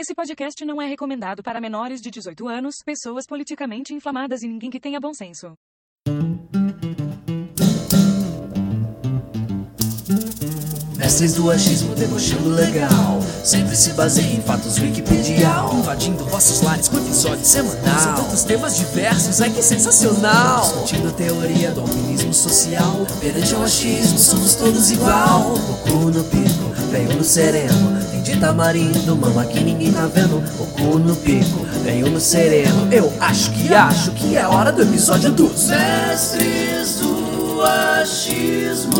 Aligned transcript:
Esse 0.00 0.14
podcast 0.14 0.64
não 0.64 0.80
é 0.80 0.86
recomendado 0.86 1.42
para 1.42 1.60
menores 1.60 2.00
de 2.00 2.08
18 2.08 2.46
anos, 2.46 2.76
pessoas 2.86 3.26
politicamente 3.26 3.92
inflamadas 3.92 4.44
e 4.44 4.46
ninguém 4.46 4.70
que 4.70 4.78
tenha 4.78 5.00
bom 5.00 5.12
senso. 5.12 5.54
Mestres 10.96 11.34
do 11.34 11.50
achismo 11.50 11.96
debochando 11.96 12.48
legal. 12.50 13.20
Sempre 13.42 13.74
se 13.74 13.92
baseia 13.94 14.36
em 14.36 14.40
fatos 14.40 14.78
wikipedial. 14.78 15.74
Invadindo 15.74 16.24
vossos 16.26 16.62
lares 16.62 16.86
com 16.86 16.98
episódio 16.98 17.44
semanal 17.44 17.98
São 17.98 18.14
tantos 18.14 18.44
temas 18.44 18.76
diversos, 18.76 19.40
é 19.40 19.50
que 19.50 19.60
sensacional. 19.60 20.60
Discutindo 20.60 21.08
a 21.08 21.12
teoria 21.12 21.72
do 21.72 21.80
alpinismo 21.80 22.32
social. 22.32 23.04
Perante 23.18 23.52
ao 23.52 23.64
achismo, 23.64 24.16
somos 24.16 24.54
todos 24.54 24.92
igual. 24.92 25.54
O 25.54 25.76
cu 25.78 26.10
no 26.12 26.22
pico, 26.22 26.72
veio 26.92 27.16
no 27.16 27.24
sereno 27.24 28.07
de 28.28 28.38
tamarindo, 28.38 29.16
mama 29.16 29.46
que 29.46 29.58
ninguém 29.60 29.90
tá 29.90 30.06
vendo 30.06 30.36
O 30.60 30.66
cu 30.66 30.98
no 30.98 31.16
pico, 31.16 31.64
veio 31.82 32.10
no 32.10 32.20
sereno 32.20 32.92
Eu 32.92 33.10
acho 33.20 33.50
que 33.52 33.72
acho 33.72 34.10
que 34.12 34.36
é 34.36 34.46
hora 34.46 34.70
do 34.70 34.82
episódio 34.82 35.32
dos 35.32 35.68
Mestres 35.68 37.00
do 37.00 37.62
Achismo 37.62 38.92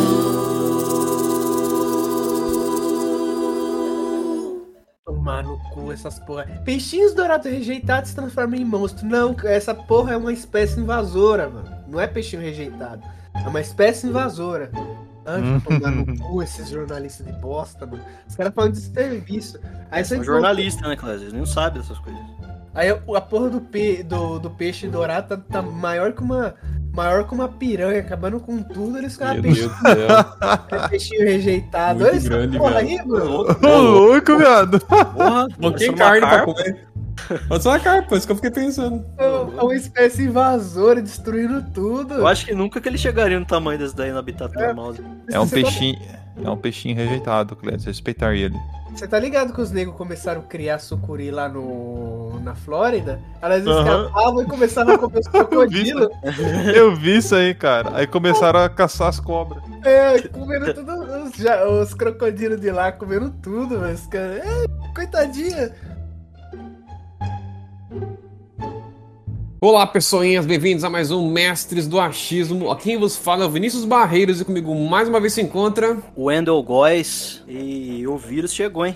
Tomar 5.05 5.43
no 5.43 5.59
cu 5.75 5.93
essas 5.93 6.19
porra. 6.21 6.47
Peixinhos 6.65 7.13
dourados 7.13 7.51
rejeitados 7.51 8.11
se 8.11 8.17
transformam 8.17 8.59
em 8.59 8.65
monstro. 8.65 9.07
Não, 9.07 9.37
essa 9.45 9.75
porra 9.75 10.15
é 10.15 10.17
uma 10.17 10.33
espécie 10.33 10.81
invasora, 10.81 11.49
mano. 11.49 11.69
Não 11.89 12.01
é 12.01 12.07
peixinho 12.07 12.43
rejeitado. 12.43 13.03
É 13.35 13.49
uma 13.49 13.61
espécie 13.61 14.07
invasora. 14.07 14.71
Hum. 15.37 15.61
tomar 15.61 15.91
no 15.91 16.19
cu 16.19 16.43
esses 16.43 16.69
jornalistas 16.69 17.27
de 17.27 17.33
bosta, 17.33 17.87
mano. 17.87 18.03
Os 18.27 18.35
caras 18.35 18.55
falam 18.55 18.71
de 18.71 18.79
serviço. 18.81 19.59
Aí 19.91 20.05
você 20.05 20.17
É 20.17 20.19
um 20.21 20.25
jornalista, 20.25 20.89
né, 20.89 20.97
Cláudio? 20.97 21.25
Eles 21.25 21.33
não 21.33 21.47
sabem 21.47 21.81
dessas 21.81 21.99
coisas. 21.99 22.21
Aí 22.75 22.89
a 22.91 23.21
porra 23.21 23.51
do, 23.51 23.61
pe... 23.61 24.03
do, 24.05 24.39
do 24.39 24.51
peixe 24.51 24.87
dourado 24.87 25.37
tá, 25.37 25.37
tá 25.37 25.63
maior 25.63 26.13
que 26.13 26.23
uma. 26.23 26.55
Maior 26.91 27.29
que 27.29 27.35
uma 27.35 27.49
piranha, 27.49 28.01
acabando 28.01 28.41
com 28.41 28.61
tudo, 28.61 28.99
eles 28.99 29.13
ficaram 29.13 29.35
Meu 29.35 29.43
peixinho, 29.43 29.69
Deus 29.69 29.79
do 29.79 30.07
céu. 30.09 30.49
é 30.85 30.89
peixinho 30.89 31.25
rejeitado. 31.25 32.01
Muito 32.01 32.11
Olha 32.11 32.17
essa 32.17 32.29
grande, 32.29 32.59
porra 32.59 32.75
velho. 32.75 32.89
aí, 32.89 33.07
mano. 33.07 33.41
Ô, 33.63 33.79
louco, 33.79 34.37
viado. 34.37 34.81
Porra, 34.81 35.47
Não 35.59 35.73
tem 35.73 35.95
carne 35.95 36.21
pra 36.21 36.45
comer. 36.45 36.88
Pode 37.49 37.63
ser 37.63 37.69
uma 37.69 37.81
carpa, 37.81 38.17
isso 38.17 38.27
que 38.27 38.33
eu 38.33 38.37
fiquei 38.37 38.51
pensando. 38.51 39.05
É 39.19 39.63
uma 39.63 39.75
espécie 39.75 40.23
invasora 40.25 41.01
destruindo 41.03 41.63
tudo. 41.73 42.15
Eu 42.15 42.27
acho 42.27 42.47
que 42.47 42.55
nunca 42.55 42.81
que 42.81 42.89
ele 42.89 42.99
chegaria 42.99 43.39
no 43.39 43.47
tamanho 43.47 43.79
desse 43.79 43.95
daí 43.97 44.11
no 44.13 44.19
habitat 44.19 44.53
normal. 44.55 44.95
É 45.31 45.39
um 45.39 45.49
peixinho. 45.49 45.99
É 46.45 46.49
um 46.49 46.57
peixinho 46.57 46.95
rejeitado, 46.97 47.57
Cleiton. 47.57 47.85
Respeitar 47.87 48.35
ele. 48.35 48.57
Você 48.95 49.07
tá 49.07 49.19
ligado 49.19 49.53
que 49.53 49.61
os 49.61 49.71
negros 49.71 49.97
começaram 49.97 50.41
a 50.41 50.45
criar 50.45 50.79
sucuri 50.79 51.31
lá 51.31 51.49
no, 51.49 52.41
na 52.41 52.55
Flórida? 52.55 53.21
Elas 53.41 53.65
Aham. 53.67 54.05
escapavam 54.07 54.43
e 54.43 54.47
começavam 54.47 54.95
a 54.95 54.99
comer 54.99 55.19
os 55.21 55.29
crocodilos. 55.29 56.09
Eu 56.75 56.97
vi 56.97 57.19
isso 57.19 57.35
aí, 57.35 57.55
cara. 57.55 57.91
Aí 57.95 58.07
começaram 58.07 58.61
a 58.61 58.69
caçar 58.69 59.09
as 59.09 59.21
cobras. 59.21 59.63
É, 59.85 60.21
comendo 60.29 60.73
tudo, 60.75 60.93
os, 61.25 61.33
já- 61.37 61.65
os 61.69 61.95
crocodilos 61.95 62.61
de 62.61 62.71
lá, 62.71 62.91
comendo 62.91 63.31
tudo, 63.43 63.79
mas, 63.79 64.07
cara, 64.07 64.43
é, 64.45 64.67
coitadinha. 64.95 65.73
Olá, 69.61 69.85
pessoinhas, 69.85 70.47
bem-vindos 70.47 70.85
a 70.85 70.89
mais 70.89 71.11
um 71.11 71.29
Mestres 71.33 71.89
do 71.89 71.99
Achismo. 71.99 72.71
Aqui 72.71 72.85
quem 72.85 72.97
vos 72.97 73.17
fala 73.17 73.43
é 73.43 73.47
o 73.49 73.51
Vinícius 73.51 73.85
Barreiros 73.85 74.41
e 74.41 74.45
comigo 74.45 74.73
mais 74.73 75.09
uma 75.09 75.19
vez 75.19 75.33
se 75.33 75.43
encontra. 75.43 75.99
O 76.15 76.27
Wendell 76.27 76.63
Góes 76.63 77.43
e 77.49 78.07
o 78.07 78.17
vírus 78.17 78.55
chegou, 78.55 78.87
hein? 78.87 78.95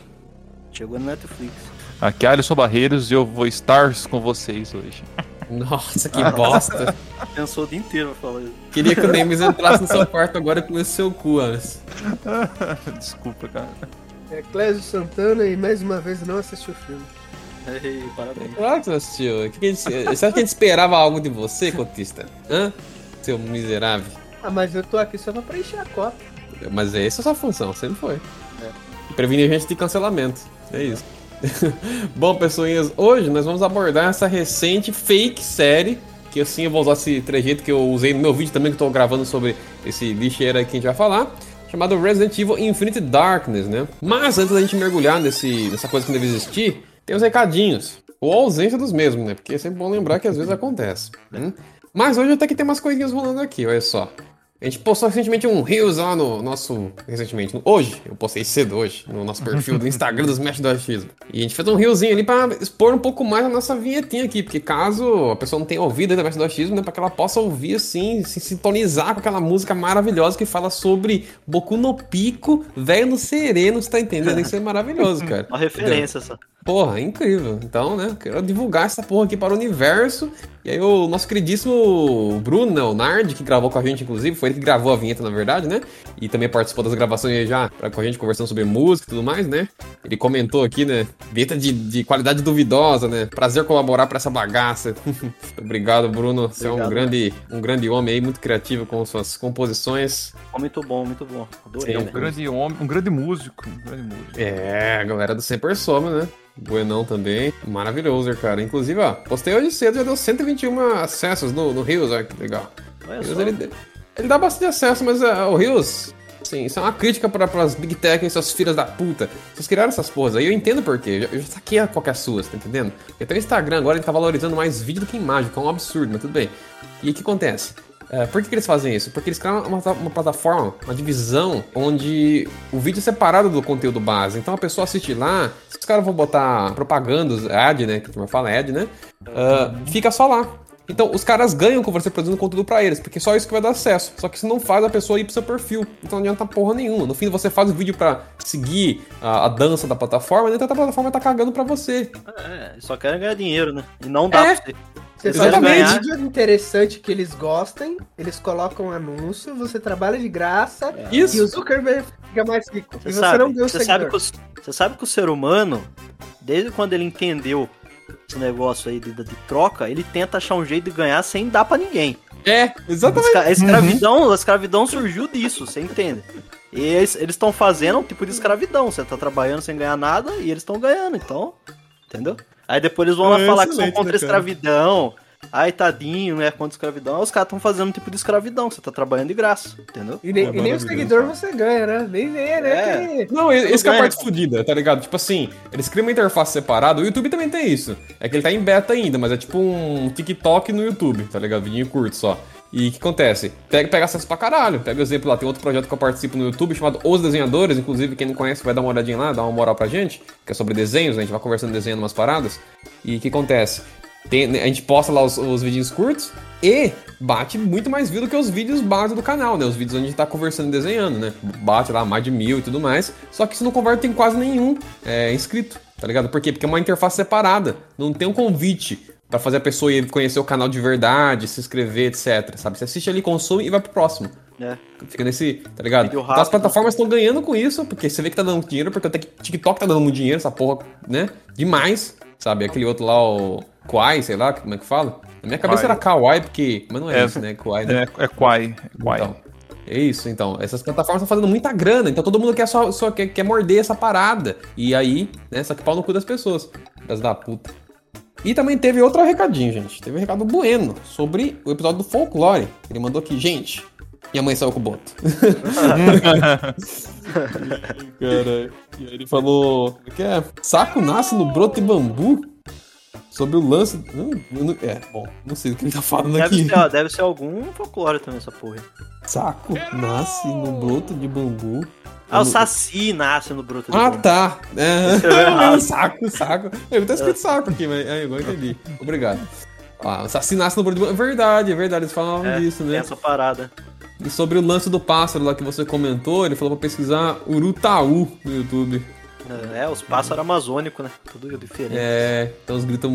Chegou 0.70 1.00
no 1.00 1.06
Netflix. 1.06 1.52
Aqui 2.00 2.26
é 2.26 2.28
Alisson 2.28 2.54
Barreiros 2.54 3.10
e 3.10 3.14
eu 3.14 3.26
vou 3.26 3.44
estar 3.44 3.92
com 4.08 4.20
vocês 4.20 4.72
hoje. 4.72 5.02
Nossa, 5.50 6.08
que 6.08 6.22
bosta. 6.30 6.94
Pensou 7.34 7.64
o 7.64 7.66
dia 7.66 7.80
inteiro 7.80 8.10
pra 8.10 8.30
falar 8.30 8.42
isso. 8.42 8.54
Queria 8.70 8.94
que 8.94 9.00
o 9.00 9.08
Nemes 9.08 9.40
entrasse 9.40 9.82
no 9.82 9.88
seu 9.88 10.06
quarto 10.06 10.38
agora 10.38 10.60
e 10.60 10.62
comesse 10.62 10.92
seu 10.92 11.10
cu, 11.10 11.40
Alisson. 11.40 11.80
Desculpa, 12.96 13.48
cara. 13.48 13.68
É 14.30 14.42
Clésio 14.42 14.80
Santana 14.80 15.44
e 15.44 15.56
mais 15.56 15.82
uma 15.82 16.00
vez 16.00 16.24
não 16.24 16.36
assistiu 16.36 16.72
o 16.72 16.86
filme. 16.86 17.02
Ei, 17.84 18.02
parabéns. 18.16 18.54
Claro 18.54 18.80
que 18.80 18.84
você 18.86 18.92
assistiu. 18.92 19.50
Que 19.50 19.58
que 19.60 19.66
a 19.66 19.68
gente- 19.70 19.88
acha 20.08 20.32
que 20.32 20.38
a 20.38 20.40
gente 20.40 20.48
esperava 20.48 20.96
algo 20.96 21.20
de 21.20 21.28
você, 21.28 21.70
cotista? 21.72 22.26
Hã? 22.50 22.72
Seu 23.22 23.38
miserável. 23.38 24.06
Ah, 24.42 24.50
mas 24.50 24.74
eu 24.74 24.82
tô 24.82 24.98
aqui 24.98 25.16
só 25.16 25.32
pra 25.32 25.42
preencher 25.42 25.78
a 25.78 25.84
cota. 25.84 26.16
Mas 26.70 26.94
essa 26.94 27.20
é 27.20 27.20
a 27.20 27.24
sua 27.24 27.34
função, 27.34 27.72
sempre 27.72 27.96
foi. 27.96 28.20
Prevenir 29.16 29.50
a 29.50 29.54
gente 29.54 29.68
de 29.68 29.74
cancelamento. 29.74 30.40
É 30.72 30.82
isso. 30.82 31.04
Bom, 32.16 32.34
pessoinhas, 32.36 32.92
hoje 32.96 33.28
nós 33.30 33.44
vamos 33.44 33.62
abordar 33.62 34.08
essa 34.10 34.26
recente 34.26 34.92
fake 34.92 35.42
série. 35.42 35.98
Que 36.30 36.40
assim 36.40 36.62
eu 36.64 36.70
vou 36.70 36.80
usar 36.80 36.94
esse 36.94 37.20
trejeito 37.20 37.62
que 37.62 37.70
eu 37.70 37.90
usei 37.90 38.14
no 38.14 38.20
meu 38.20 38.32
vídeo 38.32 38.52
também, 38.52 38.72
que 38.72 38.76
eu 38.82 38.86
tô 38.86 38.90
gravando 38.90 39.24
sobre 39.24 39.54
esse 39.84 40.14
lixeiro 40.14 40.56
aí 40.58 40.64
que 40.64 40.70
a 40.70 40.74
gente 40.74 40.84
vai 40.84 40.94
falar. 40.94 41.30
Chamado 41.70 42.00
Resident 42.00 42.38
Evil 42.38 42.58
Infinite 42.58 43.00
Darkness, 43.00 43.66
né? 43.66 43.86
Mas 44.00 44.38
antes 44.38 44.54
da 44.54 44.60
gente 44.60 44.74
mergulhar 44.76 45.20
nesse, 45.20 45.68
nessa 45.68 45.88
coisa 45.88 46.06
que 46.06 46.12
deve 46.12 46.24
existir, 46.26 46.82
tem 47.06 47.16
os 47.16 47.22
recadinhos. 47.22 47.98
Ou 48.20 48.32
a 48.32 48.36
ausência 48.36 48.78
dos 48.78 48.92
mesmos, 48.92 49.26
né? 49.26 49.34
Porque 49.34 49.54
é 49.54 49.58
sempre 49.58 49.78
bom 49.78 49.88
lembrar 49.90 50.20
que 50.20 50.28
às 50.28 50.36
vezes 50.36 50.50
acontece. 50.52 51.10
né? 51.30 51.52
Mas 51.92 52.16
hoje 52.16 52.32
até 52.32 52.46
que 52.46 52.54
tem 52.54 52.64
umas 52.64 52.80
coisinhas 52.80 53.12
rolando 53.12 53.40
aqui, 53.40 53.66
olha 53.66 53.80
só. 53.80 54.10
A 54.60 54.64
gente 54.64 54.78
postou 54.78 55.08
recentemente 55.08 55.44
um 55.44 55.60
Reels 55.60 55.96
lá 55.96 56.14
no 56.14 56.40
nosso. 56.40 56.92
Recentemente, 57.08 57.52
no- 57.52 57.62
hoje, 57.64 58.00
eu 58.06 58.14
postei 58.14 58.44
cedo 58.44 58.76
hoje, 58.76 59.04
no 59.12 59.24
nosso 59.24 59.42
perfil 59.42 59.76
do 59.76 59.88
Instagram 59.88 60.24
dos 60.24 60.38
Mestres 60.38 60.60
do 60.60 60.68
Achismo. 60.68 61.10
E 61.32 61.40
a 61.40 61.42
gente 61.42 61.52
fez 61.52 61.66
um 61.66 61.74
Reelzinho 61.74 62.12
ali 62.12 62.22
pra 62.22 62.48
expor 62.60 62.94
um 62.94 62.98
pouco 62.98 63.24
mais 63.24 63.44
a 63.44 63.48
nossa 63.48 63.74
vinhetinha 63.74 64.22
aqui, 64.22 64.40
porque 64.40 64.60
caso 64.60 65.32
a 65.32 65.34
pessoa 65.36 65.58
não 65.58 65.66
tenha 65.66 65.82
ouvido 65.82 66.12
ainda 66.12 66.22
Mestre 66.22 66.38
do 66.38 66.44
Achismo, 66.46 66.76
né, 66.76 66.82
pra 66.82 66.92
que 66.92 67.00
ela 67.00 67.10
possa 67.10 67.40
ouvir 67.40 67.74
assim, 67.74 68.22
se 68.22 68.38
sintonizar 68.38 69.14
com 69.14 69.18
aquela 69.18 69.40
música 69.40 69.74
maravilhosa 69.74 70.38
que 70.38 70.46
fala 70.46 70.70
sobre 70.70 71.26
Boku 71.44 71.76
no 71.76 71.94
Pico, 71.94 72.64
velho 72.76 73.08
no 73.08 73.18
sereno, 73.18 73.82
você 73.82 73.90
tá 73.90 73.98
entendendo? 73.98 74.38
Isso 74.38 74.54
é 74.54 74.60
maravilhoso, 74.60 75.24
cara. 75.26 75.44
Uma 75.50 75.58
referência 75.58 76.20
só. 76.20 76.38
Porra, 76.64 76.98
é 76.98 77.02
incrível. 77.02 77.58
Então, 77.62 77.96
né, 77.96 78.16
quero 78.20 78.40
divulgar 78.40 78.86
essa 78.86 79.02
porra 79.02 79.24
aqui 79.24 79.36
para 79.36 79.52
o 79.52 79.56
universo. 79.56 80.30
E 80.64 80.70
aí 80.70 80.80
o 80.80 81.08
nosso 81.08 81.26
queridíssimo 81.26 82.40
Bruno, 82.44 82.72
né, 82.72 82.80
o 82.82 82.94
Nard, 82.94 83.34
que 83.34 83.42
gravou 83.42 83.68
com 83.68 83.80
a 83.80 83.82
gente, 83.82 84.04
inclusive, 84.04 84.36
foi 84.36 84.50
ele 84.50 84.60
que 84.60 84.64
gravou 84.64 84.92
a 84.92 84.96
vinheta, 84.96 85.20
na 85.20 85.28
verdade, 85.30 85.66
né? 85.66 85.80
E 86.20 86.28
também 86.28 86.48
participou 86.48 86.84
das 86.84 86.94
gravações 86.94 87.34
aí 87.36 87.46
já 87.48 87.68
pra- 87.68 87.90
com 87.90 88.00
a 88.00 88.04
gente, 88.04 88.16
conversando 88.16 88.46
sobre 88.46 88.62
música 88.62 89.08
e 89.08 89.10
tudo 89.10 89.24
mais, 89.24 89.48
né? 89.48 89.66
Ele 90.04 90.16
comentou 90.16 90.62
aqui, 90.62 90.84
né, 90.84 91.04
vinheta 91.32 91.56
de, 91.58 91.72
de 91.72 92.04
qualidade 92.04 92.42
duvidosa, 92.44 93.08
né? 93.08 93.26
Prazer 93.26 93.64
colaborar 93.64 94.06
pra 94.06 94.18
essa 94.18 94.30
bagaça. 94.30 94.94
Obrigado, 95.58 96.08
Bruno. 96.08 96.46
Você 96.48 96.68
é 96.68 96.70
um 96.72 96.88
grande, 96.88 97.34
um 97.50 97.60
grande 97.60 97.88
homem 97.88 98.14
aí, 98.14 98.20
muito 98.20 98.38
criativo 98.38 98.86
com 98.86 99.04
suas 99.04 99.36
composições. 99.36 100.32
Muito 100.56 100.80
bom, 100.80 101.04
muito 101.04 101.24
bom. 101.26 101.48
Adorei. 101.66 101.96
Sim, 101.96 102.02
Um 102.02 102.04
né? 102.04 102.10
grande 102.12 102.48
homem, 102.48 102.76
um 102.80 102.86
grande 102.86 103.10
músico. 103.10 103.64
Um 103.68 103.84
grande 103.84 104.02
músico. 104.04 104.38
É, 104.40 104.98
a 105.00 105.04
galera 105.04 105.34
do 105.34 105.42
Sempre 105.42 105.74
Soma, 105.74 106.10
né? 106.20 106.28
Buenão 106.56 107.04
também. 107.04 107.52
Maravilhoso, 107.66 108.34
cara. 108.36 108.62
Inclusive, 108.62 109.00
ó, 109.00 109.12
postei 109.12 109.54
hoje 109.54 109.70
cedo, 109.70 109.96
já 109.96 110.02
deu 110.02 110.16
121 110.16 110.94
acessos 110.96 111.52
no, 111.52 111.72
no 111.72 111.82
Rios, 111.82 112.10
olha 112.10 112.24
que 112.24 112.40
legal. 112.40 112.72
Rios, 113.08 113.38
ele, 113.38 113.70
ele 114.16 114.28
dá 114.28 114.38
bastante 114.38 114.66
acesso, 114.66 115.04
mas 115.04 115.22
é, 115.22 115.44
o 115.44 115.56
Rios, 115.56 116.14
assim, 116.40 116.66
isso 116.66 116.78
é 116.78 116.82
uma 116.82 116.92
crítica 116.92 117.28
para 117.28 117.44
as 117.62 117.74
Big 117.74 117.94
Tech 117.94 118.24
e 118.24 118.30
suas 118.30 118.52
filhas 118.52 118.76
da 118.76 118.84
puta. 118.84 119.28
Vocês 119.54 119.66
criaram 119.66 119.88
essas 119.88 120.10
porras 120.10 120.36
aí, 120.36 120.46
eu 120.46 120.52
entendo 120.52 120.82
por 120.82 120.98
quê. 120.98 121.28
Eu 121.32 121.40
já, 121.40 121.46
saquei 121.46 121.86
qual 121.86 122.02
que 122.02 122.10
é 122.10 122.12
a 122.12 122.14
sua, 122.14 122.42
tá 122.42 122.56
entendendo? 122.56 122.92
Porque 123.06 123.24
até 123.24 123.34
o 123.34 123.38
Instagram 123.38 123.78
agora 123.78 123.96
ele 123.96 124.04
tá 124.04 124.12
valorizando 124.12 124.54
mais 124.54 124.82
vídeo 124.82 125.00
do 125.00 125.06
que 125.06 125.16
imagem, 125.16 125.50
que 125.50 125.58
é 125.58 125.62
um 125.62 125.68
absurdo, 125.68 126.12
mas 126.12 126.20
tudo 126.20 126.32
bem. 126.32 126.50
E 127.02 127.10
o 127.10 127.14
que 127.14 127.22
acontece? 127.22 127.74
É, 128.12 128.26
por 128.26 128.42
que, 128.42 128.48
que 128.50 128.54
eles 128.54 128.66
fazem 128.66 128.94
isso? 128.94 129.10
Porque 129.10 129.30
eles 129.30 129.38
criam 129.38 129.62
uma, 129.62 129.78
uma 129.78 130.10
plataforma, 130.10 130.74
uma 130.84 130.94
divisão, 130.94 131.64
onde 131.74 132.46
o 132.70 132.78
vídeo 132.78 132.98
é 132.98 133.02
separado 133.02 133.48
do 133.48 133.62
conteúdo 133.62 133.98
base. 133.98 134.38
Então 134.38 134.52
a 134.52 134.58
pessoa 134.58 134.84
assiste 134.84 135.14
lá, 135.14 135.50
se 135.70 135.78
os 135.78 135.84
caras 135.86 136.04
vão 136.04 136.12
botar 136.12 136.74
propagandas, 136.74 137.46
ad, 137.50 137.86
né? 137.86 138.00
Que 138.00 138.10
a 138.10 138.12
turma 138.12 138.28
fala 138.28 138.50
ad, 138.50 138.70
né? 138.70 138.86
ah, 139.34 139.72
fica 139.86 140.10
só 140.10 140.26
lá. 140.26 140.46
Então 140.88 141.10
os 141.14 141.24
caras 141.24 141.54
ganham 141.54 141.82
com 141.82 141.90
você 141.90 142.10
produzindo 142.10 142.36
conteúdo 142.36 142.66
pra 142.66 142.84
eles, 142.84 143.00
porque 143.00 143.18
só 143.18 143.34
isso 143.34 143.46
que 143.46 143.52
vai 143.52 143.62
dar 143.62 143.70
acesso. 143.70 144.12
Só 144.18 144.28
que 144.28 144.36
isso 144.36 144.46
não 144.46 144.60
faz 144.60 144.84
a 144.84 144.90
pessoa 144.90 145.18
ir 145.18 145.24
pro 145.24 145.32
seu 145.32 145.42
perfil. 145.42 145.86
Então 146.02 146.18
não 146.18 146.26
adianta 146.26 146.44
porra 146.44 146.74
nenhuma. 146.74 147.06
No 147.06 147.14
fim 147.14 147.30
você 147.30 147.48
faz 147.48 147.70
o 147.70 147.72
vídeo 147.72 147.96
pra 147.96 148.20
seguir 148.44 149.00
a, 149.22 149.46
a 149.46 149.48
dança 149.48 149.86
da 149.86 149.94
plataforma, 149.94 150.50
né? 150.50 150.56
Então 150.56 150.66
a 150.70 150.74
plataforma 150.74 151.10
tá 151.10 151.20
cagando 151.20 151.50
pra 151.52 151.62
você. 151.62 152.10
É, 152.36 152.72
só 152.80 152.94
querem 152.96 153.20
ganhar 153.20 153.34
dinheiro, 153.34 153.72
né? 153.72 153.84
E 154.04 154.08
não 154.08 154.28
dá 154.28 154.44
É. 154.44 154.54
pra 154.56 154.64
você. 154.66 154.74
Você 155.22 155.28
Exatamente. 155.28 155.84
faz 155.84 155.92
um 155.92 156.00
vídeo 156.00 156.26
interessante 156.26 156.98
que 156.98 157.12
eles 157.12 157.32
gostem, 157.32 157.96
eles 158.18 158.40
colocam 158.40 158.86
um 158.86 158.90
anúncio, 158.90 159.54
você 159.54 159.78
trabalha 159.78 160.18
de 160.18 160.28
graça 160.28 160.92
Isso. 161.12 161.36
e 161.36 161.40
o 161.40 161.46
Zuckerberg 161.46 162.04
fica 162.28 162.44
mais 162.44 162.64
rico. 162.68 162.98
Você 162.98 163.08
e 163.08 163.12
você 163.12 163.20
sabe, 163.20 163.38
não 163.38 163.50
o 163.50 163.54
você 163.54 163.84
sabe, 163.84 164.10
que 164.10 164.16
o, 164.16 164.18
você 164.18 164.72
sabe 164.72 164.96
que 164.96 165.04
o 165.04 165.06
ser 165.06 165.28
humano, 165.28 165.80
desde 166.40 166.72
quando 166.72 166.92
ele 166.94 167.04
entendeu 167.04 167.70
esse 168.28 168.36
negócio 168.36 168.90
aí 168.90 168.98
de, 168.98 169.12
de 169.12 169.36
troca, 169.46 169.88
ele 169.88 170.02
tenta 170.02 170.38
achar 170.38 170.56
um 170.56 170.64
jeito 170.64 170.86
de 170.86 170.90
ganhar 170.90 171.22
sem 171.22 171.48
dar 171.48 171.64
pra 171.66 171.78
ninguém. 171.78 172.16
É, 172.44 172.72
exatamente. 172.88 173.36
A 173.38 173.48
escravidão, 173.48 174.32
a 174.32 174.34
escravidão 174.34 174.88
surgiu 174.88 175.28
disso, 175.28 175.68
você 175.68 175.80
entende? 175.80 176.20
E 176.72 176.80
eles 176.80 177.14
estão 177.14 177.52
fazendo 177.52 178.00
um 178.00 178.02
tipo 178.02 178.26
de 178.26 178.32
escravidão. 178.32 178.90
Você 178.90 179.04
tá 179.04 179.16
trabalhando 179.16 179.62
sem 179.62 179.76
ganhar 179.76 179.96
nada 179.96 180.32
e 180.38 180.50
eles 180.50 180.62
estão 180.62 180.80
ganhando, 180.80 181.16
então. 181.16 181.54
entendeu? 182.08 182.36
Aí 182.68 182.80
depois 182.80 183.06
eles 183.08 183.18
vão 183.18 183.28
lá 183.30 183.40
É 183.40 183.46
falar 183.46 183.66
que 183.66 183.74
são 183.74 183.84
contra 183.90 184.00
a 184.00 184.04
né, 184.04 184.10
cara? 184.12 184.16
escravidão. 184.16 185.14
Ai, 185.50 185.72
tadinho, 185.72 186.36
né? 186.36 186.52
Contra 186.52 186.66
a 186.66 186.76
escravidão. 186.76 187.20
Os 187.20 187.32
caras 187.32 187.46
estão 187.46 187.58
fazendo 187.58 187.88
um 187.88 187.92
tipo 187.92 188.08
de 188.08 188.16
escravidão, 188.16 188.70
você 188.70 188.80
tá 188.80 188.92
trabalhando 188.92 189.26
de 189.28 189.34
graça, 189.34 189.74
entendeu? 189.80 190.20
E 190.22 190.32
nem, 190.32 190.46
É 190.46 190.48
e 190.50 190.52
nem 190.62 190.72
o 190.72 190.78
seguidor 190.78 191.24
você 191.26 191.50
ganha, 191.52 191.84
né? 191.84 192.08
Nem 192.08 192.28
nem, 192.28 192.60
né? 192.60 193.22
É. 193.22 193.26
que- 193.26 193.34
Não, 193.34 193.52
esse 193.52 193.82
que 193.82 193.90
é 193.90 193.96
a 193.96 193.98
parte 193.98 194.22
fodida, 194.22 194.62
tá 194.62 194.72
ligado? 194.72 195.00
Tipo 195.00 195.16
assim, 195.16 195.48
eles 195.72 195.88
criam 195.88 196.04
uma 196.06 196.12
interface 196.12 196.52
separada, 196.52 197.00
o 197.02 197.04
YouTube 197.04 197.28
também 197.28 197.50
tem 197.50 197.66
isso. 197.72 197.96
É 198.20 198.28
que 198.28 198.36
ele 198.36 198.42
tá 198.42 198.52
em 198.52 198.60
beta 198.60 198.92
ainda, 198.92 199.18
mas 199.18 199.32
é 199.32 199.36
tipo 199.36 199.58
um 199.58 200.08
TikTok 200.10 200.72
no 200.72 200.84
YouTube, 200.84 201.24
tá 201.24 201.40
ligado? 201.40 201.64
Vidinho 201.64 201.86
curto 201.88 202.14
só. 202.14 202.38
E 202.72 202.88
o 202.88 202.90
que 202.92 202.96
acontece? 202.96 203.52
Pega, 203.68 203.88
pega 203.88 204.04
acesso 204.06 204.26
pra 204.26 204.36
caralho. 204.36 204.80
Pega 204.80 204.98
o 204.98 205.02
exemplo 205.02 205.28
lá, 205.28 205.36
tem 205.36 205.46
outro 205.46 205.62
projeto 205.62 205.86
que 205.86 205.92
eu 205.92 205.98
participo 205.98 206.38
no 206.38 206.44
YouTube 206.44 206.74
chamado 206.74 206.98
Os 207.04 207.20
Desenhadores, 207.20 207.76
inclusive 207.76 208.16
quem 208.16 208.28
não 208.28 208.34
conhece 208.34 208.64
vai 208.64 208.72
dar 208.72 208.80
uma 208.80 208.90
olhadinha 208.90 209.18
lá, 209.18 209.32
dar 209.32 209.42
uma 209.42 209.52
moral 209.52 209.74
pra 209.74 209.86
gente, 209.86 210.22
que 210.46 210.52
é 210.52 210.54
sobre 210.54 210.72
desenhos, 210.72 211.16
né? 211.16 211.22
a 211.22 211.24
gente 211.24 211.32
vai 211.32 211.40
conversando 211.40 211.72
desenhando 211.72 211.98
umas 211.98 212.14
paradas. 212.14 212.58
E 213.04 213.16
o 213.16 213.20
que 213.20 213.28
acontece? 213.28 213.82
Tem- 214.30 214.58
a 214.58 214.66
gente 214.66 214.82
posta 214.82 215.12
lá 215.12 215.22
os, 215.22 215.36
os 215.36 215.62
vídeos 215.62 215.90
curtos 215.90 216.32
e 216.62 216.92
bate 217.20 217.58
muito 217.58 217.90
mais 217.90 218.08
view 218.08 218.22
do 218.22 218.28
que 218.28 218.36
os 218.36 218.48
vídeos 218.48 218.80
base 218.80 219.14
do 219.14 219.22
canal, 219.22 219.58
né? 219.58 219.66
Os 219.66 219.76
vídeos 219.76 219.94
onde 219.94 220.04
a 220.04 220.08
gente 220.08 220.16
tá 220.16 220.24
conversando 220.24 220.68
e 220.68 220.70
desenhando, 220.70 221.18
né? 221.18 221.32
Bate 221.42 221.92
lá 221.92 222.04
mais 222.04 222.24
de 222.24 222.30
converte 222.30 222.58
e 222.58 222.62
tudo 222.62 222.80
mais. 222.80 223.12
Só 223.30 223.46
que 223.46 223.54
isso 223.54 223.64
não 223.64 223.70
converte 223.70 224.02
tem 224.02 224.12
quase 224.12 224.36
nenhum 224.36 224.78
é, 225.04 225.32
inscrito, 225.34 225.78
tá 226.00 226.06
ligado? 226.06 226.28
Por 226.28 226.40
quê? 226.40 226.52
Porque 226.52 226.64
é 226.64 226.68
uma 226.68 226.80
interface 226.80 227.16
separada. 227.16 227.76
Não 227.98 228.12
tem 228.12 228.26
um 228.26 228.32
convite 228.32 229.11
pra 229.32 229.40
fazer 229.40 229.56
a 229.56 229.60
pessoa 229.60 229.90
ir 229.90 230.08
conhecer 230.10 230.38
o 230.38 230.44
canal 230.44 230.68
de 230.68 230.78
verdade, 230.78 231.48
se 231.48 231.58
inscrever, 231.58 232.08
etc. 232.08 232.54
Sabe? 232.56 232.76
Você 232.76 232.84
assiste 232.84 233.08
ali, 233.08 233.22
consome 233.22 233.64
e 233.64 233.70
vai 233.70 233.80
pro 233.80 233.90
próximo. 233.90 234.30
É. 234.60 234.76
Fica 235.08 235.24
nesse, 235.24 235.54
tá 235.74 235.82
ligado? 235.82 236.04
Vídeo 236.04 236.20
Então 236.20 236.30
as 236.32 236.38
rápido. 236.40 236.50
plataformas 236.50 236.92
estão 236.94 237.08
ganhando 237.08 237.40
com 237.40 237.56
isso, 237.56 237.84
porque 237.86 238.10
você 238.10 238.20
vê 238.20 238.28
que 238.28 238.36
tá 238.36 238.42
dando 238.42 238.64
dinheiro, 238.68 238.90
porque 238.90 239.06
até 239.06 239.18
que 239.18 239.26
TikTok 239.42 239.80
tá 239.80 239.86
dando 239.86 240.00
muito 240.00 240.14
dinheiro, 240.14 240.36
essa 240.36 240.50
porra, 240.50 240.84
né? 241.08 241.30
Demais, 241.56 242.14
sabe? 242.38 242.66
Aquele 242.66 242.84
outro 242.84 243.04
lá, 243.06 243.20
o 243.26 243.64
Kwai, 243.86 244.22
sei 244.22 244.36
lá, 244.36 244.52
como 244.52 244.74
é 244.74 244.78
que 244.78 244.84
fala? 244.84 245.20
Na 245.42 245.46
minha 245.48 245.58
cabeça 245.58 245.80
Kwai. 245.82 245.90
era 245.92 245.96
Kawaii, 246.00 246.40
porque. 246.42 246.86
Mas 246.92 247.00
não 247.00 247.10
é, 247.10 247.20
É. 247.20 247.24
isso, 247.24 247.40
né? 247.40 247.54
Kwai, 247.54 247.86
né? 247.86 247.94
É, 248.18 248.22
é. 248.22 248.24
É 248.24 248.28
Quai. 248.28 248.76
Então, 248.94 249.36
é 249.88 249.98
isso, 249.98 250.28
então. 250.28 250.58
Essas 250.60 250.82
plataformas 250.82 251.22
estão 251.22 251.36
fazendo 251.36 251.48
muita 251.50 251.72
grana, 251.72 252.10
então 252.10 252.22
todo 252.22 252.38
mundo 252.38 252.54
quer 252.54 252.68
só, 252.68 252.92
só 252.92 253.10
quer, 253.10 253.28
quer 253.28 253.42
morder 253.42 253.78
essa 253.78 253.94
parada. 253.96 254.56
E 254.76 254.94
aí, 254.94 255.28
né, 255.50 255.64
só 255.64 255.74
que 255.74 255.82
pau 255.82 255.96
no 255.96 256.02
cu 256.04 256.12
das 256.12 256.24
pessoas. 256.24 256.70
Das 257.08 257.18
da 257.20 257.34
puta. 257.34 257.70
E 258.44 258.54
também 258.54 258.76
teve 258.76 259.00
outro 259.00 259.22
recadinho, 259.22 259.72
gente. 259.72 260.00
Teve 260.00 260.16
um 260.16 260.20
recado 260.20 260.44
bueno 260.44 260.94
sobre 261.04 261.60
o 261.64 261.70
episódio 261.70 261.98
do 261.98 262.04
folclore. 262.04 262.68
Ele 262.90 262.98
mandou 262.98 263.20
aqui, 263.20 263.38
gente. 263.38 263.84
Minha 264.32 264.42
mãe 264.42 264.56
saiu 264.56 264.72
com 264.72 264.80
o 264.80 264.82
boto. 264.82 265.14
Cara, 268.18 268.70
e 268.98 269.06
aí 269.06 269.14
ele 269.14 269.26
falou. 269.26 269.92
Como 269.92 270.04
é 270.06 270.10
que 270.10 270.22
é? 270.22 270.42
Saco 270.62 271.00
nasce 271.00 271.34
no 271.34 271.52
broto 271.52 271.80
de 271.80 271.86
bambu? 271.86 272.51
Sobre 273.32 273.56
o 273.56 273.66
lance. 273.68 273.96
Hum, 274.14 274.30
não- 274.50 274.76
é, 274.82 275.00
bom, 275.12 275.26
não 275.44 275.56
sei 275.56 275.72
o 275.72 275.74
que 275.76 275.84
ele 275.86 275.92
tá 275.92 276.02
falando 276.02 276.34
Deve 276.34 276.44
aqui. 276.62 276.68
ser, 276.68 276.88
deve 276.90 277.08
ser 277.08 277.22
algum 277.22 277.64
folclore 277.72 278.18
também 278.20 278.38
essa 278.38 278.52
porra. 278.52 278.76
Saco 279.24 279.74
nasce 279.94 280.46
no 280.48 280.72
broto 280.80 281.14
de 281.14 281.26
bambu. 281.26 281.86
Ah, 282.30 282.38
o 282.38 282.40
Eu 282.40 282.44
não- 282.44 282.50
Saci 282.52 283.12
nasce 283.12 283.52
no 283.52 283.62
Bruto 283.62 283.90
do 283.92 283.96
Ah, 283.96 284.08
Bambu. 284.10 284.22
tá. 284.22 284.58
É. 284.76 285.18
Saco, 285.80 286.30
saco. 286.30 286.70
Eu 286.90 287.04
tá 287.04 287.12
escrito 287.14 287.36
saco 287.38 287.68
aqui, 287.70 287.86
mas 287.86 288.08
agora 288.08 288.42
eu 288.42 288.52
entendi. 288.52 288.76
Obrigado. 289.00 289.40
Ah, 290.02 290.22
o 290.24 290.28
Saci 290.30 290.56
nasce 290.56 290.76
no 290.78 290.82
broto 290.82 290.98
de 290.98 291.06
bambu. 291.06 291.22
É 291.22 291.26
verdade, 291.26 291.72
é 291.72 291.74
verdade. 291.74 292.04
Eles 292.06 292.12
falavam 292.14 292.46
É, 292.46 292.58
disso, 292.58 292.84
né? 292.84 292.96
essa 292.96 293.14
parada. 293.14 293.70
E 294.24 294.30
sobre 294.30 294.56
o 294.58 294.62
lance 294.66 294.88
do 294.88 294.98
pássaro 294.98 295.44
lá 295.44 295.54
que 295.54 295.62
você 295.62 295.84
comentou, 295.84 296.46
ele 296.46 296.54
falou 296.56 296.74
pra 296.76 296.82
pesquisar 296.88 297.36
Urutaú 297.46 298.26
no 298.44 298.56
YouTube. 298.56 299.04
É, 299.74 299.88
os 299.88 300.02
pássaros 300.02 300.40
amazônicos, 300.40 301.04
né? 301.04 301.10
Tudo 301.30 301.56
diferente. 301.58 301.96
É, 301.98 302.52
então 302.64 302.76
os 302.76 302.84
gritam. 302.84 303.12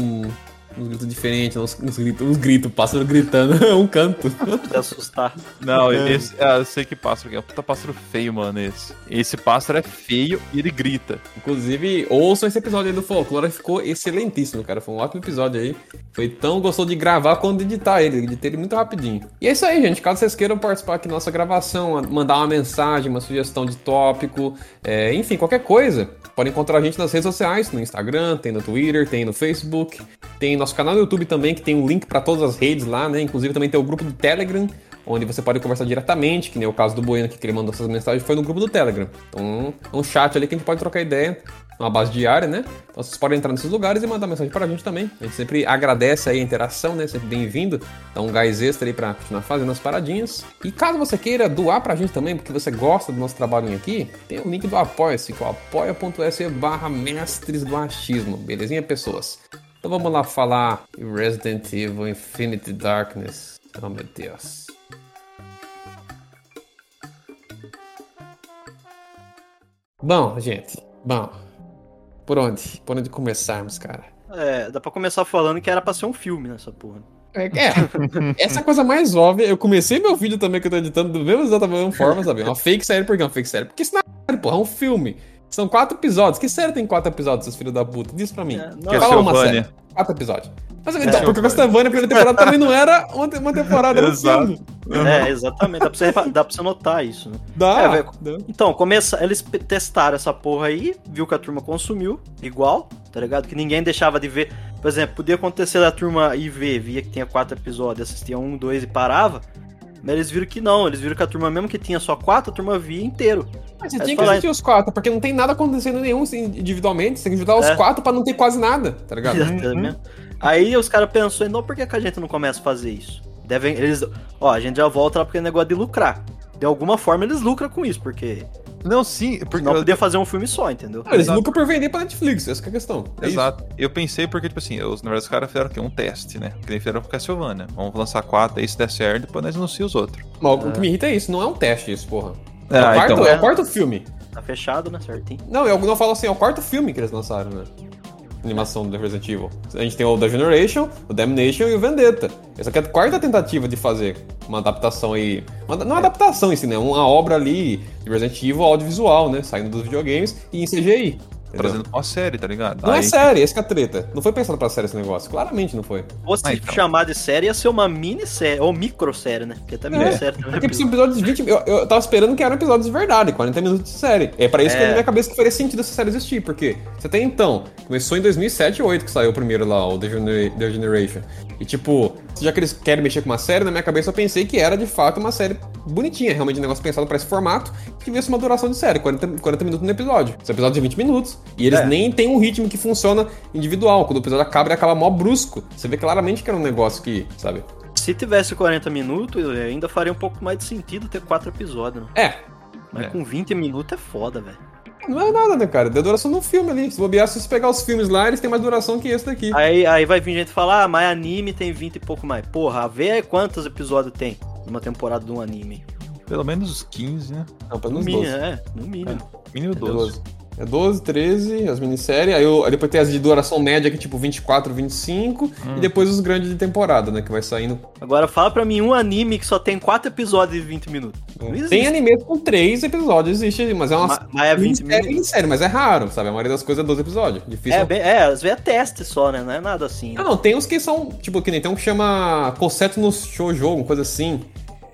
Uns 0.77 0.87
gritos 0.87 1.07
diferentes, 1.07 1.57
uns, 1.57 1.77
uns 1.81 1.97
gritos, 1.97 2.27
uns 2.27 2.37
gritos, 2.37 2.71
pássaro 2.71 3.03
gritando, 3.05 3.65
é 3.65 3.73
um 3.75 3.87
canto. 3.87 4.29
Pra 4.69 4.79
assustar. 4.79 5.35
Não, 5.59 5.91
esse, 5.91 6.35
ah, 6.39 6.57
eu 6.57 6.65
sei 6.65 6.85
que 6.85 6.95
pássaro 6.95 7.29
que 7.29 7.35
é 7.35 7.39
um 7.39 7.43
puta 7.43 7.63
pássaro 7.63 7.93
feio, 7.93 8.33
mano, 8.33 8.59
esse. 8.59 8.93
Esse 9.09 9.37
pássaro 9.37 9.79
é 9.79 9.81
feio 9.81 10.41
e 10.53 10.59
ele 10.59 10.69
grita. 10.69 11.19
Inclusive, 11.35 12.05
ouçam 12.09 12.47
esse 12.47 12.57
episódio 12.57 12.89
aí 12.89 12.95
do 12.95 13.01
Folclore, 13.01 13.49
ficou 13.49 13.81
excelentíssimo, 13.81 14.63
cara. 14.63 14.79
Foi 14.79 14.93
um 14.93 14.97
ótimo 14.97 15.21
episódio 15.21 15.59
aí. 15.59 15.75
Foi 16.13 16.29
tão 16.29 16.59
gostoso 16.61 16.89
de 16.89 16.95
gravar 16.95 17.37
quanto 17.37 17.59
de 17.59 17.73
editar 17.73 18.01
ele. 18.01 18.17
Editei 18.17 18.49
ele 18.49 18.57
muito 18.57 18.75
rapidinho. 18.75 19.21
E 19.41 19.47
é 19.47 19.51
isso 19.51 19.65
aí, 19.65 19.81
gente. 19.81 20.01
Caso 20.01 20.19
vocês 20.19 20.35
queiram 20.35 20.57
participar 20.57 20.95
aqui 20.95 21.07
da 21.07 21.13
nossa 21.13 21.31
gravação, 21.31 22.01
mandar 22.09 22.37
uma 22.37 22.47
mensagem, 22.47 23.09
uma 23.09 23.21
sugestão 23.21 23.65
de 23.65 23.75
tópico, 23.77 24.55
é, 24.83 25.13
enfim, 25.13 25.37
qualquer 25.37 25.63
coisa, 25.63 26.09
pode 26.35 26.49
encontrar 26.49 26.77
a 26.77 26.81
gente 26.81 26.97
nas 26.97 27.11
redes 27.11 27.25
sociais, 27.25 27.71
no 27.71 27.79
Instagram, 27.79 28.37
tem 28.37 28.51
no 28.51 28.61
Twitter, 28.61 29.07
tem 29.07 29.25
no 29.25 29.33
Facebook, 29.33 30.01
tem 30.39 30.55
nosso 30.67 30.75
canal 30.75 30.93
no 30.93 30.99
YouTube 30.99 31.23
também, 31.25 31.55
que 31.55 31.61
tem 31.61 31.75
um 31.75 31.87
link 31.87 32.05
pra 32.05 32.19
todas 32.19 32.43
as 32.43 32.57
redes 32.57 32.85
lá, 32.85 33.07
né? 33.07 33.21
Inclusive 33.21 33.53
também 33.53 33.69
tem 33.69 33.79
o 33.79 33.83
grupo 33.83 34.03
do 34.03 34.11
Telegram, 34.11 34.67
onde 35.05 35.25
você 35.25 35.41
pode 35.41 35.61
conversar 35.61 35.85
diretamente, 35.85 36.51
que 36.51 36.59
nem 36.59 36.67
o 36.67 36.73
caso 36.73 36.93
do 36.93 37.01
Bueno 37.01 37.29
que 37.29 37.37
ele 37.41 37.53
mandou 37.53 37.73
essas 37.73 37.87
mensagens, 37.87 38.21
foi 38.21 38.35
no 38.35 38.41
grupo 38.41 38.59
do 38.59 38.67
Telegram. 38.67 39.07
Então, 39.29 39.73
é 39.93 39.95
um 39.95 40.03
chat 40.03 40.37
ali 40.37 40.45
que 40.45 40.55
a 40.55 40.57
gente 40.57 40.65
pode 40.65 40.77
trocar 40.77 40.99
ideia, 40.99 41.37
uma 41.79 41.89
base 41.89 42.11
diária, 42.11 42.49
né? 42.49 42.65
Então 42.89 43.01
vocês 43.01 43.15
podem 43.17 43.37
entrar 43.37 43.53
nesses 43.53 43.71
lugares 43.71 44.03
e 44.03 44.07
mandar 44.07 44.27
mensagem 44.27 44.51
pra 44.51 44.67
gente 44.67 44.83
também. 44.83 45.09
A 45.21 45.23
gente 45.23 45.35
sempre 45.37 45.65
agradece 45.65 46.29
aí 46.29 46.41
a 46.41 46.43
interação, 46.43 46.93
né? 46.93 47.07
Sempre 47.07 47.29
bem-vindo. 47.29 47.79
Dá 48.13 48.21
um 48.21 48.27
gás 48.27 48.61
extra 48.61 48.89
aí 48.89 48.93
pra 48.93 49.13
continuar 49.13 49.43
fazendo 49.43 49.71
as 49.71 49.79
paradinhas. 49.79 50.43
E 50.65 50.71
caso 50.71 50.99
você 50.99 51.17
queira 51.17 51.47
doar 51.47 51.79
pra 51.79 51.95
gente 51.95 52.11
também, 52.11 52.35
porque 52.35 52.51
você 52.51 52.71
gosta 52.71 53.13
do 53.13 53.19
nosso 53.19 53.37
trabalhinho 53.37 53.77
aqui, 53.77 54.09
tem 54.27 54.39
o 54.39 54.49
link 54.49 54.67
do 54.67 54.75
Apoia-se, 54.75 55.31
que 55.31 55.41
é 55.41 55.45
o 55.45 55.49
apoia.se 55.51 56.49
barra 56.49 56.89
mestres 56.89 57.63
do 57.63 57.77
achismo. 57.77 58.35
Belezinha, 58.35 58.81
pessoas? 58.81 59.39
Então 59.87 59.97
vamos 59.99 60.11
lá 60.11 60.21
falar 60.21 60.83
Resident 60.97 61.71
Evil 61.71 62.09
Infinity 62.09 62.73
Darkness. 62.73 63.57
Oh, 63.81 63.87
meu 63.87 64.03
Deus. 64.03 64.67
Bom, 70.03 70.37
gente. 70.41 70.77
Bom. 71.05 71.31
Por 72.25 72.37
onde? 72.37 72.81
Por 72.85 72.97
onde 72.97 73.09
começarmos, 73.09 73.79
cara? 73.79 74.03
É, 74.29 74.69
dá 74.69 74.81
pra 74.81 74.91
começar 74.91 75.23
falando 75.23 75.61
que 75.61 75.69
era 75.69 75.81
pra 75.81 75.93
ser 75.93 76.05
um 76.05 76.11
filme 76.11 76.49
nessa 76.49 76.69
porra. 76.69 77.01
É, 77.33 77.45
é, 77.45 77.73
essa 78.43 78.59
é 78.59 78.63
coisa 78.63 78.83
mais 78.83 79.15
óbvia. 79.15 79.45
Eu 79.45 79.57
comecei 79.57 79.99
meu 79.99 80.17
vídeo 80.17 80.37
também 80.37 80.59
que 80.59 80.67
eu 80.67 80.71
tô 80.71 80.77
editando 80.77 81.13
do 81.13 81.23
mesmo 81.23 81.43
exatamente 81.43 81.79
da 81.79 81.85
mesma 81.85 81.91
forma, 81.93 82.23
sabe? 82.25 82.43
Uma 82.43 82.55
fake 82.55 82.85
série, 82.85 83.05
por 83.05 83.15
que 83.15 83.23
uma 83.23 83.29
fake 83.29 83.47
série? 83.47 83.63
Porque 83.63 83.83
isso 83.83 83.93
não 83.95 84.01
é 84.27 84.35
porra, 84.35 84.57
é 84.57 84.59
um 84.59 84.65
filme. 84.65 85.15
São 85.49 85.67
quatro 85.67 85.97
episódios. 85.97 86.37
Que 86.39 86.47
série 86.49 86.71
tem 86.73 86.85
quatro 86.85 87.11
episódios, 87.11 87.45
seus 87.45 87.55
filhos 87.55 87.73
da 87.73 87.83
puta? 87.85 88.13
Diz 88.15 88.31
pra 88.31 88.43
mim. 88.45 88.57
É, 88.57 88.71
não, 88.83 88.99
Fala 88.99 89.17
uma 89.17 89.35
série. 89.43 89.65
Quatro 89.93 90.13
episódios. 90.13 90.51
Mas 90.85 90.95
então, 90.95 91.21
porque 91.25 91.39
o 91.41 91.43
Castlevania, 91.43 91.81
a 91.87 91.91
primeira 91.91 92.07
temporada 92.07 92.37
também 92.37 92.57
não 92.57 92.71
era 92.71 93.07
uma, 93.13 93.27
te- 93.27 93.37
uma 93.39 93.51
temporada, 93.51 93.99
era 93.99 94.07
um 94.07 94.11
Exato. 94.11 94.45
filme. 94.47 94.61
É, 95.05 95.27
exatamente. 95.29 95.81
Dá 95.81 95.89
pra, 95.89 95.97
você, 95.99 96.11
dá 96.31 96.43
pra 96.45 96.53
você 96.55 96.61
notar 96.61 97.05
isso, 97.05 97.29
né? 97.29 97.35
Dá. 97.57 97.81
É, 97.81 97.89
velho. 97.89 98.09
dá. 98.21 98.37
Então, 98.47 98.73
começa, 98.73 99.21
eles 99.21 99.41
testaram 99.67 100.15
essa 100.15 100.31
porra 100.33 100.67
aí, 100.67 100.95
viu 101.09 101.27
que 101.27 101.33
a 101.33 101.37
turma 101.37 101.59
consumiu, 101.59 102.21
igual, 102.41 102.87
tá 103.11 103.19
ligado? 103.19 103.49
Que 103.49 103.55
ninguém 103.55 103.83
deixava 103.83 104.17
de 104.17 104.29
ver. 104.29 104.53
Por 104.81 104.87
exemplo, 104.87 105.17
podia 105.17 105.35
acontecer 105.35 105.79
da 105.81 105.91
turma 105.91 106.35
ir 106.37 106.47
ver, 106.49 106.79
via 106.79 107.01
que 107.01 107.09
tinha 107.09 107.25
quatro 107.25 107.57
episódios, 107.57 108.09
assistia 108.09 108.39
um, 108.39 108.55
dois 108.55 108.83
e 108.83 108.87
parava. 108.87 109.41
Mas 110.03 110.13
eles 110.15 110.29
viram 110.31 110.45
que 110.45 110.61
não, 110.61 110.87
eles 110.87 110.99
viram 110.99 111.15
que 111.15 111.23
a 111.23 111.27
turma, 111.27 111.49
mesmo 111.49 111.67
que 111.67 111.77
tinha 111.77 111.99
só 111.99 112.15
quatro, 112.15 112.51
a 112.51 112.53
turma 112.53 112.77
via 112.79 113.03
inteiro. 113.03 113.47
Mas 113.79 113.91
você 113.91 113.99
tinha 113.99 114.15
que 114.15 114.23
assistir 114.23 114.47
os 114.47 114.61
quatro, 114.61 114.91
porque 114.91 115.09
não 115.09 115.19
tem 115.19 115.33
nada 115.33 115.53
acontecendo 115.53 115.99
nenhum 115.99 116.23
assim, 116.23 116.45
individualmente. 116.45 117.19
Você 117.19 117.23
tem 117.25 117.31
que 117.33 117.37
ajudar 117.37 117.57
os 117.57 117.65
É. 117.65 117.75
quatro 117.75 118.01
pra 118.03 118.11
não 118.13 118.23
ter 118.23 118.33
quase 118.33 118.57
nada, 118.59 118.91
tá 118.91 119.15
ligado? 119.15 119.37
Exatamente. 119.41 119.97
Aí 120.39 120.77
os 120.77 120.87
caras 120.87 121.09
pensou, 121.11 121.49
não, 121.49 121.63
por 121.63 121.75
que, 121.75 121.85
que 121.85 121.95
a 121.95 121.99
gente 121.99 122.19
não 122.19 122.27
começa 122.27 122.59
a 122.59 122.63
fazer 122.63 122.91
isso? 122.91 123.21
Devem, 123.45 123.73
eles, 123.75 124.03
ó, 124.39 124.51
a 124.51 124.59
gente 124.59 124.77
já 124.77 124.87
volta 124.87 125.19
lá 125.19 125.25
porque 125.25 125.37
é 125.37 125.41
negócio 125.41 125.69
de 125.69 125.75
lucrar. 125.75 126.23
De 126.59 126.65
alguma 126.65 126.97
forma 126.97 127.23
eles 127.23 127.41
lucram 127.41 127.69
com 127.69 127.85
isso, 127.85 128.01
porque 128.01 128.45
Não, 128.87 129.03
sim, 129.03 129.39
porque. 129.49 129.65
não 129.65 129.73
podia 129.73 129.95
fazer 129.95 130.17
um 130.17 130.25
filme 130.25 130.47
só, 130.47 130.71
entendeu? 130.71 131.03
Não, 131.05 131.13
eles 131.13 131.27
nunca 131.27 131.51
por 131.51 131.65
vender 131.65 131.89
pra 131.89 131.99
Netflix, 132.01 132.47
essa 132.47 132.61
que 132.61 132.67
é 132.67 132.71
a 132.71 132.73
questão. 132.73 133.03
É 133.21 133.25
isso. 133.27 133.35
Exato. 133.35 133.63
Eu 133.77 133.89
pensei 133.89 134.27
porque, 134.27 134.47
tipo 134.47 134.59
assim, 134.59 134.81
os, 134.81 135.01
na 135.01 135.09
verdade 135.11 135.23
os 135.25 135.29
caras 135.29 135.49
fizeram 135.49 135.67
o 135.67 135.69
quê? 135.69 135.79
Um 135.79 135.89
teste, 135.89 136.39
né? 136.39 136.53
Que 136.63 136.69
nem 136.69 136.79
fizeram 136.79 137.01
com 137.01 137.07
Castlevania. 137.09 137.67
Vamos 137.75 137.93
lançar 137.95 138.21
quatro, 138.23 138.59
aí 138.59 138.67
se 138.67 138.77
der 138.77 138.89
certo, 138.89 139.27
depois 139.27 139.43
nós 139.45 139.55
anunciamos 139.55 139.93
os 139.95 140.01
outros. 140.01 140.25
Mas 140.39 140.53
o 140.65 140.71
que 140.71 140.79
me 140.79 140.87
irrita 140.87 141.05
é 141.07 141.15
isso, 141.15 141.31
não 141.31 141.41
é 141.41 141.45
um 141.45 141.53
teste 141.53 141.91
isso, 141.91 142.07
porra. 142.07 142.33
É, 142.69 142.79
Ah, 142.79 142.91
o, 142.91 142.93
quarto, 142.95 143.11
então. 143.13 143.25
é 143.25 143.35
o 143.35 143.39
quarto 143.39 143.65
filme. 143.65 144.05
Tá 144.31 144.41
fechado, 144.41 144.91
né, 144.91 144.99
certinho. 144.99 145.39
Não, 145.49 145.65
eu 145.67 145.79
não 145.79 145.95
falo 145.95 146.11
assim, 146.11 146.27
é 146.27 146.31
o 146.31 146.35
quarto 146.35 146.61
filme 146.61 146.93
que 146.93 146.99
eles 146.99 147.11
lançaram, 147.11 147.49
né? 147.49 147.63
Animação 148.43 148.87
do 148.87 148.97
Resident 148.97 149.27
Evil. 149.27 149.49
A 149.73 149.81
gente 149.81 149.97
tem 149.97 150.05
o 150.05 150.17
The 150.17 150.29
Generation, 150.29 150.89
o 151.09 151.13
Damnation 151.13 151.65
e 151.65 151.75
o 151.75 151.79
Vendetta. 151.79 152.29
Essa 152.57 152.69
aqui 152.69 152.79
é 152.79 152.81
a 152.81 152.85
quarta 152.85 153.19
tentativa 153.19 153.67
de 153.67 153.75
fazer 153.75 154.17
uma 154.47 154.59
adaptação 154.59 155.13
aí. 155.13 155.43
Uma, 155.67 155.75
não 155.77 155.87
uma 155.87 155.97
adaptação 155.97 156.51
em 156.53 156.55
si, 156.55 156.67
né? 156.67 156.77
Uma 156.77 157.07
obra 157.07 157.35
ali 157.35 157.77
de 158.03 158.09
Resident 158.09 158.41
Evil 158.41 158.63
audiovisual, 158.63 159.29
né? 159.29 159.43
Saindo 159.43 159.69
dos 159.69 159.83
videogames 159.83 160.35
e 160.51 160.63
em 160.63 160.65
CGI. 160.65 161.19
Trazendo 161.55 161.83
pra 161.83 161.97
uma 161.97 162.03
série, 162.03 162.37
tá 162.37 162.47
ligado? 162.47 162.81
Não 162.85 162.93
é 162.93 162.97
Aí- 162.97 163.03
série, 163.03 163.41
esse 163.41 163.53
que 163.53 163.59
é 163.59 163.61
a 163.61 163.65
treta. 163.65 164.09
Não 164.13 164.21
foi 164.21 164.31
pensado 164.33 164.57
pra 164.57 164.69
série 164.69 164.85
esse 164.85 164.95
negócio. 164.95 165.29
Claramente 165.29 165.75
não 165.75 165.83
foi. 165.83 166.03
Ou 166.25 166.35
se 166.35 166.43
Ah, 166.45 166.53
então. 166.53 166.73
chamar 166.73 167.05
de 167.05 167.13
série, 167.15 167.45
ia 167.47 167.53
ser 167.53 167.67
uma 167.67 167.87
minissérie, 167.87 168.59
ou 168.59 168.73
microsérie, 168.73 169.45
né? 169.45 169.55
Porque 169.59 169.75
até 169.75 169.89
minissérie 169.89 170.37
também 170.41 170.57
É 170.57 170.59
tipo, 170.59 170.73
são 170.73 170.87
episódios 170.87 171.17
de 171.17 171.23
20 171.23 171.47
eu, 171.47 171.59
eu 171.65 171.87
tava 171.87 171.99
esperando 171.99 172.35
que 172.35 172.43
eram 172.43 172.55
episódios 172.55 172.85
de 172.85 172.91
verdade, 172.91 173.31
40 173.31 173.61
minutos 173.61 173.83
de 173.93 173.97
série. 173.97 174.31
É 174.37 174.47
pra 174.47 174.63
isso 174.63 174.75
que 174.75 174.81
É. 174.83 174.87
na 174.87 174.91
minha 174.93 175.03
cabeça 175.03 175.29
que 175.29 175.35
faria 175.35 175.51
sentido 175.51 175.79
essa 175.79 175.93
série 175.93 176.09
existir, 176.09 176.41
porque 176.41 176.75
você 176.99 177.07
tem 177.07 177.23
então, 177.23 177.63
começou 177.85 178.17
em 178.17 178.21
2007 178.21 178.81
ou 178.81 178.87
2008 178.87 179.05
que 179.05 179.11
saiu 179.11 179.29
o 179.29 179.33
primeiro 179.33 179.65
lá, 179.65 179.87
o 179.87 179.97
The, 179.97 180.09
Genera- 180.09 180.49
The 180.57 180.71
Generation. 180.71 181.21
E 181.59 181.65
tipo, 181.65 182.13
já 182.39 182.51
que 182.51 182.59
eles 182.59 182.71
querem 182.73 183.03
mexer 183.03 183.21
com 183.21 183.29
uma 183.29 183.37
série, 183.37 183.63
na 183.63 183.71
minha 183.71 183.81
cabeça 183.83 184.09
eu 184.09 184.13
pensei 184.13 184.45
que 184.45 184.57
era 184.59 184.77
de 184.77 184.85
fato 184.85 185.19
uma 185.19 185.31
série 185.31 185.57
bonitinha, 185.87 186.33
realmente 186.33 186.57
um 186.59 186.61
negócio 186.61 186.83
pensado 186.83 187.07
pra 187.07 187.17
esse 187.17 187.25
formato, 187.25 187.71
que 187.99 188.05
tivesse 188.05 188.29
uma 188.29 188.37
duração 188.37 188.69
de 188.69 188.77
série, 188.77 188.99
40, 188.99 189.27
40 189.41 189.63
minutos 189.65 189.85
no 189.85 189.91
episódio. 189.91 190.35
São 190.43 190.53
episódios 190.53 190.75
de 190.75 190.81
20 190.81 190.97
minutos. 190.97 191.36
E 191.57 191.65
eles 191.65 191.79
É. 191.79 191.85
nem 191.85 192.11
têm 192.11 192.27
um 192.27 192.37
ritmo 192.39 192.69
que 192.69 192.77
funciona 192.77 193.27
individual. 193.53 194.05
Quando 194.05 194.17
o 194.17 194.21
episódio 194.21 194.43
acaba, 194.43 194.67
ele 194.67 194.73
acaba 194.75 194.93
mó 194.93 195.09
brusco. 195.09 195.63
Você 195.75 195.87
vê 195.87 195.97
claramente 195.97 196.43
que 196.43 196.49
era 196.49 196.57
um 196.57 196.61
negócio 196.61 197.01
que, 197.01 197.25
sabe? 197.37 197.63
Se 197.95 198.13
tivesse 198.13 198.55
40 198.55 198.89
minutos, 198.89 199.43
ainda 199.49 199.89
faria 199.89 200.11
um 200.11 200.15
pouco 200.15 200.43
mais 200.43 200.57
de 200.59 200.65
sentido 200.65 201.07
ter 201.07 201.21
quatro 201.21 201.49
episódios, 201.49 202.03
né? 202.05 202.09
É, 202.15 202.33
Mas 202.93 203.07
É. 203.07 203.09
com 203.09 203.21
20 203.23 203.53
minutos 203.53 203.91
é 203.93 203.97
foda, 203.97 204.39
velho. 204.39 204.57
Não 205.09 205.19
é 205.21 205.31
nada, 205.31 205.57
né, 205.57 205.67
cara? 205.67 205.89
Deu 205.89 206.01
duração 206.01 206.31
no 206.31 206.41
filme 206.41 206.69
ali. 206.71 206.89
Se 206.91 206.97
bobear, 206.99 207.27
se 207.27 207.39
você 207.39 207.47
pegar 207.47 207.69
os 207.69 207.81
filmes 207.81 208.07
lá, 208.07 208.27
eles 208.29 208.39
têm 208.39 208.49
mais 208.49 208.61
duração 208.61 208.97
que 208.99 209.07
esse 209.09 209.25
daqui. 209.25 209.51
Aí, 209.53 209.85
aí 209.85 210.05
vai 210.05 210.19
vir 210.21 210.33
gente 210.35 210.51
falar, 210.51 210.83
ah, 210.83 210.87
mas 210.87 211.09
anime 211.11 211.51
tem 211.53 211.71
20 211.73 211.97
e 211.97 211.99
pouco 211.99 212.25
mais. 212.25 212.45
Porra, 212.47 212.87
vê 212.87 213.21
quantos 213.21 213.65
episódios 213.65 214.13
tem 214.17 214.37
numa 214.65 214.79
temporada 214.79 215.25
de 215.25 215.31
um 215.31 215.41
anime. 215.41 215.83
Pelo 216.27 216.43
menos 216.45 216.83
15, 216.83 217.33
né? 217.33 217.45
Não, 217.69 217.79
pelo 217.79 217.93
No 217.95 217.99
menos 217.99 218.21
mínimo, 218.25 218.37
12. 218.39 218.45
é, 218.53 218.63
no 218.75 218.87
mínimo. 218.87 219.29
Mínimo 219.53 219.75
12. 219.75 219.93
12. 219.93 220.21
É 220.57 220.65
12, 220.65 221.01
13, 221.03 221.69
as 221.69 221.79
minisséries. 221.79 222.33
Aí, 222.33 222.43
eu- 222.43 222.65
aí 222.65 222.71
depois 222.71 222.91
tem 222.91 222.99
as 222.99 223.11
de 223.11 223.19
duração 223.19 223.59
média, 223.59 223.91
que 223.91 223.97
é 223.97 223.99
tipo 223.99 224.17
24, 224.17 224.73
25. 224.73 225.51
E 225.77 225.79
depois 225.79 226.09
os 226.09 226.19
grandes 226.19 226.49
de 226.49 226.55
temporada, 226.55 227.11
né? 227.11 227.21
Que 227.21 227.31
vai 227.31 227.41
saindo. 227.43 227.79
Agora 228.01 228.27
fala 228.27 228.49
pra 228.49 228.65
mim 228.65 228.81
um 228.81 228.93
anime 228.93 229.37
que 229.37 229.45
só 229.45 229.59
tem 229.59 229.77
quatro 229.77 230.09
episódios 230.09 230.59
de 230.61 230.67
20 230.67 230.89
minutos. 230.89 231.21
Existe. 231.51 231.69
Tem 231.69 231.85
anime 231.85 232.17
com 232.23 232.37
3 232.39 232.83
episódios, 232.83 233.37
existe, 233.41 233.71
mas 233.75 233.91
é 233.91 233.95
uma. 233.95 234.07
Ma- 234.07 234.27
mas 234.33 234.45
é 234.49 234.55
20 234.55 234.81
minissérie, 234.83 235.09
minissérie, 235.13 235.47
mas 235.47 235.61
é 235.61 235.67
raro, 235.67 236.09
sabe? 236.11 236.29
A 236.29 236.31
maioria 236.31 236.51
das 236.51 236.63
coisas 236.63 236.83
é 236.83 236.87
12 236.87 237.01
episódios. 237.01 237.43
Difícil. 237.47 237.79
É, 237.79 237.85
bem, 237.85 237.99
é, 237.99 238.23
às 238.23 238.41
vezes 238.41 238.57
é 238.57 238.61
teste 238.61 239.05
só, 239.05 239.31
né? 239.31 239.43
Não 239.43 239.51
é 239.53 239.61
nada 239.61 239.85
assim. 239.85 240.15
Ah, 240.17 240.23
não, 240.23 240.35
tem 240.35 240.55
uns 240.55 240.65
que 240.65 240.79
são, 240.79 241.11
tipo, 241.21 241.39
que 241.41 241.51
nem 241.51 241.61
tem 241.61 241.69
um 241.69 241.75
que 241.75 241.81
chama 241.81 242.53
Conceito 242.57 242.99
no 242.99 243.11
Shoujo, 243.11 243.75
uma 243.75 243.83
coisa 243.83 244.01
assim. 244.01 244.41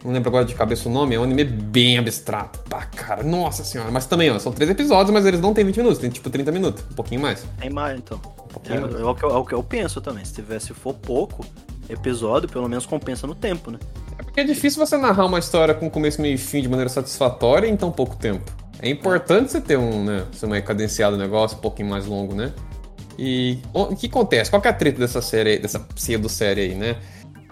Não 0.04 0.12
lembro 0.12 0.30
agora 0.30 0.44
de 0.44 0.54
cabeça 0.54 0.90
o 0.90 0.92
nome, 0.92 1.16
é 1.16 1.20
um 1.20 1.24
anime 1.24 1.46
bem 1.46 1.98
abstrato. 1.98 2.60
Pá, 2.70 2.86
cara, 2.86 3.24
nossa 3.24 3.64
senhora. 3.64 3.90
Mas 3.90 4.06
também, 4.06 4.30
ó, 4.30 4.38
são 4.38 4.52
três 4.52 4.70
episódios, 4.70 5.12
mas 5.12 5.26
eles 5.26 5.40
não 5.40 5.54
têm 5.54 5.64
20 5.64 5.78
minutos, 5.78 6.00
tem 6.00 6.10
tipo 6.10 6.30
30 6.30 6.52
minutos, 6.52 6.84
um 6.92 6.96
pouquinho 6.96 7.22
mais. 7.22 7.46
Tem 7.60 7.70
mais, 7.70 7.98
então. 7.98 8.20
Um 8.26 8.74
É, 8.74 8.80
mais. 8.80 8.96
é 8.96 9.04
o 9.04 9.16
que 9.16 9.24
eu, 9.24 9.30
é 9.30 9.38
o 9.38 9.46
que 9.46 9.54
eu 9.54 9.64
penso 9.64 10.02
também. 10.02 10.26
Se 10.26 10.34
tivesse 10.34 10.68
se 10.68 10.74
for 10.74 10.94
pouco 10.94 11.46
episódio, 11.90 12.50
pelo 12.50 12.68
menos 12.68 12.86
compensa 12.86 13.26
no 13.26 13.36
tempo, 13.36 13.72
né? 13.72 13.80
É 14.18 14.24
porque 14.24 14.42
é 14.42 14.44
difícil 14.44 14.86
você 14.86 14.98
narrar 14.98 15.26
uma 15.26 15.40
história 15.40 15.74
com 15.74 15.90
começo, 15.90 16.22
meio 16.22 16.36
e 16.36 16.38
fim 16.38 16.62
de 16.62 16.68
maneira 16.68 16.90
satisfatória 16.90 17.68
em 17.68 17.78
tão 17.78 17.92
pouco 17.92 18.16
tempo. 18.16 18.52
É 18.82 18.90
importante 18.90 19.52
você 19.52 19.62
ter 19.62 19.78
um, 19.78 20.04
né, 20.04 20.26
ser 20.34 20.48
mais 20.48 20.64
cadenciado 20.66 21.16
o 21.16 21.20
negócio, 21.20 21.58
um 21.58 21.62
pouquinho 21.62 21.90
mais 21.90 22.06
longo, 22.06 22.36
né? 22.36 22.52
E 23.18 23.60
o 23.74 23.96
que 23.96 24.08
acontece? 24.08 24.50
Qual 24.50 24.62
que 24.62 24.68
é 24.68 24.72
a 24.72 24.74
treta 24.74 25.00
dessa 25.00 25.22
série, 25.22 25.52
aí, 25.52 25.60
dessa 25.60 25.80
pseudo-série 25.80 26.62
aí, 26.62 26.76
né? 26.76 26.98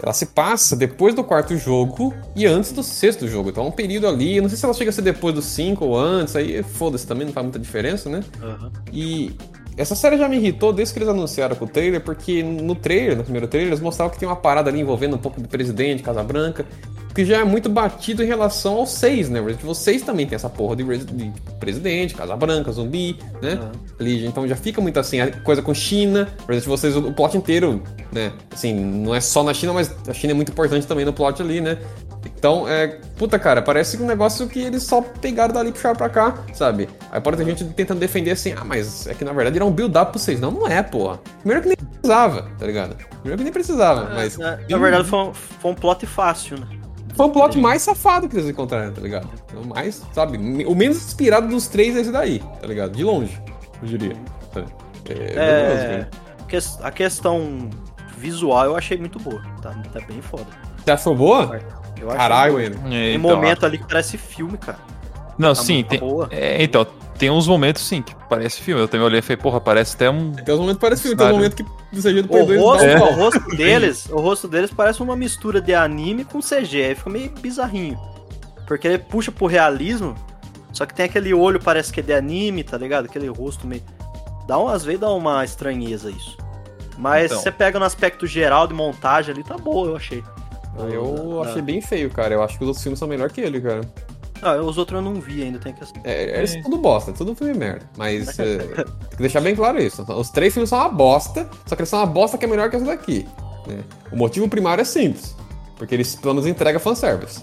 Ela 0.02 0.12
se 0.12 0.26
passa 0.26 0.74
depois 0.74 1.14
do 1.14 1.22
quarto 1.22 1.56
jogo 1.56 2.12
e 2.34 2.44
antes 2.44 2.72
do 2.72 2.82
sexto 2.82 3.28
jogo. 3.28 3.50
Então 3.50 3.64
é 3.64 3.68
um 3.68 3.72
período 3.72 4.08
ali. 4.08 4.36
Eu 4.36 4.42
não 4.42 4.48
sei 4.48 4.58
se 4.58 4.64
ela 4.64 4.74
chega 4.74 4.90
a 4.90 4.92
ser 4.92 5.02
depois 5.02 5.34
do 5.34 5.40
cinco 5.40 5.84
ou 5.84 5.96
antes. 5.98 6.34
Aí 6.34 6.62
foda-se 6.62 7.06
também, 7.06 7.26
não 7.26 7.32
faz 7.32 7.44
muita 7.44 7.58
diferença, 7.58 8.10
né? 8.10 8.24
E 8.92 9.36
essa 9.76 9.94
série 9.94 10.18
já 10.18 10.28
me 10.28 10.36
irritou 10.36 10.72
desde 10.72 10.92
que 10.92 10.98
eles 10.98 11.08
anunciaram 11.08 11.56
com 11.56 11.64
o 11.64 11.68
trailer, 11.68 12.00
porque 12.00 12.42
no 12.42 12.74
trailer, 12.74 13.16
no 13.16 13.22
primeiro 13.22 13.46
trailer, 13.46 13.70
eles 13.70 13.80
mostravam 13.80 14.12
que 14.12 14.18
tem 14.18 14.28
uma 14.28 14.36
parada 14.36 14.68
ali 14.68 14.80
envolvendo 14.80 15.16
um 15.16 15.18
pouco 15.18 15.40
do 15.40 15.48
presidente, 15.48 16.02
Casa 16.02 16.22
Branca, 16.22 16.66
que 17.14 17.24
já 17.24 17.40
é 17.40 17.44
muito 17.44 17.68
batido 17.68 18.22
em 18.22 18.26
relação 18.26 18.74
ao 18.74 18.86
6, 18.86 19.28
né? 19.28 19.40
Resident 19.40 19.60
Evil 19.60 19.74
6 19.74 20.02
também 20.02 20.26
tem 20.26 20.36
essa 20.36 20.48
porra 20.48 20.76
de, 20.76 20.84
de 20.98 21.32
presidente, 21.60 22.14
Casa 22.14 22.36
Branca, 22.36 22.72
zumbi, 22.72 23.18
né? 23.40 23.58
Ali, 24.00 24.26
então 24.26 24.46
já 24.48 24.56
fica 24.56 24.80
muito 24.80 24.98
assim, 24.98 25.20
a 25.20 25.30
coisa 25.30 25.62
com 25.62 25.74
China, 25.74 26.28
Resident 26.48 26.64
Evil 26.64 26.76
6, 26.76 26.96
o 26.96 27.12
o 27.12 27.14
plot 27.14 27.36
inteiro, 27.36 27.82
né? 28.10 28.32
Assim, 28.50 28.74
não 28.74 29.14
é 29.14 29.20
só 29.20 29.42
na 29.42 29.52
China, 29.52 29.72
mas 29.72 29.94
a 30.08 30.12
China 30.12 30.32
é 30.32 30.34
muito 30.34 30.50
importante 30.50 30.86
também 30.86 31.04
no 31.04 31.12
plot 31.12 31.42
ali, 31.42 31.60
né? 31.60 31.78
Então, 32.24 32.68
é. 32.68 32.98
Puta, 33.16 33.38
cara, 33.38 33.62
parece 33.62 33.96
um 34.02 34.06
negócio 34.06 34.48
que 34.48 34.60
eles 34.60 34.82
só 34.82 35.00
pegaram 35.00 35.54
dali 35.54 35.68
e 35.68 35.72
puxaram 35.72 35.96
pra 35.96 36.08
cá, 36.08 36.38
sabe? 36.52 36.88
Aí 37.10 37.20
pode 37.20 37.36
ter 37.36 37.44
gente 37.44 37.64
tentando 37.64 38.00
defender 38.00 38.32
assim, 38.32 38.52
ah, 38.56 38.64
mas 38.64 39.06
é 39.06 39.14
que 39.14 39.24
na 39.24 39.32
verdade 39.32 39.56
era 39.56 39.64
um 39.64 39.70
build-up 39.70 40.10
pra 40.12 40.20
vocês. 40.20 40.40
Não, 40.40 40.50
não 40.50 40.66
é, 40.66 40.82
porra. 40.82 41.20
Primeiro 41.40 41.62
que 41.62 41.68
nem 41.68 41.76
precisava, 41.76 42.48
tá 42.58 42.66
ligado? 42.66 42.96
Primeiro 42.96 43.38
que 43.38 43.44
nem 43.44 43.52
precisava, 43.52 44.10
mas. 44.14 44.38
Na, 44.38 44.58
na 44.68 44.78
verdade, 44.78 45.08
foi 45.08 45.18
um, 45.18 45.34
foi 45.34 45.70
um 45.70 45.74
plot 45.74 46.06
fácil, 46.06 46.58
né? 46.58 46.81
Foi 47.14 47.26
o 47.26 47.30
plot 47.30 47.58
mais 47.58 47.82
safado 47.82 48.28
que 48.28 48.36
eles 48.36 48.48
encontraram, 48.48 48.92
tá 48.92 49.00
ligado? 49.00 49.28
O 49.54 49.66
mais, 49.66 50.02
sabe? 50.12 50.38
O 50.64 50.74
menos 50.74 50.96
inspirado 50.98 51.46
dos 51.48 51.68
três 51.68 51.96
é 51.96 52.00
esse 52.00 52.10
daí, 52.12 52.38
tá 52.60 52.66
ligado? 52.66 52.92
De 52.96 53.04
longe, 53.04 53.38
eu 53.82 53.88
diria. 53.88 54.16
É, 55.08 55.12
É, 55.14 56.06
ques- 56.48 56.78
a 56.82 56.90
questão 56.90 57.68
visual 58.16 58.64
eu 58.66 58.76
achei 58.76 58.96
muito 58.96 59.18
boa. 59.18 59.42
Tá, 59.60 59.70
tá 59.92 60.00
bem 60.06 60.20
foda. 60.22 60.46
Você 60.84 60.90
achou 60.90 61.14
boa? 61.14 61.60
Eu 62.00 62.08
Caralho, 62.08 62.58
ele. 62.60 62.74
É, 62.76 62.78
Tem 62.90 63.14
então, 63.16 63.36
momento 63.36 63.64
ali 63.66 63.78
que 63.78 63.86
parece 63.86 64.16
filme, 64.18 64.56
cara. 64.58 64.78
Não, 65.38 65.54
Tá 65.54 65.62
sim, 65.62 65.84
tem. 65.84 65.98
boa. 65.98 66.28
É, 66.30 66.62
então, 66.62 66.86
tem 67.22 67.30
uns 67.30 67.46
momentos 67.46 67.80
sim 67.86 68.02
que 68.02 68.12
parece 68.28 68.60
filme. 68.60 68.82
Eu 68.82 68.88
também 68.88 69.06
olhei 69.06 69.20
e 69.20 69.22
falei, 69.22 69.36
porra, 69.36 69.60
parece 69.60 69.94
até 69.94 70.10
um. 70.10 70.32
Tem 70.32 70.52
uns 70.52 70.58
momentos 70.58 70.78
que 70.78 70.80
parece 70.80 71.02
filme, 71.02 71.16
tem 71.16 71.26
um 71.26 71.30
Cenário. 71.30 71.36
momento 71.36 71.54
que 71.54 71.96
do 71.96 72.02
CG 72.02 72.22
do 72.22 72.26
O 72.26 72.28
Play 72.28 72.46
2 72.46 72.60
rosto, 72.60 72.84
um 72.84 73.00
o 73.00 73.14
rosto 73.14 73.56
deles, 73.56 74.06
o 74.10 74.16
rosto 74.20 74.48
deles 74.48 74.70
parece 74.76 75.00
uma 75.04 75.14
mistura 75.14 75.60
de 75.60 75.72
anime 75.72 76.24
com 76.24 76.40
CG, 76.40 76.82
aí 76.82 76.94
fica 76.96 77.08
meio 77.10 77.30
bizarrinho. 77.40 77.96
Porque 78.66 78.88
ele 78.88 78.98
puxa 78.98 79.30
pro 79.30 79.46
realismo, 79.46 80.16
só 80.72 80.84
que 80.84 80.92
tem 80.94 81.06
aquele 81.06 81.32
olho 81.32 81.60
parece 81.60 81.92
que 81.92 82.00
é 82.00 82.02
de 82.02 82.12
anime, 82.12 82.64
tá 82.64 82.76
ligado? 82.76 83.04
Aquele 83.04 83.28
rosto 83.28 83.68
meio 83.68 83.82
dá 84.48 84.58
um, 84.58 84.66
às 84.66 84.84
vezes 84.84 85.00
dá 85.00 85.10
uma 85.12 85.44
estranheza 85.44 86.10
isso. 86.10 86.36
Mas 86.98 87.30
Então. 87.30 87.40
você 87.40 87.52
pega 87.52 87.78
no 87.78 87.84
aspecto 87.84 88.26
geral 88.26 88.66
de 88.66 88.74
montagem 88.74 89.32
ali, 89.32 89.44
tá 89.44 89.56
boa, 89.56 89.90
eu 89.90 89.96
achei. 89.96 90.24
Eu 90.92 91.40
Da- 91.44 91.50
achei 91.50 91.62
bem 91.62 91.80
feio, 91.80 92.10
cara. 92.10 92.34
Eu 92.34 92.42
acho 92.42 92.56
que 92.58 92.64
os 92.64 92.68
outros 92.68 92.82
filmes 92.82 92.98
são 92.98 93.06
melhor 93.06 93.30
que 93.30 93.40
ele, 93.40 93.60
cara. 93.60 93.82
Ah, 94.42 94.56
os 94.56 94.76
outros 94.76 94.96
eu 94.96 95.02
não 95.02 95.20
vi 95.20 95.42
ainda, 95.42 95.58
tem 95.60 95.72
que 95.72 95.80
É, 96.04 96.42
é 96.42 96.62
tudo 96.62 96.76
bosta, 96.76 97.12
tudo 97.12 97.34
filme 97.34 97.54
merda. 97.54 97.88
Mas 97.96 98.38
é, 98.40 98.58
tem 98.58 98.84
que 99.10 99.16
deixar 99.18 99.40
bem 99.40 99.54
claro 99.54 99.80
isso. 99.80 100.04
Os 100.12 100.30
três 100.30 100.52
filmes 100.52 100.68
são 100.68 100.78
uma 100.80 100.88
bosta, 100.88 101.48
só 101.64 101.76
que 101.76 101.82
eles 101.82 101.88
são 101.88 102.00
uma 102.00 102.06
bosta 102.06 102.36
que 102.36 102.44
é 102.44 102.48
melhor 102.48 102.68
que 102.68 102.76
essa 102.76 102.84
daqui. 102.84 103.26
né? 103.66 103.78
O 104.10 104.16
motivo 104.16 104.48
primário 104.48 104.82
é 104.82 104.84
simples. 104.84 105.36
Porque 105.78 105.94
eles 105.94 106.14
pelo 106.16 106.34
menos 106.34 106.48
entregam 106.48 106.80
fanservice. 106.80 107.42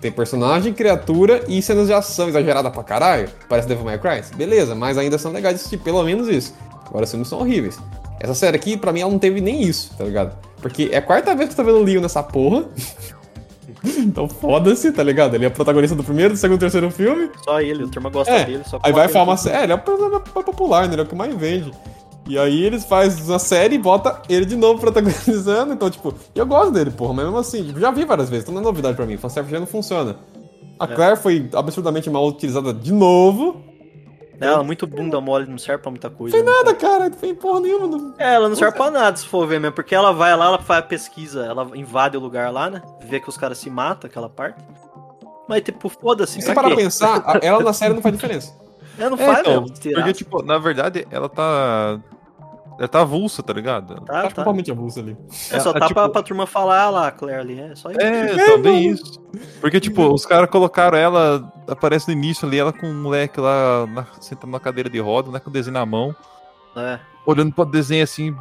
Tem 0.00 0.12
personagem, 0.12 0.74
criatura 0.74 1.44
e 1.48 1.62
cenas 1.62 1.86
de 1.86 1.92
ação 1.92 2.28
exagerada 2.28 2.70
pra 2.70 2.82
caralho. 2.82 3.28
Parece 3.48 3.66
Devil 3.68 3.84
May 3.84 3.98
Cry. 3.98 4.22
Beleza, 4.36 4.74
mas 4.74 4.98
ainda 4.98 5.16
são 5.16 5.32
legais 5.32 5.54
de 5.54 5.60
assistir, 5.60 5.78
pelo 5.78 6.02
menos 6.02 6.28
isso. 6.28 6.52
Agora 6.86 7.04
os 7.04 7.10
filmes 7.10 7.28
são 7.28 7.38
horríveis. 7.38 7.78
Essa 8.20 8.34
série 8.34 8.56
aqui, 8.56 8.76
pra 8.76 8.92
mim, 8.92 9.00
ela 9.00 9.10
não 9.10 9.18
teve 9.18 9.40
nem 9.40 9.62
isso, 9.62 9.94
tá 9.96 10.04
ligado? 10.04 10.36
Porque 10.60 10.90
é 10.92 10.98
a 10.98 11.02
quarta 11.02 11.34
vez 11.34 11.48
que 11.48 11.58
eu 11.58 11.64
tô 11.64 11.64
vendo 11.64 11.80
o 11.80 11.84
Leon 11.84 12.00
nessa 12.02 12.22
porra. 12.22 12.64
então 13.98 14.28
foda-se, 14.28 14.90
tá 14.92 15.02
ligado? 15.02 15.34
Ele 15.34 15.46
é 15.46 15.50
protagonista 15.50 15.94
do 15.94 16.02
primeiro, 16.02 16.34
do 16.34 16.36
segundo 16.36 16.56
e 16.56 16.60
terceiro 16.60 16.90
filme. 16.90 17.30
Só 17.44 17.60
ele, 17.60 17.84
a 17.84 17.88
turma 17.88 18.10
gosta 18.10 18.32
É, 18.32 18.44
dele, 18.44 18.62
só 18.64 18.78
Aí 18.82 18.92
vai 18.92 19.08
falar 19.08 19.36
série. 19.36 19.56
É, 19.56 19.62
ele 19.64 19.72
é 19.72 19.76
o 19.76 20.42
popular, 20.42 20.88
né? 20.88 20.94
Ele 20.94 21.02
é 21.02 21.04
o 21.04 21.08
que 21.08 21.14
mais 21.14 21.34
vende. 21.34 21.70
E 22.26 22.38
aí 22.38 22.64
eles 22.64 22.84
fazem 22.84 23.22
uma 23.24 23.38
série 23.38 23.74
e 23.74 23.78
bota 23.78 24.22
ele 24.28 24.46
de 24.46 24.56
novo 24.56 24.80
protagonizando. 24.80 25.74
Então, 25.74 25.90
tipo, 25.90 26.14
eu 26.34 26.46
gosto 26.46 26.72
dele, 26.72 26.90
porra, 26.90 27.12
mas 27.12 27.24
mesmo 27.26 27.38
assim, 27.38 27.64
tipo, 27.64 27.78
já 27.78 27.90
vi 27.90 28.04
várias 28.04 28.30
vezes, 28.30 28.44
então 28.44 28.54
não 28.54 28.62
é 28.62 28.64
novidade 28.64 28.96
pra 28.96 29.04
mim. 29.06 29.16
Fanservice 29.16 29.52
já 29.52 29.60
não 29.60 29.66
funciona. 29.66 30.16
A 30.78 30.86
Claire 30.88 31.16
foi 31.16 31.48
absurdamente 31.54 32.10
mal 32.10 32.26
utilizada 32.26 32.72
de 32.72 32.92
novo. 32.92 33.62
Ela 34.40 34.60
é 34.60 34.62
muito 34.64 34.86
bunda 34.86 35.20
mole, 35.20 35.46
não 35.48 35.58
serve 35.58 35.82
pra 35.82 35.90
muita 35.90 36.10
coisa. 36.10 36.36
né? 36.36 36.42
Nada, 36.42 36.74
cara, 36.74 37.08
não 37.08 37.16
fez 37.16 37.36
porra 37.38 37.60
nenhuma. 37.60 37.86
Não... 37.86 38.14
É, 38.18 38.34
ela 38.34 38.48
não 38.48 38.56
serve 38.56 38.76
pra 38.76 38.90
nada, 38.90 39.16
se 39.16 39.26
for 39.26 39.46
ver 39.46 39.60
mesmo. 39.60 39.74
Porque 39.74 39.94
ela 39.94 40.12
vai 40.12 40.36
lá, 40.36 40.46
ela 40.46 40.58
faz 40.58 40.80
a 40.80 40.86
pesquisa, 40.86 41.44
ela 41.46 41.70
invade 41.74 42.16
o 42.16 42.20
lugar 42.20 42.52
lá, 42.52 42.68
né? 42.68 42.82
Vê 43.08 43.20
que 43.20 43.28
os 43.28 43.36
caras 43.36 43.58
se 43.58 43.70
matam, 43.70 44.08
aquela 44.08 44.28
parte. 44.28 44.62
Mas, 45.48 45.62
tipo, 45.62 45.88
foda-se. 45.88 46.40
Se 46.40 46.54
parar 46.54 46.68
pra 46.68 46.76
pensar, 46.76 47.38
ela 47.42 47.60
na 47.62 47.72
série 47.72 47.94
não 47.94 48.02
faz 48.02 48.14
diferença. 48.14 48.52
Ela 48.98 49.10
não 49.10 49.18
É, 49.18 49.26
faz, 49.26 49.38
então, 49.40 49.64
tirar. 49.66 49.96
porque, 50.00 50.12
tipo, 50.14 50.42
na 50.42 50.58
verdade, 50.58 51.06
ela 51.10 51.28
tá. 51.28 52.00
Ela 52.78 52.88
tá 52.88 53.00
avulsa, 53.02 53.42
tá 53.42 53.52
ligado? 53.52 53.94
Tá, 54.00 54.12
Tá 54.14 54.22
tá. 54.22 54.30
totalmente 54.30 54.70
avulso 54.70 54.98
ali. 54.98 55.16
É 55.52 55.60
só 55.60 55.70
É, 55.70 55.72
tá 55.74 55.80
tipo- 55.86 55.94
pra, 55.94 56.08
pra 56.08 56.22
turma 56.22 56.46
falar 56.46 56.82
ah 56.82 56.90
lá, 56.90 57.06
a 57.08 57.10
Claire 57.12 57.40
ali. 57.40 57.60
É 57.60 57.74
só 57.76 57.90
isso. 57.90 58.00
É, 58.00 58.46
também 58.46 58.90
isso. 58.90 59.20
Porque, 59.60 59.78
tipo, 59.80 60.12
os 60.12 60.26
caras 60.26 60.50
colocaram 60.50 60.98
ela, 60.98 61.52
aparece 61.68 62.08
no 62.08 62.12
início 62.14 62.46
ali, 62.48 62.58
ela 62.58 62.72
com 62.72 62.86
um 62.88 63.02
moleque 63.02 63.40
lá, 63.40 63.86
na, 63.86 64.06
sentado 64.20 64.50
na 64.50 64.58
cadeira 64.58 64.90
de 64.90 64.98
roda, 64.98 65.30
né, 65.30 65.38
com 65.38 65.50
o 65.50 65.52
desenho 65.52 65.74
na 65.74 65.86
mão, 65.86 66.14
É. 66.76 66.98
olhando 67.24 67.52
pro 67.52 67.64
desenho 67.64 68.02
assim, 68.02 68.34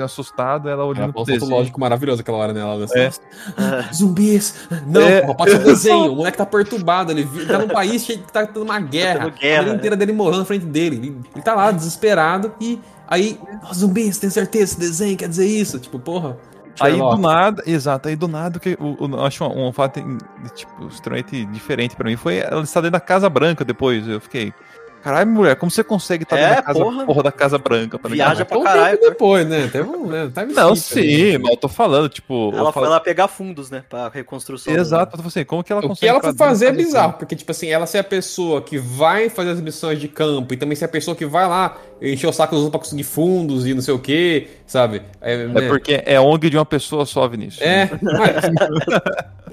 assustado, 0.00 0.68
ela 0.68 0.84
olhando 0.84 1.04
Ela 1.04 1.12
pro 1.12 1.24
desenho. 1.24 1.50
lógico 1.50 1.80
maravilhoso 1.80 2.20
aquela 2.22 2.38
hora 2.38 2.52
nela. 2.52 2.74
Ela, 2.74 2.86
É. 2.96 3.10
Zumbis! 3.92 4.68
Não, 4.86 5.00
É. 5.02 5.20
porra, 5.22 5.34
pode 5.34 5.50
ser 5.50 5.56
um 5.60 5.64
desenho. 5.64 6.12
O 6.12 6.16
moleque 6.16 6.38
tá 6.38 6.46
perturbado. 6.46 7.10
Ele 7.12 7.26
tá 7.46 7.58
num 7.58 7.68
país 7.68 8.04
cheio 8.04 8.20
que 8.20 8.32
tá 8.32 8.46
tendo 8.46 8.62
uma 8.62 8.78
guerra. 8.80 9.24
tendo 9.26 9.38
guerra, 9.38 9.54
a 9.54 9.56
família 9.58 9.76
inteira 9.76 9.96
dele 9.96 10.12
morrendo 10.12 10.38
na 10.38 10.44
frente 10.44 10.64
dele. 10.66 10.96
Ele, 10.96 11.16
ele 11.34 11.44
tá 11.44 11.54
lá, 11.54 11.70
desesperado. 11.72 12.52
E 12.60 12.80
aí, 13.08 13.38
"Ó, 13.68 13.72
zumbis, 13.74 14.18
tem 14.18 14.30
certeza? 14.30 14.64
Esse 14.64 14.78
desenho 14.80 15.16
quer 15.16 15.28
dizer 15.28 15.46
isso? 15.46 15.78
Tipo, 15.78 15.98
porra. 15.98 16.36
Aí 16.80 16.96
do 16.96 17.16
nada, 17.18 17.62
exato, 17.66 18.08
aí 18.08 18.16
do 18.16 18.26
nada 18.26 18.58
que 18.58 18.78
o, 18.80 18.96
o- 19.04 19.14
eu 19.16 19.26
acho 19.26 19.44
um, 19.44 19.68
um 19.68 19.72
fato 19.72 20.00
tipo, 20.54 20.86
extremamente 20.88 21.44
diferente 21.44 21.94
pra 21.94 22.08
mim 22.08 22.16
foi 22.16 22.38
ela 22.38 22.62
estar 22.62 22.80
dentro 22.80 22.92
da 22.92 23.00
Casa 23.00 23.28
Branca 23.28 23.62
depois. 23.62 24.08
Eu 24.08 24.18
fiquei, 24.22 24.54
caralho, 25.02 25.30
mulher, 25.30 25.56
como 25.56 25.70
você 25.70 25.82
consegue 25.84 26.22
estar 26.24 26.38
É, 26.38 26.56
da 26.56 26.62
casa, 26.62 26.78
porra. 26.80 27.04
porra. 27.06 27.22
da 27.22 27.32
Casa 27.32 27.58
Branca? 27.58 27.98
Tá 27.98 28.08
ligado? 28.08 28.28
Viaja 28.28 28.44
pra 28.44 28.54
Foi 28.56 28.60
um 28.62 28.64
caralho. 28.64 28.98
tempo 28.98 29.10
depois, 29.10 29.46
né? 29.46 29.68
Teve 29.70 29.88
um. 29.88 30.06
Né? 30.06 30.30
Time 30.34 30.52
Não, 30.54 30.72
skip 30.72 31.02
sim, 31.02 31.38
mas 31.38 31.50
eu 31.50 31.56
tô 31.56 31.68
falando, 31.68 32.08
tipo. 32.08 32.50
Ela 32.54 32.72
falo- 32.72 32.86
foi 32.86 32.88
lá 32.88 33.00
pegar 33.00 33.28
fundos, 33.28 33.70
né? 33.70 33.82
Pra 33.88 34.08
reconstrução. 34.08 34.72
Exato, 34.74 35.02
eu 35.02 35.06
tô 35.10 35.16
falando 35.18 35.26
assim, 35.28 35.44
como 35.44 35.62
que 35.64 35.72
ela 35.72 35.80
O 35.84 35.88
consegue. 35.88 36.00
que 36.00 36.08
ela 36.08 36.20
foi 36.20 36.34
fazer 36.34 36.66
é 36.66 36.68
casa 36.70 36.82
bizarro, 36.84 37.12
porque, 37.14 37.34
tipo 37.36 37.50
assim, 37.50 37.68
ela 37.68 37.86
ser 37.86 37.98
a 37.98 38.04
pessoa 38.04 38.62
que 38.62 38.78
vai 38.78 39.28
fazer 39.28 39.50
as 39.50 39.60
missões 39.60 40.00
de 40.00 40.08
campo 40.08 40.54
e 40.54 40.56
também 40.56 40.76
ser 40.76 40.84
a 40.84 40.88
pessoa 40.88 41.16
que 41.16 41.26
vai 41.26 41.46
lá 41.48 41.76
encher 42.02 42.26
o 42.26 42.32
saco 42.32 42.54
dos 42.54 42.64
outros 42.64 42.70
pra 42.80 42.80
conseguir 42.80 43.04
fundos 43.04 43.66
e 43.66 43.74
não 43.74 43.82
sei 43.82 43.94
o 43.94 43.98
que, 43.98 44.48
sabe? 44.66 45.02
É, 45.20 45.34
É 45.34 45.46
né? 45.46 45.68
porque 45.68 46.02
é 46.04 46.18
ONG 46.20 46.50
de 46.50 46.56
uma 46.56 46.64
pessoa 46.66 47.04
só, 47.06 47.28
Vinícius. 47.28 47.62
É, 47.62 47.88
mas- 48.02 48.44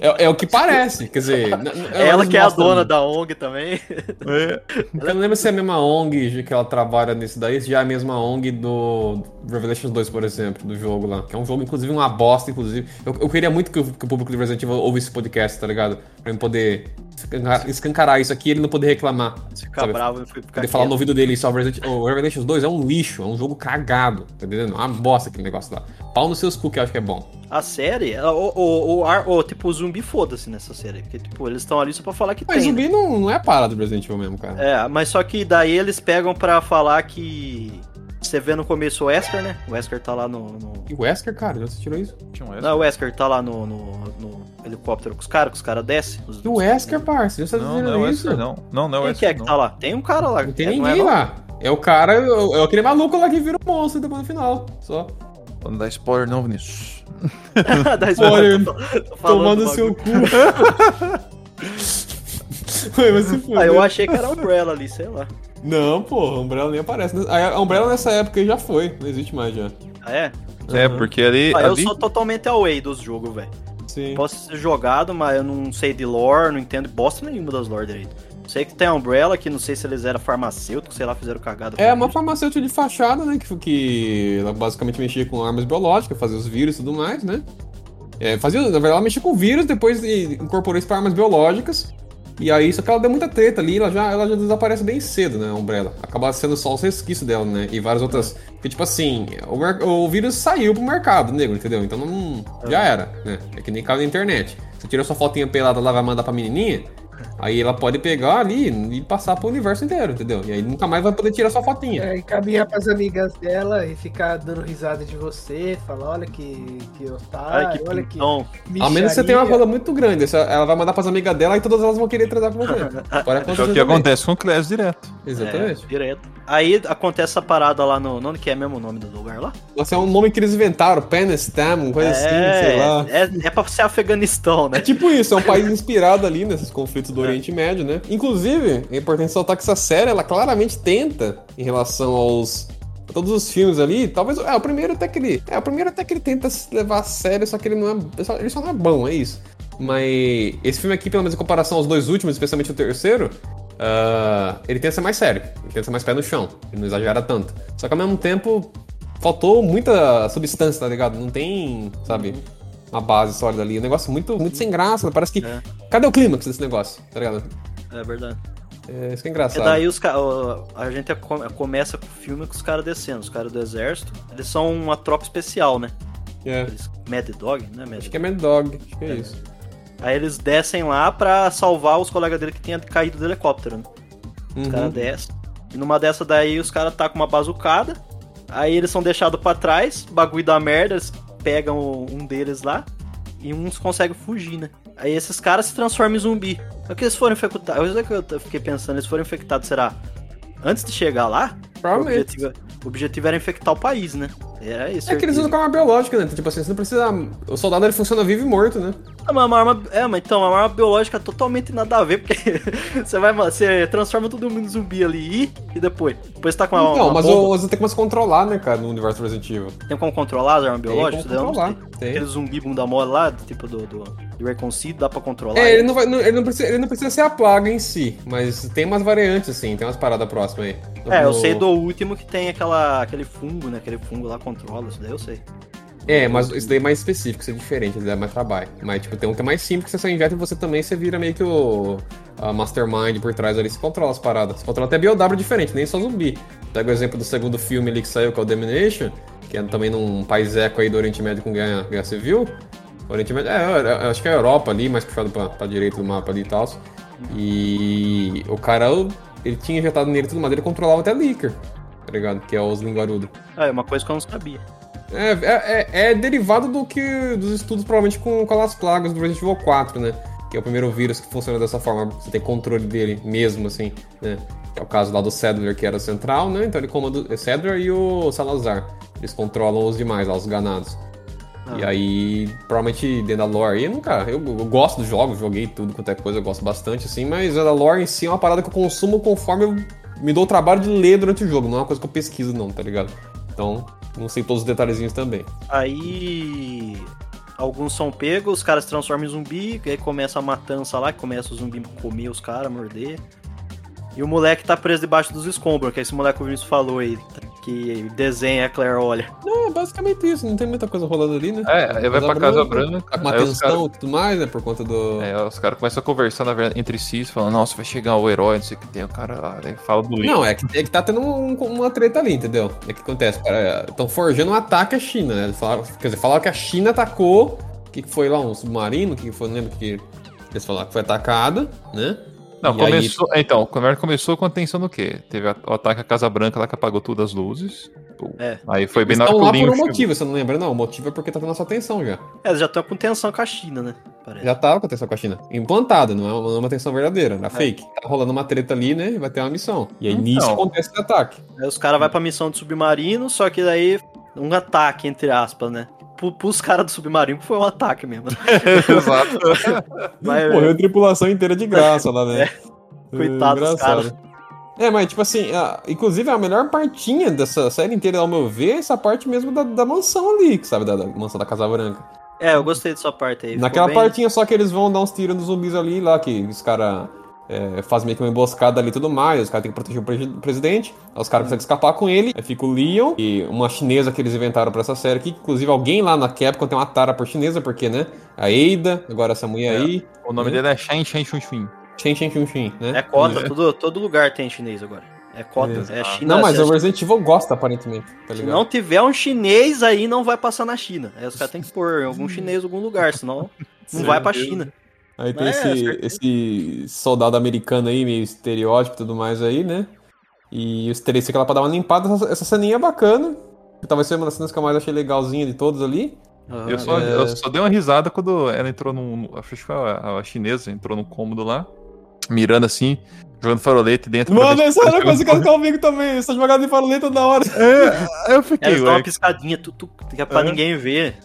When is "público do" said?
14.08-14.38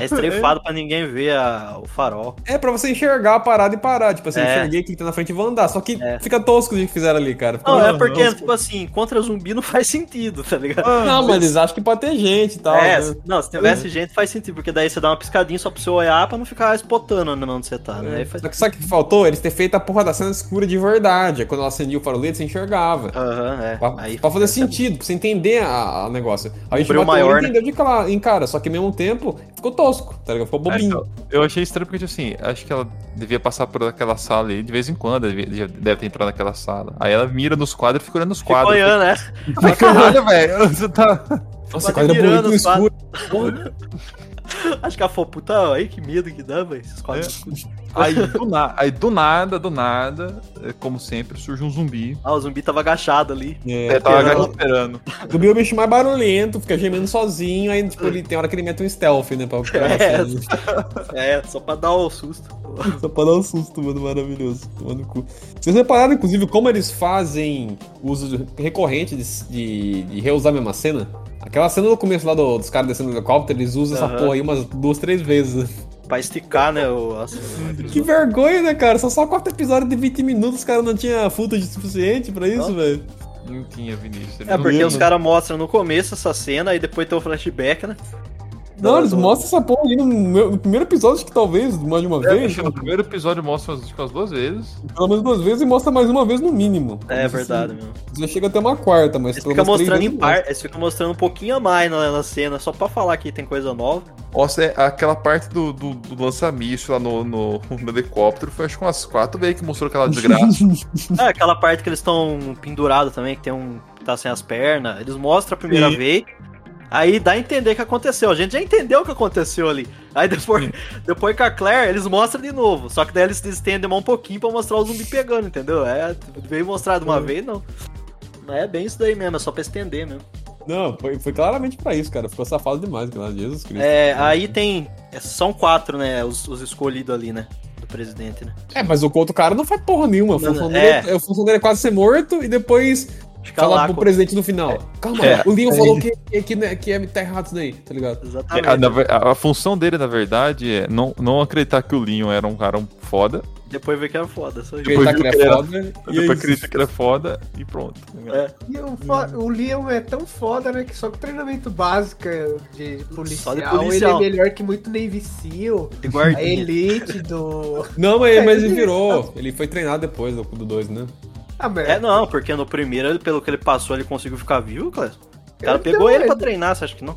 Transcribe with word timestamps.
É 0.00 0.04
estrefado 0.04 0.60
pra 0.62 0.72
ninguém 0.72 1.06
ver 1.10 1.32
a- 1.36 1.78
o 1.82 1.86
farol. 1.86 2.36
É 2.46 2.58
pra 2.58 2.70
você 2.70 2.90
enxergar 2.90 3.36
a 3.36 3.40
parada 3.40 3.74
e 3.74 3.78
parar. 3.78 4.14
Tipo 4.14 4.28
assim, 4.28 4.40
É. 4.40 4.56
enxerguei 4.58 4.82
quem 4.82 4.96
tá 4.96 5.04
na 5.04 5.12
frente 5.12 5.30
e 5.30 5.32
vou 5.32 5.46
andar. 5.48 5.68
Só 5.68 5.80
que 5.80 6.02
É. 6.02 6.18
fica 6.20 6.38
tosco 6.40 6.74
o 6.74 6.78
que 6.78 6.86
fizeram 6.86 7.18
ali, 7.18 7.34
cara. 7.34 7.58
Fica- 7.58 7.70
Não, 7.70 7.86
é 7.86 7.92
porque, 7.96 8.34
tipo 8.34 8.50
assim, 8.52 8.86
contra 8.88 9.20
zumbi 9.20 9.54
não 9.54 9.62
faz 9.62 9.86
sentido, 9.86 10.42
tá 10.44 10.56
ligado? 10.56 10.86
Não, 11.04 11.26
mas 11.26 11.36
eles 11.36 11.56
acham 11.56 11.74
que 11.74 11.80
pode 11.80 12.00
ter 12.00 12.16
gente 12.16 12.56
e 12.56 12.58
tal. 12.58 12.76
é, 12.76 13.00
né? 13.00 13.14
não, 13.26 13.40
se 13.42 13.50
tivesse 13.50 13.88
gente 13.88 14.12
faz 14.12 14.30
sentido, 14.30 14.54
porque 14.54 14.72
daí 14.72 14.88
você 14.90 15.00
dá 15.00 15.10
uma 15.10 15.16
piscadinha 15.16 15.58
só 15.58 15.70
pra 15.70 15.80
você 15.80 15.90
olhar 15.90 16.26
pra 16.28 16.36
não 16.38 16.44
ficar 16.44 16.74
spotando 16.76 17.32
onde 17.32 17.66
você 17.66 17.78
tá, 17.78 18.02
né? 18.02 18.16
Aí 18.18 18.24
faz... 18.24 18.42
Só 18.42 18.48
que 18.48 18.56
sabe 18.56 18.76
o 18.76 18.78
que 18.78 18.88
faltou? 18.88 19.26
Eles 19.26 19.40
ter 19.40 19.50
feito 19.50 19.74
a 19.74 19.80
porra 19.80 20.04
da 20.04 20.12
cena 20.14 20.30
escura 20.30 20.66
de 20.66 20.76
verdade. 20.78 21.42
É 21.42 21.44
Quando 21.44 21.60
ela 21.60 21.68
acendia 21.68 21.98
o 21.98 22.00
farolete, 22.00 22.38
você 22.38 22.44
enxergava. 22.44 23.10
Aham, 23.14 23.58
é. 23.62 23.76
Pra, 23.76 23.94
Aí, 23.98 24.18
pra 24.18 24.30
fazer 24.30 24.46
sentido, 24.48 24.96
pra 24.98 25.06
você 25.06 25.12
entender 25.12 25.62
a, 25.62 26.04
a 26.06 26.10
negócio. 26.10 26.52
A 26.70 26.78
gente 26.78 26.88
bateu 26.88 27.04
maior, 27.04 27.40
né? 27.42 27.48
entendeu 27.48 27.62
de 27.62 27.72
cara, 27.72 28.10
em 28.10 28.18
cara, 28.18 28.46
só 28.46 28.58
que 28.58 28.68
ao 28.68 28.72
mesmo 28.72 28.92
tempo 28.92 29.38
ficou 29.64 29.72
tosco, 29.72 30.14
tá 30.24 30.32
ligado? 30.34 30.46
Ficou 30.46 30.60
É, 30.60 30.62
bobinho. 30.62 30.86
então, 30.88 31.06
eu 31.30 31.42
achei 31.42 31.62
estranho 31.62 31.86
porque, 31.86 31.98
tipo 31.98 32.10
assim, 32.10 32.34
acho 32.40 32.66
que 32.66 32.72
ela 32.72 32.86
devia 33.16 33.40
passar 33.40 33.66
por 33.66 33.82
aquela 33.84 34.16
sala 34.16 34.48
ali 34.48 34.62
de 34.62 34.70
vez 34.72 34.88
em 34.88 34.94
quando, 34.94 35.28
devia- 35.32 35.66
deve 35.68 36.00
ter 36.00 36.06
entrado 36.06 36.26
naquela 36.26 36.52
sala. 36.54 36.94
Aí 37.00 37.12
ela 37.12 37.26
mira 37.26 37.56
nos 37.56 37.72
quadros 37.74 38.02
e 38.02 38.06
fica 38.06 38.18
olhando 38.18 38.28
nos 38.30 38.40
Fica 38.40 38.52
quadros. 38.54 38.74
olhando, 38.74 39.00
né? 39.00 39.14
Caralho, 39.78 40.24
velho, 40.26 40.68
você 40.68 40.88
tá. 40.88 41.24
Nossa, 41.72 41.92
quadro 41.92 42.14
é 42.14 42.20
bonito 42.22 42.48
os 42.48 42.54
escuro. 42.56 42.92
Acho 44.82 44.96
que 44.96 45.02
ela 45.02 45.10
falou, 45.12 45.30
puta, 45.30 45.72
aí 45.72 45.88
que 45.88 46.00
medo 46.00 46.30
que 46.30 46.42
dá, 46.42 46.62
velho, 46.64 46.80
esses 46.80 47.00
quadros 47.02 47.26
escuros. 47.28 47.66
Aí 47.96 48.12
do, 48.12 48.44
na- 48.44 48.74
aí 48.76 48.90
do 48.90 49.08
nada, 49.08 49.56
do 49.56 49.70
nada, 49.70 50.42
é, 50.64 50.72
como 50.72 50.98
sempre, 50.98 51.38
surge 51.38 51.62
um 51.62 51.70
zumbi. 51.70 52.18
Ah, 52.24 52.32
o 52.32 52.40
zumbi 52.40 52.60
tava 52.60 52.80
agachado 52.80 53.32
ali. 53.32 53.56
É, 53.64 53.86
É, 53.86 54.00
tava 54.00 54.18
esperando. 54.18 54.50
esperando. 54.50 55.00
Zumbi 55.30 55.46
é 55.46 55.50
o 55.52 55.54
bicho 55.54 55.76
mais 55.76 55.88
barulhento, 55.88 56.58
fica 56.60 56.76
gemendo 56.76 57.06
sozinho, 57.06 57.70
aí 57.70 57.88
tipo, 57.88 58.04
ele 58.04 58.24
tem 58.24 58.36
hora 58.36 58.48
que 58.48 58.56
ele 58.56 58.64
mete 58.64 58.82
um 58.82 58.88
stealth, 58.88 59.30
né? 59.30 59.46
Pra 59.46 59.62
ficar 59.62 59.78
É. 60.02 60.16
assim, 60.16 60.40
É, 61.14 61.40
só 61.44 61.60
pra 61.60 61.76
dar 61.76 61.92
o 61.92 62.10
susto. 62.10 62.48
Só 63.00 63.08
pra 63.08 63.24
dar 63.26 63.34
um 63.34 63.42
susto, 63.44 63.80
mano, 63.80 64.00
maravilhoso. 64.00 64.68
Tomando 64.76 65.06
cu. 65.06 65.24
Vocês 65.60 65.76
repararam, 65.76 66.14
inclusive, 66.14 66.48
como 66.48 66.68
eles 66.68 66.90
fazem 66.90 67.78
uso 68.02 68.44
recorrente 68.58 69.14
de, 69.14 69.22
de, 69.48 70.02
de 70.02 70.20
reusar 70.20 70.50
a 70.50 70.54
mesma 70.56 70.72
cena? 70.72 71.08
Aquela 71.54 71.68
cena 71.68 71.88
no 71.88 71.96
começo 71.96 72.26
lá 72.26 72.34
do- 72.34 72.58
dos 72.58 72.68
caras 72.68 72.88
descendo 72.88 73.10
no 73.10 73.14
helicóptero, 73.16 73.60
eles 73.60 73.76
usam 73.76 73.96
essa 73.96 74.06
Aham. 74.06 74.16
porra 74.16 74.34
aí 74.34 74.40
umas 74.40 74.64
duas, 74.64 74.98
três 74.98 75.22
vezes. 75.22 75.70
Pra 76.08 76.18
esticar, 76.18 76.72
né, 76.72 76.88
o... 76.88 77.14
Que 77.92 78.02
vergonha, 78.02 78.60
né, 78.60 78.74
cara? 78.74 78.98
São 78.98 79.08
só 79.08 79.24
quatro 79.24 79.52
episódios 79.54 79.88
de 79.88 79.94
20 79.94 80.20
minutos, 80.24 80.56
os 80.58 80.64
caras 80.64 80.84
não 80.84 80.96
tinham 80.96 81.30
footage 81.30 81.64
suficiente 81.66 82.32
pra 82.32 82.48
isso, 82.48 82.74
velho. 82.74 83.04
Não 83.48 83.62
tinha, 83.62 83.94
Vinícius. 83.94 84.48
É 84.48 84.58
porque 84.58 84.82
os 84.82 84.96
caras 84.96 85.20
mostram 85.20 85.56
no 85.56 85.68
começo 85.68 86.14
essa 86.14 86.34
cena, 86.34 86.72
aí 86.72 86.80
depois 86.80 87.06
tem 87.08 87.16
o 87.16 87.20
flashback, 87.20 87.86
né? 87.86 87.96
Não, 88.80 88.98
eles 88.98 89.12
mostram 89.12 89.46
essa 89.46 89.60
porra 89.62 89.88
aí 89.88 89.96
no, 89.96 90.04
meu- 90.04 90.50
no 90.50 90.58
primeiro 90.58 90.84
episódio, 90.84 91.16
acho 91.16 91.26
que 91.26 91.32
talvez, 91.32 91.76
mais 91.78 92.02
de 92.02 92.06
uma 92.08 92.20
vez. 92.20 92.44
Acho 92.46 92.54
que 92.56 92.62
no 92.62 92.72
primeiro 92.72 93.02
episódio 93.02 93.42
mostra 93.42 93.74
acho 93.74 93.94
que 93.94 94.00
umas 94.00 94.10
duas 94.10 94.30
vezes. 94.30 94.76
Pelo 94.94 95.08
menos 95.08 95.22
duas 95.22 95.40
vezes 95.40 95.62
e 95.62 95.66
mostra 95.66 95.90
mais 95.92 96.10
uma 96.10 96.24
vez 96.24 96.40
no 96.40 96.52
mínimo. 96.52 96.98
É 97.08 97.28
se- 97.28 97.36
verdade, 97.36 97.74
meu. 97.74 97.88
Já 98.18 98.26
chega 98.26 98.48
até 98.48 98.58
uma 98.58 98.76
quarta, 98.76 99.18
mas 99.18 99.36
Eles 99.36 99.46
ficam 99.48 99.64
mostrando 99.64 100.02
em 100.02 100.10
par, 100.10 100.44
eles 100.44 100.60
ficam 100.60 100.80
mostrando 100.80 101.12
um 101.12 101.16
pouquinho 101.16 101.56
a 101.56 101.60
mais 101.60 101.90
na, 101.90 102.10
na 102.10 102.22
cena, 102.22 102.58
só 102.58 102.72
pra 102.72 102.88
falar 102.88 103.16
que 103.16 103.30
tem 103.30 103.44
coisa 103.44 103.72
nova. 103.72 104.02
Nossa, 104.34 104.64
é 104.64 104.74
aquela 104.76 105.14
parte 105.14 105.48
do, 105.50 105.72
do, 105.72 105.94
do 105.94 106.24
lança-míssil 106.24 106.94
lá 106.94 106.98
no, 107.00 107.22
no, 107.22 107.60
no 107.70 107.88
helicóptero 107.88 108.50
foi 108.50 108.64
acho 108.66 108.76
que 108.76 108.84
umas 108.84 109.04
quatro 109.06 109.40
vezes 109.40 109.60
que 109.60 109.64
mostrou 109.64 109.86
aquela 109.88 110.08
desgraça. 110.08 110.44
Ah, 111.18 111.28
aquela 111.30 111.54
parte 111.54 111.82
que 111.84 111.88
eles 111.88 112.00
estão 112.00 112.56
pendurados 112.60 113.14
também, 113.14 113.36
que 113.36 113.42
tem 113.42 113.52
um. 113.52 113.78
tá 114.04 114.16
sem 114.16 114.28
as 114.30 114.42
pernas. 114.42 115.00
Eles 115.00 115.14
mostram 115.14 115.54
a 115.54 115.58
primeira 115.58 115.88
Sim. 115.90 115.96
vez. 115.96 116.24
Aí 116.94 117.18
dá 117.18 117.32
a 117.32 117.38
entender 117.38 117.74
que 117.74 117.82
aconteceu. 117.82 118.30
A 118.30 118.36
gente 118.36 118.52
já 118.52 118.62
entendeu 118.62 119.00
o 119.00 119.04
que 119.04 119.10
aconteceu 119.10 119.68
ali. 119.68 119.84
Aí 120.14 120.28
depois, 120.28 120.70
depois 121.04 121.36
com 121.36 121.42
a 121.42 121.50
Claire, 121.50 121.90
eles 121.90 122.06
mostram 122.06 122.40
de 122.40 122.52
novo. 122.52 122.88
Só 122.88 123.04
que 123.04 123.12
daí 123.12 123.24
eles 123.24 123.44
estendem 123.44 123.90
mais 123.90 124.00
um 124.00 124.04
pouquinho 124.04 124.38
pra 124.38 124.48
mostrar 124.48 124.76
o 124.76 124.84
zumbi 124.84 125.04
pegando, 125.04 125.48
entendeu? 125.48 125.84
É, 125.84 126.14
veio 126.48 126.64
mostrar 126.64 127.00
de 127.00 127.04
uma 127.04 127.20
vez, 127.20 127.44
não. 127.44 127.60
Mas 128.46 128.56
é 128.58 128.68
bem 128.68 128.86
isso 128.86 128.96
daí 128.96 129.16
mesmo, 129.16 129.34
é 129.34 129.40
só 129.40 129.50
pra 129.50 129.60
estender 129.60 130.06
mesmo. 130.06 130.22
Não, 130.68 130.96
foi, 130.96 131.18
foi 131.18 131.32
claramente 131.32 131.76
pra 131.76 131.96
isso, 131.96 132.12
cara. 132.12 132.28
Ficou 132.28 132.44
safado 132.44 132.78
demais, 132.78 133.10
cara. 133.10 133.32
Jesus 133.32 133.64
Cristo. 133.64 133.82
É, 133.82 134.12
aí 134.12 134.46
tem. 134.46 134.86
é, 135.10 135.18
São 135.18 135.52
quatro, 135.52 135.98
né? 135.98 136.24
Os, 136.24 136.46
os 136.46 136.60
escolhidos 136.60 137.12
ali, 137.12 137.32
né? 137.32 137.48
Do 137.80 137.88
presidente, 137.88 138.44
né? 138.44 138.54
É, 138.72 138.84
mas 138.84 139.02
o 139.02 139.10
outro 139.12 139.34
cara 139.34 139.52
não 139.56 139.64
faz 139.64 139.80
porra 139.80 140.06
nenhuma. 140.06 140.36
A 140.36 140.38
função, 140.38 140.54
não, 140.54 140.68
dele, 140.68 140.86
é. 140.86 141.10
é. 141.10 141.16
a 141.16 141.18
função 141.18 141.44
dele 141.44 141.56
é 141.56 141.60
quase 141.60 141.80
ser 141.80 141.90
morto 141.90 142.40
e 142.44 142.46
depois 142.46 143.08
Fica 143.44 143.62
falar 143.62 143.74
lá 143.76 143.84
pro 143.86 143.96
presidente 143.96 144.34
no 144.34 144.42
final. 144.42 144.78
Calma, 145.00 145.24
É. 145.24 145.42
o 145.44 145.52
Leon 145.52 145.72
falou 145.74 145.98
que, 146.00 146.12
que, 146.30 146.42
que, 146.42 146.56
né, 146.56 146.74
que 146.74 146.90
é, 146.92 146.98
tá 147.06 147.20
errado 147.20 147.46
isso 147.46 147.54
daí, 147.54 147.72
tá 147.74 147.92
ligado? 147.94 148.26
Exatamente. 148.26 148.66
É, 148.66 148.70
a, 148.70 148.88
ver- 148.88 149.10
a- 149.10 149.30
a 149.32 149.34
função 149.34 149.76
dele, 149.76 149.98
na 149.98 150.06
verdade, 150.06 150.70
é 150.72 150.86
não, 150.88 151.14
não 151.20 151.40
acreditar 151.40 151.82
que 151.82 151.94
o 151.94 152.00
Leon 152.00 152.30
era 152.32 152.46
um 152.46 152.56
cara 152.56 152.82
foda. 153.02 153.42
Depois 153.70 153.98
vê 153.98 154.08
que 154.08 154.16
era 154.16 154.26
foda, 154.26 154.62
só 154.62 154.78
isso. 154.78 154.88
Acreditar 154.90 155.12
viu 155.12 155.22
que 155.22 155.26
é 155.26 155.40
era- 155.42 155.56
foda. 155.56 155.76
e 155.76 155.78
é 155.78 155.82
Depois 155.82 156.16
isso. 156.22 156.32
acredita 156.32 156.68
que 156.68 156.76
ele 156.76 156.84
é 156.84 156.86
foda 156.86 157.40
e 157.58 157.64
pronto. 157.64 158.00
É. 158.32 158.50
E 158.68 158.78
o, 158.78 158.96
fo- 158.96 159.36
o 159.36 159.48
Leon 159.48 159.90
é 159.90 160.00
tão 160.00 160.20
foda, 160.26 160.70
né? 160.70 160.84
Que 160.84 160.96
só 160.96 161.10
com 161.10 161.18
treinamento 161.18 161.68
básico 161.70 162.22
de 162.72 163.04
policial, 163.14 163.56
policial. 163.56 164.22
ele 164.22 164.26
é 164.26 164.30
melhor 164.30 164.50
que 164.54 164.62
muito 164.62 164.88
Navy 164.88 165.20
SEAL. 165.20 165.90
De 166.00 166.16
A 166.18 166.42
elite 166.42 167.18
do. 167.20 167.84
Não, 167.98 168.20
mas, 168.20 168.36
É, 168.36 168.42
mas 168.44 168.58
ele 168.58 168.66
ele- 168.66 168.74
virou. 168.80 169.32
Ele 169.36 169.50
foi 169.52 169.66
treinado 169.66 170.02
depois 170.02 170.34
do 170.36 170.44
2, 170.44 170.88
né? 170.88 171.04
Ah, 171.64 171.80
É, 171.82 171.98
não, 171.98 172.26
porque 172.26 172.54
no 172.54 172.66
primeiro, 172.66 173.08
ele- 173.08 173.18
pelo 173.18 173.40
que 173.40 173.50
ele 173.50 173.58
passou, 173.58 173.96
ele 173.96 174.04
conseguiu 174.04 174.38
ficar 174.38 174.60
vivo, 174.60 174.90
Clécio. 174.90 175.18
O 175.60 175.64
cara 175.64 175.78
Então, 175.78 175.92
pegou 175.92 176.08
ele 176.10 176.18
ele- 176.18 176.26
pra 176.26 176.36
treinar, 176.36 176.74
você 176.76 176.84
acha 176.84 176.94
que 176.96 177.04
não? 177.04 177.16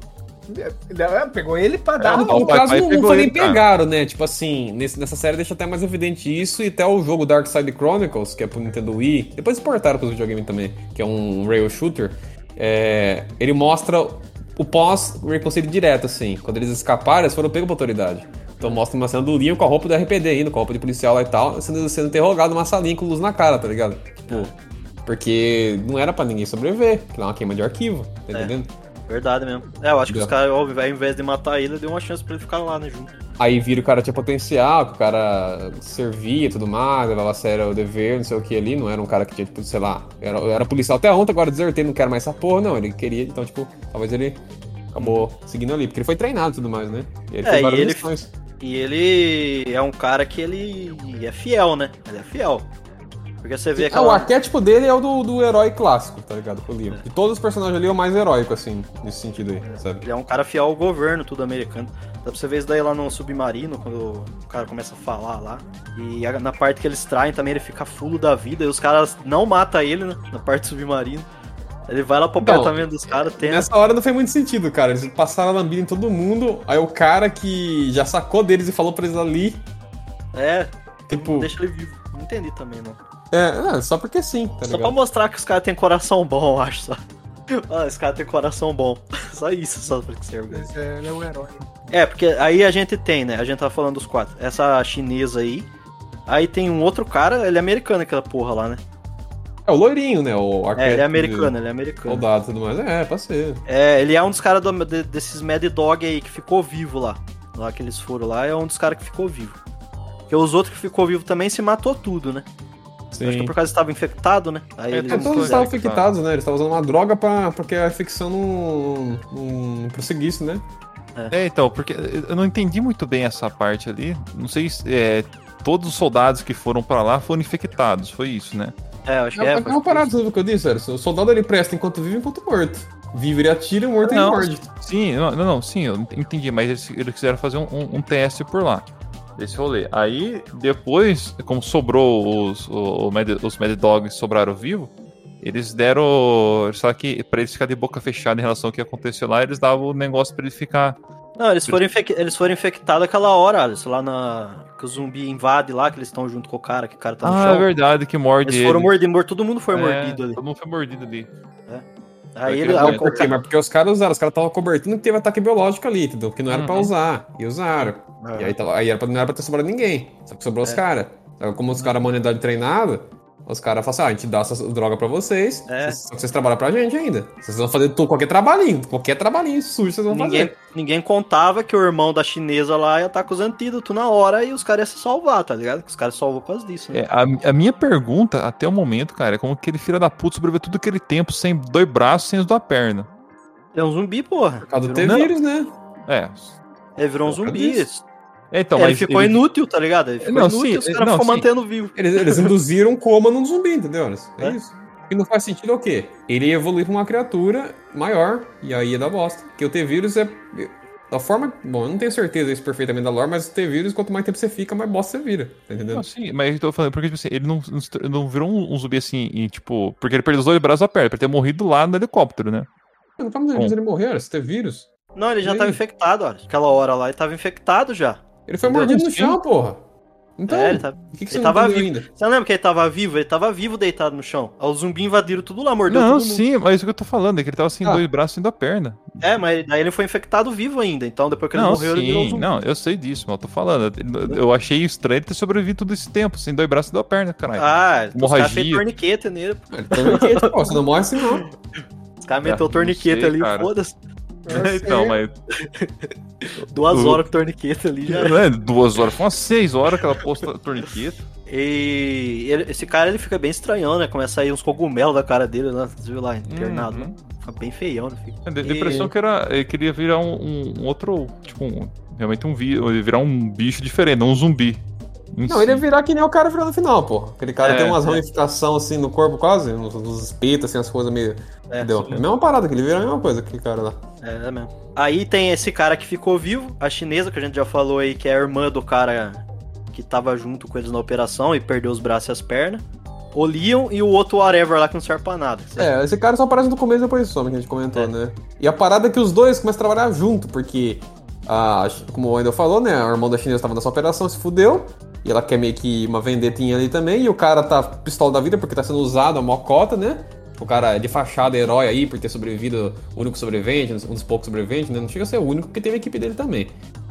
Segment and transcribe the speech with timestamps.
[0.50, 2.14] Não, pegou ele pra dar.
[2.14, 3.48] É, No, caso, não, foi nem ele, cara.
[3.50, 4.06] pegaram, né?
[4.06, 7.46] Tipo assim, nesse- nessa série deixa até mais evidente isso e até o jogo Dark
[7.48, 11.46] Side Chronicles, que é pro Nintendo Wii, depois exportaram pros videogames também, que é um
[11.46, 12.12] rail shooter,
[12.56, 14.00] é, ele mostra
[14.58, 16.38] o pós-reconcilio direto, assim.
[16.42, 18.26] Quando eles escaparam, eles foram pegos pra autoridade.
[18.58, 20.74] Então mostra uma cena do Leon com a roupa do RPD ainda, com a roupa
[20.74, 23.68] de policial lá e tal, sendo, sendo interrogado numa salinha com luz na cara, tá
[23.68, 23.96] ligado?
[24.16, 24.44] Tipo,
[25.06, 28.44] porque não era pra ninguém sobreviver, que lá é uma queima de arquivo, tá É.
[28.44, 28.68] entendendo?
[29.08, 29.64] Verdade mesmo.
[29.82, 30.26] É, eu acho que Já.
[30.26, 32.90] os caras, ao invés de matar ele, deu uma chance pra ele ficar lá, né,
[32.90, 33.14] junto.
[33.40, 37.34] Aí vira o cara tinha potencial, que o cara servia e tudo mais, levava a
[37.34, 39.64] sério o dever, não sei o que ali, não era um cara que tinha, tipo,
[39.64, 42.76] sei lá, era, era policial até ontem, agora desertei, não quero mais essa porra, não,
[42.78, 44.34] ele queria, então, tipo, talvez ele
[44.90, 47.06] acabou seguindo ali, porque ele foi treinado e tudo mais, né?
[47.32, 48.32] E ele É, fez e várias ele- missões.
[48.62, 51.92] E ele é um cara que ele é fiel, né?
[52.08, 52.62] Ele é fiel.
[53.40, 54.14] Porque você vê É, o aquela...
[54.16, 56.62] arquétipo dele é o do, do herói clássico, tá ligado?
[56.68, 57.00] O livro.
[57.04, 60.00] De todos os personagens ali é o mais heróico, assim, nesse sentido aí, sabe?
[60.02, 61.88] Ele é um cara fiel ao governo, tudo americano.
[62.16, 65.40] Dá pra você ver isso daí lá no Submarino, quando o cara começa a falar
[65.40, 65.60] lá.
[65.98, 68.66] E na parte que eles traem também, ele fica fulo da vida.
[68.66, 70.16] E os caras não matam ele, né?
[70.34, 71.24] Na parte do submarino.
[71.90, 73.52] Ele vai lá pro Então, apartamento dos caras, tem...
[73.52, 74.92] Nessa hora não fez muito sentido, cara.
[74.92, 78.72] Eles passaram a lambida em todo mundo, aí o cara que já sacou deles e
[78.72, 79.56] falou pra eles ali,
[80.34, 80.68] É,
[81.08, 81.40] tipo...
[81.40, 81.96] deixa ele vivo.
[82.14, 82.96] Não entendi também, não.
[83.32, 84.92] É, não, só porque sim, tá Só pra ligado?
[84.94, 86.98] mostrar que os caras têm coração bom, eu acho, só.
[87.70, 88.98] Ah, esse cara tem coração bom.
[89.32, 90.58] Só isso, só pra que serve.
[90.58, 91.48] Mas, é, ele é um herói.
[91.90, 93.36] É, porque aí a gente tem, né?
[93.40, 94.36] A gente tá falando dos quatro.
[94.38, 95.64] Essa chinesa aí.
[96.26, 98.78] Aí tem um outro cara, ele é americano, aquela porra lá, né?
[99.68, 100.34] É o loirinho, né?
[100.36, 102.12] O É, ele é americano, de ele é americano.
[102.12, 102.80] Soldado e tudo mais.
[102.80, 103.54] É, pode ser.
[103.68, 107.00] É, ele é um dos caras do- de- desses Mad Dog aí que ficou vivo
[107.00, 107.18] lá.
[107.56, 109.54] Lá que eles foram lá, é um dos caras que ficou vivo.
[110.20, 112.44] Porque os outros que ficou vivo também se matou tudo, né?
[113.10, 113.46] Acho que Sim.
[113.46, 114.62] por causa que estava infectado, né?
[114.78, 115.44] Aí É, eles É, todos quiseram.
[115.46, 116.30] estavam infectados, né?
[116.34, 119.44] Eles estavam usando uma droga pra, porque a infecção não, não,
[119.82, 120.60] não prosseguisse, né?
[121.32, 121.94] É, então, porque
[122.30, 124.16] eu não entendi muito bem essa parte ali.
[124.36, 125.24] Não sei se é,
[125.64, 128.72] todos os soldados que foram pra lá foram infectados, foi isso, né?
[129.08, 129.58] É, acho que É, é.
[129.58, 130.82] é uma parada, sabe o que eu disse, sério?
[130.94, 132.80] O soldado ele presta enquanto vive enquanto morto.
[133.16, 134.60] Vive ele atira, morto ele Não, morde.
[134.82, 138.02] Sim, não, não, não, sim, eu entendi, mas eles, eles quiseram fazer um, um- um
[138.02, 138.84] teste por lá.
[139.38, 139.88] Desse rolê.
[139.92, 144.90] Aí, depois, como sobrou os, o, o Mad- os Mad Dogs sobraram vivo,
[145.42, 146.04] eles deram.
[146.74, 149.60] Só que pra eles ficarem de boca fechada em relação ao que aconteceu lá, eles
[149.60, 150.98] davam o negócio pra ele ficar.
[151.38, 154.66] Não, eles foram, infec- eles foram infectados aquela hora, Alisson, lá na.
[154.78, 157.16] Que o zumbi invade lá, que eles estão junto com o cara, que o cara
[157.16, 157.56] tá no Ah, chão.
[157.56, 158.88] é verdade, que morde Eles foram ele.
[158.88, 160.36] mordidos, mor- todo mundo foi É, mordido ali.
[160.36, 161.28] Todo mundo foi mordido ali.
[162.36, 162.74] Aí É, ele.
[162.74, 163.26] é, ah, o- É, por quê?
[163.28, 166.32] Mas porque os caras usaram, os caras estavam cobertando que teve ataque biológico ali, entendeu?
[166.32, 166.82] Que não era pra Uhum.
[166.82, 167.28] usar.
[167.40, 167.96] E usaram.
[168.38, 168.42] É.
[168.42, 170.12] E aí, tava- aí era pra, não era pra ter sobrado ninguém.
[170.26, 170.76] Só que sobrou os É.
[170.76, 171.06] caras.
[171.36, 173.00] Então, Como os caras humanidade treinada,
[173.48, 175.64] os caras falam assim: ah, a gente dá essa droga pra vocês.
[175.70, 175.90] É.
[175.92, 177.28] Só que vocês trabalham pra gente ainda.
[177.40, 178.82] Vocês vão fazer tudo, qualquer trabalhinho.
[178.88, 180.58] Qualquer trabalhinho sujo vocês vão Ninguém, fazer.
[180.76, 184.44] ninguém contava que o irmão da chinesa lá ia estar com os antídotos na hora
[184.44, 185.82] e os caras iam se salvar, tá ligado?
[185.82, 187.00] Que os caras salvou por causa disso, né?
[187.00, 190.36] É, a, a minha pergunta, até o momento, cara, é como aquele filho da puta
[190.36, 193.06] sobreviveu todo aquele tempo sem dois braços, sem as duas pernas.
[193.74, 194.60] É um zumbi, porra.
[194.60, 195.66] Por causa do T-vírus, né?
[196.08, 196.30] É.
[196.98, 197.86] Ele virou um zumbi.
[198.52, 200.10] É, Então, ele mas ficou ele- inútil, tá ligado?
[200.12, 201.92] Ele ficou Não, inútil sim, e os caras ficam mantendo vivo.
[201.98, 204.08] Eles, eles induziram um coma num zumbi, entendeu?
[204.08, 204.30] Eles?
[204.38, 204.52] É, É.
[204.52, 204.72] isso.
[205.10, 206.06] E não faz sentido o quê?
[206.28, 209.42] Ele ia evoluir pra uma criatura maior, e aí ia dar bosta.
[209.44, 210.28] Porque o T-vírus é.
[211.10, 211.54] Da forma.
[211.64, 214.38] Bom, eu não tenho certeza isso perfeitamente da lore, mas o T-vírus, quanto mais tempo
[214.38, 215.46] você fica, mais bosta você vira.
[215.66, 215.96] Tá entendendo?
[215.96, 217.90] Não, sim, mas eu tô falando, porque tipo assim, ele não, não se
[218.30, 221.10] virou um, um zumbi assim, e, tipo, porque ele perdeu os dois braços a perna,
[221.10, 222.66] pra ter morrido lá no helicóptero, né?
[223.18, 223.66] Não faz muito Bom.
[223.66, 224.86] ele morreu, esse T-vírus.
[225.16, 225.70] Não, ele já E tava aí?
[225.70, 226.40] infectado, olha.
[226.44, 228.20] Aquela hora lá ele tava infectado já.
[228.48, 229.18] Ele foi mordido no Sim.
[229.18, 229.76] chão, porra.
[230.40, 231.80] Então, É, ele tá- o que, que ele você não tava vivo.
[231.80, 232.04] ainda?
[232.14, 233.18] Você lembra que ele tava vivo?
[233.18, 234.52] Ele tava vivo deitado no chão.
[234.60, 236.32] Os zumbis invadiram tudo lá, mordeu Não, todo mundo.
[236.36, 237.92] sim, mas isso que eu tô falando é que ele tava sem Ah.
[237.94, 238.96] dois braços e da perna.
[239.20, 241.08] É, mas daí ele foi infectado vivo ainda.
[241.08, 242.42] Então depois que ele não, morreu, ele virou um sim, zumbi.
[242.42, 243.92] não, eu sei disso, mas eu tô falando.
[244.38, 247.34] Eu- achei estranho ele ter sobrevivido todo esse tempo, sem dois braços e da perna,
[247.34, 247.60] caralho.
[247.64, 248.50] Ah, os caras Hemorragia.
[248.50, 249.56] fez torniquete nele.
[249.56, 249.76] pô.
[249.76, 251.50] Ele torniquete, pô, você não morre assim não.
[252.20, 253.64] Os caras Ah, meteu o não torniquete sei, ali, cara.
[254.76, 255.30] então, mas.
[256.72, 258.28] Duas horas com o torniquete ali já.
[258.28, 261.18] Não é duas horas, foi umas seis horas que ela posta torniquete.
[261.50, 264.08] E ele- esse cara ele fica bem estranhão, né?
[264.08, 265.88] Começa a sair uns cogumelos da cara dele, né?
[265.98, 266.98] Você viu lá, internado.
[266.98, 267.08] Uhum.
[267.08, 267.14] né?
[267.40, 268.18] Fica bem feião, né?
[268.26, 268.38] Fica.
[268.46, 268.52] É,
[269.06, 271.28] E- que era, ele queria virar um, um- um outro.
[271.44, 274.78] Tipo, um- realmente um virar um bicho diferente, não um zumbi.
[275.36, 275.64] Em Não, si.
[275.64, 277.30] ele ia virar que nem o cara virou no final, pô.
[277.36, 278.10] Aquele cara É, tem umas é.
[278.10, 281.36] ramificações assim no corpo quase, nos, nos espetos, assim, as coisas meio.
[281.70, 282.06] É, Entendeu?
[282.10, 283.94] É a mesma parada, que ele vira a mesma coisa, aquele cara lá.
[284.22, 284.70] É, é mesmo.
[284.96, 288.16] Aí tem esse cara que ficou vivo, a chinesa, que a gente já falou aí,
[288.16, 289.32] que é a irmã do cara
[289.94, 292.82] que tava junto com eles na operação e perdeu os braços e as pernas.
[293.36, 295.62] O Leon e o outro whatever lá que não serve pra nada.
[295.76, 298.08] É, esse cara só aparece no começo e depois some, que a gente comentou, É.
[298.08, 298.32] né?
[298.60, 301.00] E a parada é que os dois começam a trabalhar junto, porque,
[301.48, 303.04] a, como o Wendel falou, né?
[303.04, 304.86] O irmão da chinesa tava nessa operação, se fudeu.
[305.26, 307.24] E ela quer meio que uma vendetinha ali também.
[307.24, 310.26] E o cara tá pistola da vida porque tá sendo usado a mocota, né?
[310.60, 314.24] O cara é de fachada, herói aí, por ter sobrevivido, o único sobrevivente, um dos
[314.24, 315.00] poucos sobreviventes, né?
[315.00, 316.68] Não chega a ser o único, porque teve a equipe dele também.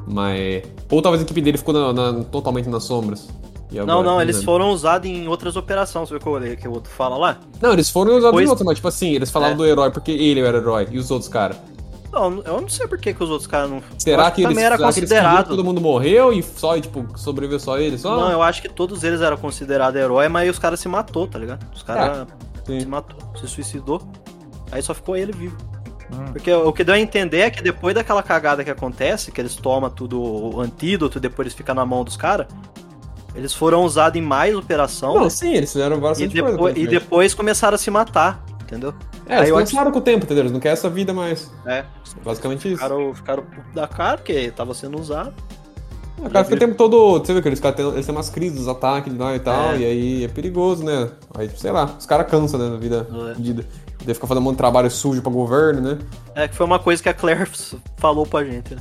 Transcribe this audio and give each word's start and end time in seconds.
Mas. 0.07 0.63
Ou 0.91 1.03
talvez 1.03 1.21
a 1.23 1.25
equipe 1.25 1.41
dele 1.41 1.59
ficou 1.59 1.75
na- 1.75 1.93
na- 1.93 2.25
totalmente 2.25 2.69
nas 2.69 2.85
sombras. 2.85 3.29
E 3.71 3.77
Não, 3.77 3.83
agora, 4.01 4.03
não, 4.03 4.23
eles 4.23 4.43
foram 4.45 4.71
usados 4.71 5.09
em 5.11 5.27
outras 5.27 5.57
operações, 5.57 6.09
você 6.09 6.15
viu 6.19 6.21
que, 6.39 6.47
eu- 6.49 6.57
que 6.57 6.69
o 6.69 6.73
outro 6.73 6.91
fala 6.91 7.17
lá? 7.17 7.39
Não, 7.61 7.73
eles 7.73 7.91
foram 7.91 8.13
usados 8.13 8.27
Depois- 8.31 8.47
em 8.47 8.51
outro, 8.51 8.65
mas 8.65 8.77
tipo 8.77 8.87
assim, 8.89 9.11
eles 9.11 9.29
falavam 9.31 9.55
É. 9.55 9.57
do 9.59 9.65
herói 9.67 9.91
porque 9.91 10.13
ele 10.13 10.41
era 10.41 10.59
herói 10.59 10.87
e 10.93 10.99
os 10.99 11.11
outros 11.11 11.29
caras. 11.29 11.57
Não, 12.13 12.43
eu 12.43 12.61
não 12.61 12.69
sei 12.69 12.87
por 12.87 12.99
que, 12.99 13.13
que 13.13 13.23
os 13.23 13.31
outros 13.31 13.47
caras 13.47 13.71
não. 13.71 13.83
Será 13.99 14.27
acho 14.27 14.35
que, 14.37 14.41
eles, 14.43 14.51
também 14.51 14.65
era 14.65 14.77
será 14.77 14.93
que 14.93 14.99
eles 14.99 15.11
fingiram 15.11 15.21
que 15.21 15.27
considerado. 15.27 15.49
todo 15.49 15.65
mundo 15.65 15.81
morreu 15.81 16.33
e 16.33 16.43
só, 16.43 16.81
tipo, 16.81 17.07
sobreviveu 17.19 17.59
só 17.59 17.79
ele? 17.79 17.99
Só? 17.99 18.17
Não, 18.17 18.31
eu 18.31 18.43
acho 18.43 18.63
que 18.63 18.69
todos 18.69 19.05
eles 19.05 19.21
eram 19.21 19.37
considerados 19.37 20.01
herói, 20.01 20.29
mas 20.29 20.51
os 20.51 20.59
caras 20.59 20.81
se 20.81 20.89
matou, 20.89 21.27
tá 21.27 21.39
ligado? 21.39 21.67
Os 21.75 21.83
caras 21.83 22.27
sim. 22.67 22.81
se 22.81 22.87
matou, 22.87 23.19
se 23.41 23.49
suicidou. 23.49 24.01
Aí 24.73 24.83
só 24.83 24.95
ficou 24.95 25.17
ele 25.17 25.33
vivo. 25.33 25.57
Hum. 26.13 26.33
Porque 26.33 26.53
o 26.53 26.73
que 26.73 26.85
deu 26.85 26.95
a 26.95 26.99
entender 26.99 27.41
é 27.41 27.51
que 27.51 27.63
depois 27.63 27.95
daquela 27.95 28.23
cagada 28.23 28.63
que 28.63 28.71
acontece, 28.71 29.33
que 29.33 29.41
eles 29.41 29.57
tomam 29.57 29.91
tudo 29.91 30.21
o 30.21 30.61
antídoto 30.61 31.19
e 31.19 31.21
depois 31.21 31.47
eles 31.47 31.55
ficam 31.55 31.75
na 31.75 31.85
mão 31.85 32.05
dos 32.05 32.17
caras, 32.17 32.47
eles 33.35 33.53
foram 33.53 33.83
usados 33.85 34.19
em 34.19 34.23
mais 34.23 34.55
operação 34.57 35.15
Não, 35.15 35.25
né? 35.25 35.31
sim, 35.31 35.53
eles 35.55 35.71
fizeram 35.73 36.01
várias 36.01 36.19
e, 36.21 36.29
coisas. 36.29 36.35
depois, 36.35 36.57
pela 36.57 36.71
e 36.71 36.75
frente. 36.75 36.89
depois 36.89 37.35
começaram 37.35 37.75
a 37.75 37.79
se 37.79 37.91
matar, 37.91 38.43
entendeu? 38.67 38.93
É, 39.27 39.35
Aí 39.35 39.39
eles 39.41 39.51
eu 39.51 39.57
cansaram 39.57 39.91
com 39.93 39.99
o 39.99 40.03
tempo, 40.03 40.25
entendeu? 40.25 40.43
Eles 40.43 40.53
não 40.53 40.61
querem 40.61 40.73
essa 40.75 40.89
vida 40.91 41.13
mais. 41.15 41.51
É, 41.65 41.85
Basicamente 42.25 42.67
isso. 42.69 42.77
ficaram, 42.83 43.15
ficaram 43.15 43.43
puto 43.43 43.75
da 43.75 43.87
cara, 43.89 44.17
porque 44.19 44.51
tava 44.51 44.75
sendo 44.75 45.01
usado. 45.01 45.33
o 46.19 46.31
cara 46.31 46.45
fica 46.45 46.57
o 46.57 46.59
tempo 46.59 46.75
todo. 46.75 47.19
Você 47.19 47.35
vê 47.35 47.43
que 47.43 47.49
eles, 47.49 47.61
têm- 47.61 47.75
eles 47.93 48.07
têm 48.07 48.15
umas 48.15 48.31
crises, 48.31 48.61
os 48.63 48.69
ataques 48.69 49.17
lá 49.17 49.35
e 49.37 49.41
tal, 49.41 49.73
É. 49.73 49.79
e 49.79 49.85
aí 49.85 50.25
é 50.25 50.29
perigoso, 50.29 50.83
né? 50.85 51.11
Aí, 51.37 51.51
sei 51.57 51.71
lá, 51.71 51.85
os 51.99 52.07
caras 52.07 52.27
cansam, 52.31 52.59
né, 52.59 52.69
na 52.71 52.77
vida 52.77 53.07
É. 53.31 53.35
fodida. 53.35 53.65
Ficar 53.99 54.27
fazendo 54.29 54.39
um 54.43 54.45
monte 54.45 54.53
de 54.55 54.59
trabalho 54.59 54.89
sujo 54.91 55.21
pra 55.21 55.33
governo, 55.33 55.81
né? 55.81 55.99
É 56.35 56.47
que 56.47 56.55
foi 56.55 56.65
uma 56.65 56.79
coisa 56.79 57.03
que 57.03 57.09
a 57.09 57.15
Claire 57.15 57.45
falou 57.99 58.25
pra 58.25 58.45
gente, 58.45 58.75
né? 58.75 58.81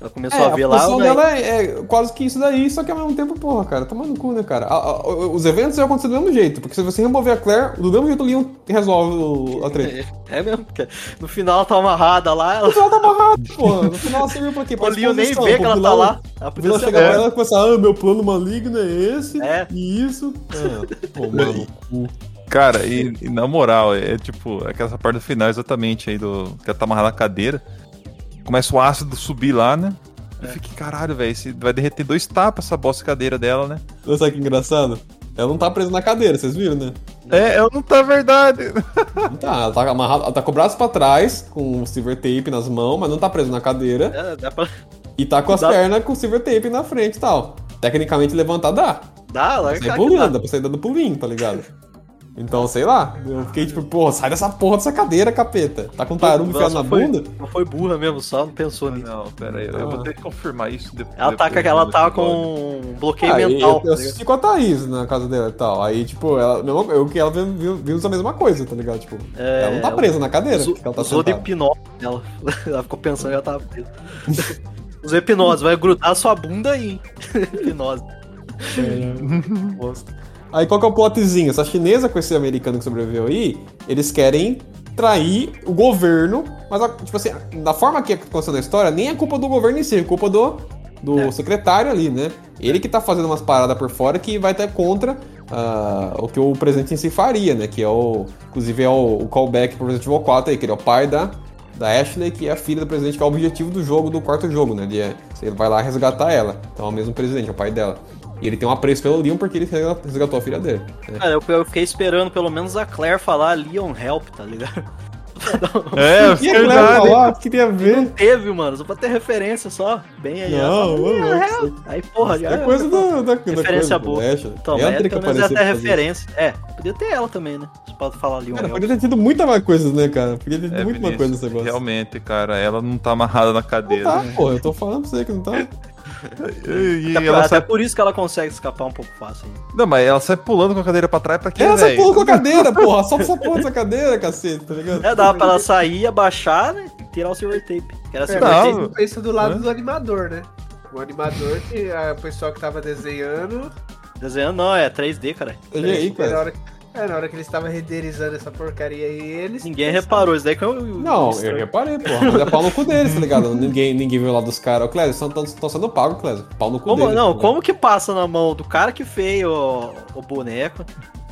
Ela 0.00 0.10
começou 0.10 0.38
É, 0.40 0.44
a 0.44 0.48
ver 0.54 0.64
a 0.64 0.68
lá. 0.68 0.96
né? 0.98 1.02
dela 1.04 1.30
é, 1.38 1.64
é 1.64 1.66
quase 1.88 2.12
que 2.12 2.24
isso 2.24 2.38
daí, 2.38 2.68
só 2.70 2.84
que 2.84 2.90
ao 2.90 2.98
mesmo 2.98 3.14
tempo, 3.14 3.38
porra, 3.38 3.64
cara, 3.64 3.84
toma 3.86 4.04
no 4.04 4.16
cu, 4.16 4.32
né, 4.32 4.42
cara? 4.42 4.66
A- 4.66 4.74
a- 4.74 5.08
os 5.08 5.44
eventos 5.46 5.78
iam 5.78 5.86
acontecer 5.86 6.08
do 6.08 6.14
mesmo 6.14 6.32
jeito, 6.32 6.60
porque 6.60 6.74
se 6.74 6.82
você 6.82 7.00
remover 7.02 7.32
a 7.32 7.36
Claire, 7.36 7.80
do 7.80 7.90
mesmo 7.90 8.06
jeito 8.06 8.22
o 8.22 8.26
Leon 8.26 8.44
resolve 8.68 9.16
o- 9.16 9.64
a 9.64 9.70
treta. 9.70 10.06
É 10.28 10.42
mesmo, 10.42 10.64
porque 10.64 10.88
no 11.20 11.28
final 11.28 11.56
ela 11.58 11.64
tá 11.64 11.76
amarrada 11.76 12.34
lá, 12.34 12.56
ela... 12.56 12.68
Ela 12.72 12.90
tá 12.90 12.96
amarrada, 12.96 13.42
porra. 13.56 13.82
No 13.84 13.92
final 13.92 14.20
ela 14.22 14.28
serviu 14.28 14.52
pra 14.52 14.64
quê? 14.64 14.74
o 14.76 14.78
Pra 14.78 14.88
Leon 14.88 15.12
nem 15.12 15.32
vê 15.32 15.56
que 15.56 15.64
ela 15.64 15.80
tá 15.80 15.94
lá. 15.94 16.20
Ela 16.40 16.52
O 16.56 16.60
vilão 16.60 16.78
ser 16.78 16.84
chega 16.86 16.98
ela. 16.98 17.08
pra 17.08 17.16
ela 17.18 17.28
e 17.28 17.30
começa, 17.30 17.56
ah, 17.58 17.78
meu 17.78 17.94
plano 17.94 18.22
maligno 18.24 18.76
é 18.78 18.86
esse, 19.18 19.40
É. 19.40 19.66
e 19.70 20.04
isso. 20.04 20.34
Ah, 20.50 20.84
pô, 21.14 21.28
mano, 21.30 21.66
cu. 21.88 22.06
Cara, 22.48 22.84
e, 22.86 23.12
e 23.22 23.28
na 23.28 23.46
moral, 23.46 23.94
é 23.94 24.16
tipo, 24.18 24.64
aquela 24.68 24.96
parte 24.98 25.16
do 25.16 25.20
final 25.20 25.48
exatamente 25.48 26.10
aí 26.10 26.16
do. 26.18 26.56
Que 26.62 26.70
ela 26.70 26.78
tá 26.78 26.84
amarrada 26.84 27.08
na 27.08 27.12
cadeira. 27.12 27.60
Começa 28.46 28.74
o 28.74 28.80
ácido 28.80 29.16
subir 29.16 29.52
lá, 29.52 29.76
né? 29.76 29.92
Eu 30.40 30.48
fiquei, 30.48 30.74
caralho, 30.74 31.14
velho, 31.14 31.34
vai 31.58 31.72
derreter 31.72 32.04
dois 32.04 32.26
tapas 32.26 32.66
essa 32.66 32.76
bosta 32.76 33.02
de 33.02 33.06
cadeira 33.06 33.38
dela, 33.38 33.66
né? 33.66 33.80
Olha 34.06 34.16
só 34.16 34.30
que 34.30 34.38
engraçado. 34.38 34.98
Ela 35.36 35.48
não 35.48 35.58
tá 35.58 35.70
presa 35.70 35.90
na 35.90 36.00
cadeira, 36.00 36.38
vocês 36.38 36.54
viram, 36.54 36.74
né? 36.76 36.92
É, 37.30 37.56
ela 37.56 37.68
não 37.72 37.82
tá 37.82 38.00
verdade. 38.02 38.72
Não 39.14 39.36
tá, 39.36 39.62
ela 39.64 39.72
tá 39.72 39.90
amarrada, 39.90 40.24
ela 40.24 40.32
tá 40.32 40.40
com 40.40 40.50
o 40.50 40.54
braço 40.54 40.76
pra 40.76 40.88
trás, 40.88 41.46
com 41.50 41.82
o 41.82 41.86
silver 41.86 42.16
tape 42.16 42.50
nas 42.50 42.68
mãos, 42.68 42.98
mas 42.98 43.10
não 43.10 43.18
tá 43.18 43.28
presa 43.28 43.50
na 43.50 43.60
cadeira. 43.60 44.12
É, 44.14 44.36
dá 44.36 44.50
pra... 44.50 44.68
E 45.18 45.26
tá 45.26 45.42
com 45.42 45.52
as 45.52 45.60
Dá- 45.60 45.68
pernas 45.70 46.04
com 46.04 46.12
o 46.12 46.16
silver 46.16 46.40
tape 46.40 46.70
na 46.70 46.84
frente 46.84 47.16
e 47.16 47.20
tal. 47.20 47.56
Tecnicamente 47.80 48.34
levantar 48.34 48.70
dá. 48.70 49.00
Dá, 49.32 49.58
lá 49.58 49.72
Dá 49.72 49.78
pra 49.78 49.88
sair 49.88 49.96
pulando, 49.96 50.32
dá 50.32 50.38
pra 50.38 50.48
sair 50.48 50.60
dando 50.60 50.78
pulinho, 50.78 51.16
tá 51.16 51.26
ligado? 51.26 51.64
Então, 52.38 52.68
sei 52.68 52.84
lá, 52.84 53.16
eu 53.26 53.46
fiquei 53.46 53.64
tipo, 53.64 53.82
porra, 53.82 54.12
sai 54.12 54.28
dessa 54.28 54.50
porra 54.50 54.76
dessa 54.76 54.92
cadeira, 54.92 55.32
capeta. 55.32 55.88
Tá 55.96 56.04
com 56.04 56.14
um 56.14 56.18
tarugo 56.18 56.50
enfiado 56.50 56.74
na 56.74 56.84
foi, 56.84 57.06
bunda? 57.06 57.24
Não 57.40 57.46
foi 57.46 57.64
burra 57.64 57.96
mesmo, 57.96 58.20
só 58.20 58.44
não 58.44 58.52
pensou 58.52 58.90
nisso. 58.90 59.06
Não, 59.06 59.24
pera 59.32 59.58
aí, 59.58 59.68
eu 59.68 59.88
vou 59.90 60.02
ter 60.02 60.14
que 60.14 60.20
confirmar 60.20 60.70
isso 60.70 60.94
depois. 60.94 61.16
Ela 61.18 61.32
tá, 61.34 61.48
depois 61.48 61.64
ela 61.64 61.90
tá 61.90 62.10
com 62.10 62.80
um 62.84 62.94
bloqueio 63.00 63.32
Ah, 63.32 63.40
e 63.40 63.46
mental. 63.46 63.68
eu, 63.68 63.74
tá 63.74 63.78
eu 63.78 63.82
ligado? 63.84 63.92
assisti 63.94 64.24
com 64.24 64.32
a 64.34 64.38
Thaís 64.38 64.86
na 64.86 65.06
casa 65.06 65.26
dela 65.28 65.48
e 65.48 65.52
tal. 65.52 65.82
Aí, 65.82 66.04
tipo, 66.04 66.38
ela, 66.38 66.62
mesma- 66.62 66.92
eu 66.92 67.06
que 67.06 67.18
ela 67.18 67.30
viu- 67.30 67.52
viu- 67.54 67.76
vimos 67.76 68.04
a 68.04 68.08
mesma 68.10 68.34
coisa, 68.34 68.66
tá 68.66 68.76
ligado? 68.76 68.98
Tipo, 68.98 69.16
É, 69.38 69.62
ela 69.62 69.70
não 69.76 69.80
tá 69.80 69.90
presa 69.92 70.18
na 70.18 70.28
cadeira, 70.28 70.58
Usou, 70.60 70.76
ela 70.84 70.92
tá 70.94 71.00
usou 71.00 71.22
de 71.22 71.30
hipnose 71.32 71.80
ela. 72.02 72.22
ela 72.66 72.82
ficou 72.82 72.98
pensando 72.98 73.28
que 73.30 73.34
ela 73.34 73.42
tava 73.42 73.60
presa. 73.60 73.90
Usou 75.02 75.18
hipnose, 75.18 75.64
vai 75.64 75.74
grudar 75.74 76.14
sua 76.14 76.34
bunda 76.34 76.72
aí. 76.72 77.00
hipnose. 77.64 78.02
Aí 80.52 80.66
qual 80.66 80.78
que 80.80 80.86
é 80.86 80.88
o 80.88 80.92
plotzinho? 80.92 81.50
Essa 81.50 81.64
chinesa 81.64 82.08
com 82.08 82.18
esse 82.18 82.34
americano 82.34 82.78
que 82.78 82.84
sobreviveu 82.84 83.26
aí, 83.26 83.58
eles 83.88 84.10
querem 84.10 84.58
trair 84.94 85.52
o 85.66 85.72
governo, 85.72 86.44
mas 86.70 86.80
a- 86.80 86.88
tipo 86.88 87.16
assim, 87.16 87.30
da 87.62 87.74
forma 87.74 88.00
que 88.02 88.14
aconteceu 88.14 88.52
na 88.52 88.60
história, 88.60 88.90
nem 88.90 89.08
é 89.08 89.14
culpa 89.14 89.38
do 89.38 89.48
governo 89.48 89.78
em 89.78 89.82
si, 89.82 89.96
é 89.96 90.02
culpa 90.02 90.30
do, 90.30 90.56
do 91.02 91.20
É. 91.20 91.30
secretário 91.30 91.90
ali, 91.90 92.08
né? 92.08 92.30
Ele 92.58 92.80
que 92.80 92.88
tá 92.88 93.00
fazendo 93.00 93.26
umas 93.26 93.42
paradas 93.42 93.76
por 93.76 93.90
fora 93.90 94.18
que 94.18 94.38
vai 94.38 94.52
estar 94.52 94.68
contra 94.68 95.18
ah, 95.50 96.14
o 96.18 96.26
que 96.28 96.40
o 96.40 96.52
presidente 96.54 96.94
em 96.94 96.96
si 96.96 97.10
faria, 97.10 97.54
né? 97.54 97.66
Que 97.66 97.82
é 97.82 97.88
o. 97.88 98.24
Inclusive 98.48 98.82
é 98.82 98.88
o, 98.88 99.18
o 99.22 99.28
callback 99.28 99.76
pro 99.76 99.86
Resident 99.86 100.06
Evil 100.06 100.20
4 100.20 100.50
aí, 100.50 100.56
que 100.56 100.64
ele 100.64 100.72
é 100.72 100.74
o 100.74 100.78
pai 100.78 101.06
da, 101.06 101.30
da 101.76 102.00
Ashley, 102.00 102.30
que 102.30 102.48
é 102.48 102.52
a 102.52 102.56
filha 102.56 102.80
do 102.80 102.86
presidente, 102.86 103.16
que 103.18 103.22
é 103.22 103.26
o 103.26 103.28
objetivo 103.28 103.70
do 103.70 103.84
jogo, 103.84 104.08
do 104.10 104.20
quarto 104.20 104.50
jogo, 104.50 104.74
né? 104.74 104.84
Ele, 104.84 104.98
é, 104.98 105.14
ele 105.42 105.50
vai 105.52 105.68
lá 105.68 105.80
resgatar 105.82 106.32
ela. 106.32 106.56
Então 106.72 106.86
é 106.86 106.88
o 106.88 106.92
mesmo 106.92 107.12
presidente, 107.12 107.46
é 107.48 107.50
o 107.50 107.54
pai 107.54 107.70
dela. 107.70 107.98
E 108.40 108.46
ele 108.46 108.56
tem 108.56 108.68
um 108.68 108.72
apreço 108.72 109.02
pelo 109.02 109.20
Leon 109.20 109.36
porque 109.36 109.56
ele 109.58 109.68
resgatou 110.04 110.38
a 110.38 110.42
filha 110.42 110.58
dele. 110.58 110.80
né? 111.08 111.18
Cara, 111.18 111.32
eu, 111.32 111.42
eu 111.48 111.64
fiquei 111.64 111.82
esperando 111.82 112.30
pelo 112.30 112.50
menos 112.50 112.76
a 112.76 112.84
Claire 112.84 113.18
falar 113.18 113.54
Leon 113.56 113.92
Help, 113.98 114.28
tá 114.36 114.44
ligado? 114.44 114.84
É, 115.96 116.28
E 116.28 116.32
a 116.32 116.36
Claire 116.36 116.58
verdade. 116.66 116.96
falar, 117.08 117.32
queria 117.34 117.70
ver. 117.70 118.06
Teve, 118.08 118.50
mano, 118.52 118.76
só 118.76 118.84
pra 118.84 118.96
ter 118.96 119.08
referência 119.08 119.68
só. 119.70 120.00
Bem 120.18 120.42
aí. 120.42 120.50
Não, 120.52 120.94
ó. 120.94 120.98
mano, 120.98 121.42
Help. 121.44 121.74
Aí, 121.86 122.02
porra, 122.02 122.38
já 122.38 122.50
É 122.52 122.56
coisa 122.58 122.88
da, 122.88 122.98
da, 123.20 123.34
da 123.34 123.34
Referência 123.34 123.98
coisa, 123.98 123.98
boa. 123.98 124.24
Então, 124.60 124.78
é, 124.78 125.02
pelo 125.08 125.22
menos 125.22 125.38
é 125.38 125.44
até 125.44 125.54
isso. 125.54 125.74
referência. 125.82 126.26
É, 126.36 126.52
podia 126.76 126.94
ter 126.94 127.10
ela 127.12 127.28
também, 127.28 127.58
né? 127.58 127.68
Só 127.86 127.94
pra 127.94 128.10
falar 128.12 128.38
Leon 128.38 128.54
Cara, 128.56 128.68
Help. 128.68 128.72
podia 128.80 128.88
ter 128.88 128.98
tido 129.00 129.16
muita 129.16 129.46
mais 129.46 129.62
coisas, 129.62 129.92
né, 129.92 130.08
cara? 130.08 130.36
Podia 130.38 130.58
ter 130.58 130.68
tido 130.70 130.80
É, 130.80 130.84
muito 130.84 131.02
mais 131.02 131.16
coisa 131.16 131.30
nesse 131.32 131.44
negócio. 131.44 131.64
Realmente, 131.66 132.18
cara, 132.18 132.56
ela 132.56 132.80
não 132.80 132.96
tá 132.96 133.10
amarrada 133.10 133.52
na 133.52 133.60
Não 133.60 133.68
cadeira. 133.68 134.04
tá, 134.04 134.22
né? 134.22 134.32
pô, 134.34 134.50
eu 134.50 134.58
tô 134.60 134.72
falando 134.72 135.02
pra 135.02 135.10
você 135.10 135.24
que 135.24 135.32
não 135.32 135.42
tá. 135.42 135.52
E, 136.66 137.12
e 137.12 137.16
Até, 137.16 137.26
ela 137.26 137.38
até 137.40 137.48
sai... 137.48 137.60
por 137.62 137.80
isso 137.80 137.94
que 137.94 138.00
ela 138.00 138.12
consegue 138.12 138.52
escapar 138.52 138.84
um 138.86 138.92
pouco 138.92 139.10
fácil. 139.18 139.46
Não, 139.74 139.86
mas 139.86 140.06
ela 140.06 140.20
sai 140.20 140.36
pulando 140.36 140.74
com 140.74 140.80
a 140.80 140.84
cadeira 140.84 141.08
pra 141.08 141.20
trás 141.20 141.40
pra 141.40 141.50
quê, 141.50 141.62
Ela 141.62 141.76
só 141.78 141.86
velho? 141.86 141.96
pula 142.02 142.14
com 142.14 142.20
a 142.22 142.26
cadeira, 142.26 142.72
porra. 142.72 143.04
Só 143.04 143.18
essa 143.18 143.36
porra 143.36 143.56
dessa 143.56 143.70
cadeira, 143.70 144.18
cacete, 144.18 144.64
tá 144.64 144.74
ligado? 144.74 145.04
É, 145.04 145.14
dava 145.14 145.36
pra 145.38 145.46
ela 145.48 145.58
sair, 145.58 146.06
abaixar, 146.06 146.72
né? 146.74 146.86
e 147.00 147.04
Tirar 147.12 147.30
o 147.30 147.34
silver 147.34 147.60
tape. 147.62 147.84
Que 148.10 148.16
era 148.16 148.24
É, 148.24 148.28
silver 148.28 148.48
Não. 148.50 148.82
tape. 148.82 148.94
pensa 148.96 149.20
do 149.20 149.32
lado 149.32 149.54
Hã? 149.54 149.58
do 149.58 149.70
animador, 149.70 150.30
né? 150.30 150.42
O 150.92 151.00
animador 151.00 151.60
que 151.68 151.90
a 151.90 152.14
pessoa 152.14 152.52
que 152.52 152.60
tava 152.60 152.80
desenhando. 152.80 153.70
Desenhando 154.18 154.56
não, 154.56 154.74
é 154.74 154.88
3D, 154.88 155.34
cara. 155.34 155.56
Olha 155.74 155.92
aí, 155.92 156.08
é, 156.08 156.10
cara. 156.10 156.52
É, 156.96 157.06
na 157.06 157.16
hora 157.16 157.28
que 157.28 157.36
eles 157.36 157.46
estavam 157.46 157.70
renderizando 157.70 158.36
essa 158.36 158.50
porcaria 158.50 159.06
aí, 159.06 159.20
eles. 159.20 159.64
Ninguém 159.64 159.90
reparou, 159.90 160.34
isso 160.34 160.44
daí 160.44 160.56
que 160.56 160.64
é 160.64 160.66
o. 160.66 160.74
Não, 160.74 161.30
eu 161.40 161.56
reparei, 161.56 161.98
pô. 161.98 162.08
Mas 162.32 162.40
é 162.40 162.46
pau 162.46 162.62
no 162.62 162.70
cu 162.70 162.84
deles, 162.84 163.14
tá 163.14 163.20
ligado? 163.20 163.54
Ninguém, 163.54 163.94
ninguém 163.94 164.18
viu 164.18 164.32
lá 164.32 164.40
dos 164.40 164.58
caras. 164.58 164.86
Ô, 164.86 164.90
Clésio, 164.90 165.28
estão 165.28 165.68
sendo 165.68 165.88
pagos, 165.88 166.20
Clésio. 166.20 166.44
Pau 166.58 166.70
no 166.70 166.78
cu 166.78 166.86
Como, 166.86 167.02
deles. 167.04 167.14
não, 167.14 167.34
tá 167.34 167.40
como 167.40 167.60
que 167.62 167.72
passa 167.74 168.14
na 168.14 168.26
mão 168.26 168.54
do 168.54 168.64
cara 168.64 168.92
que 168.92 169.04
fez 169.04 169.44
o, 169.44 169.92
o 170.14 170.22
boneco, 170.22 170.84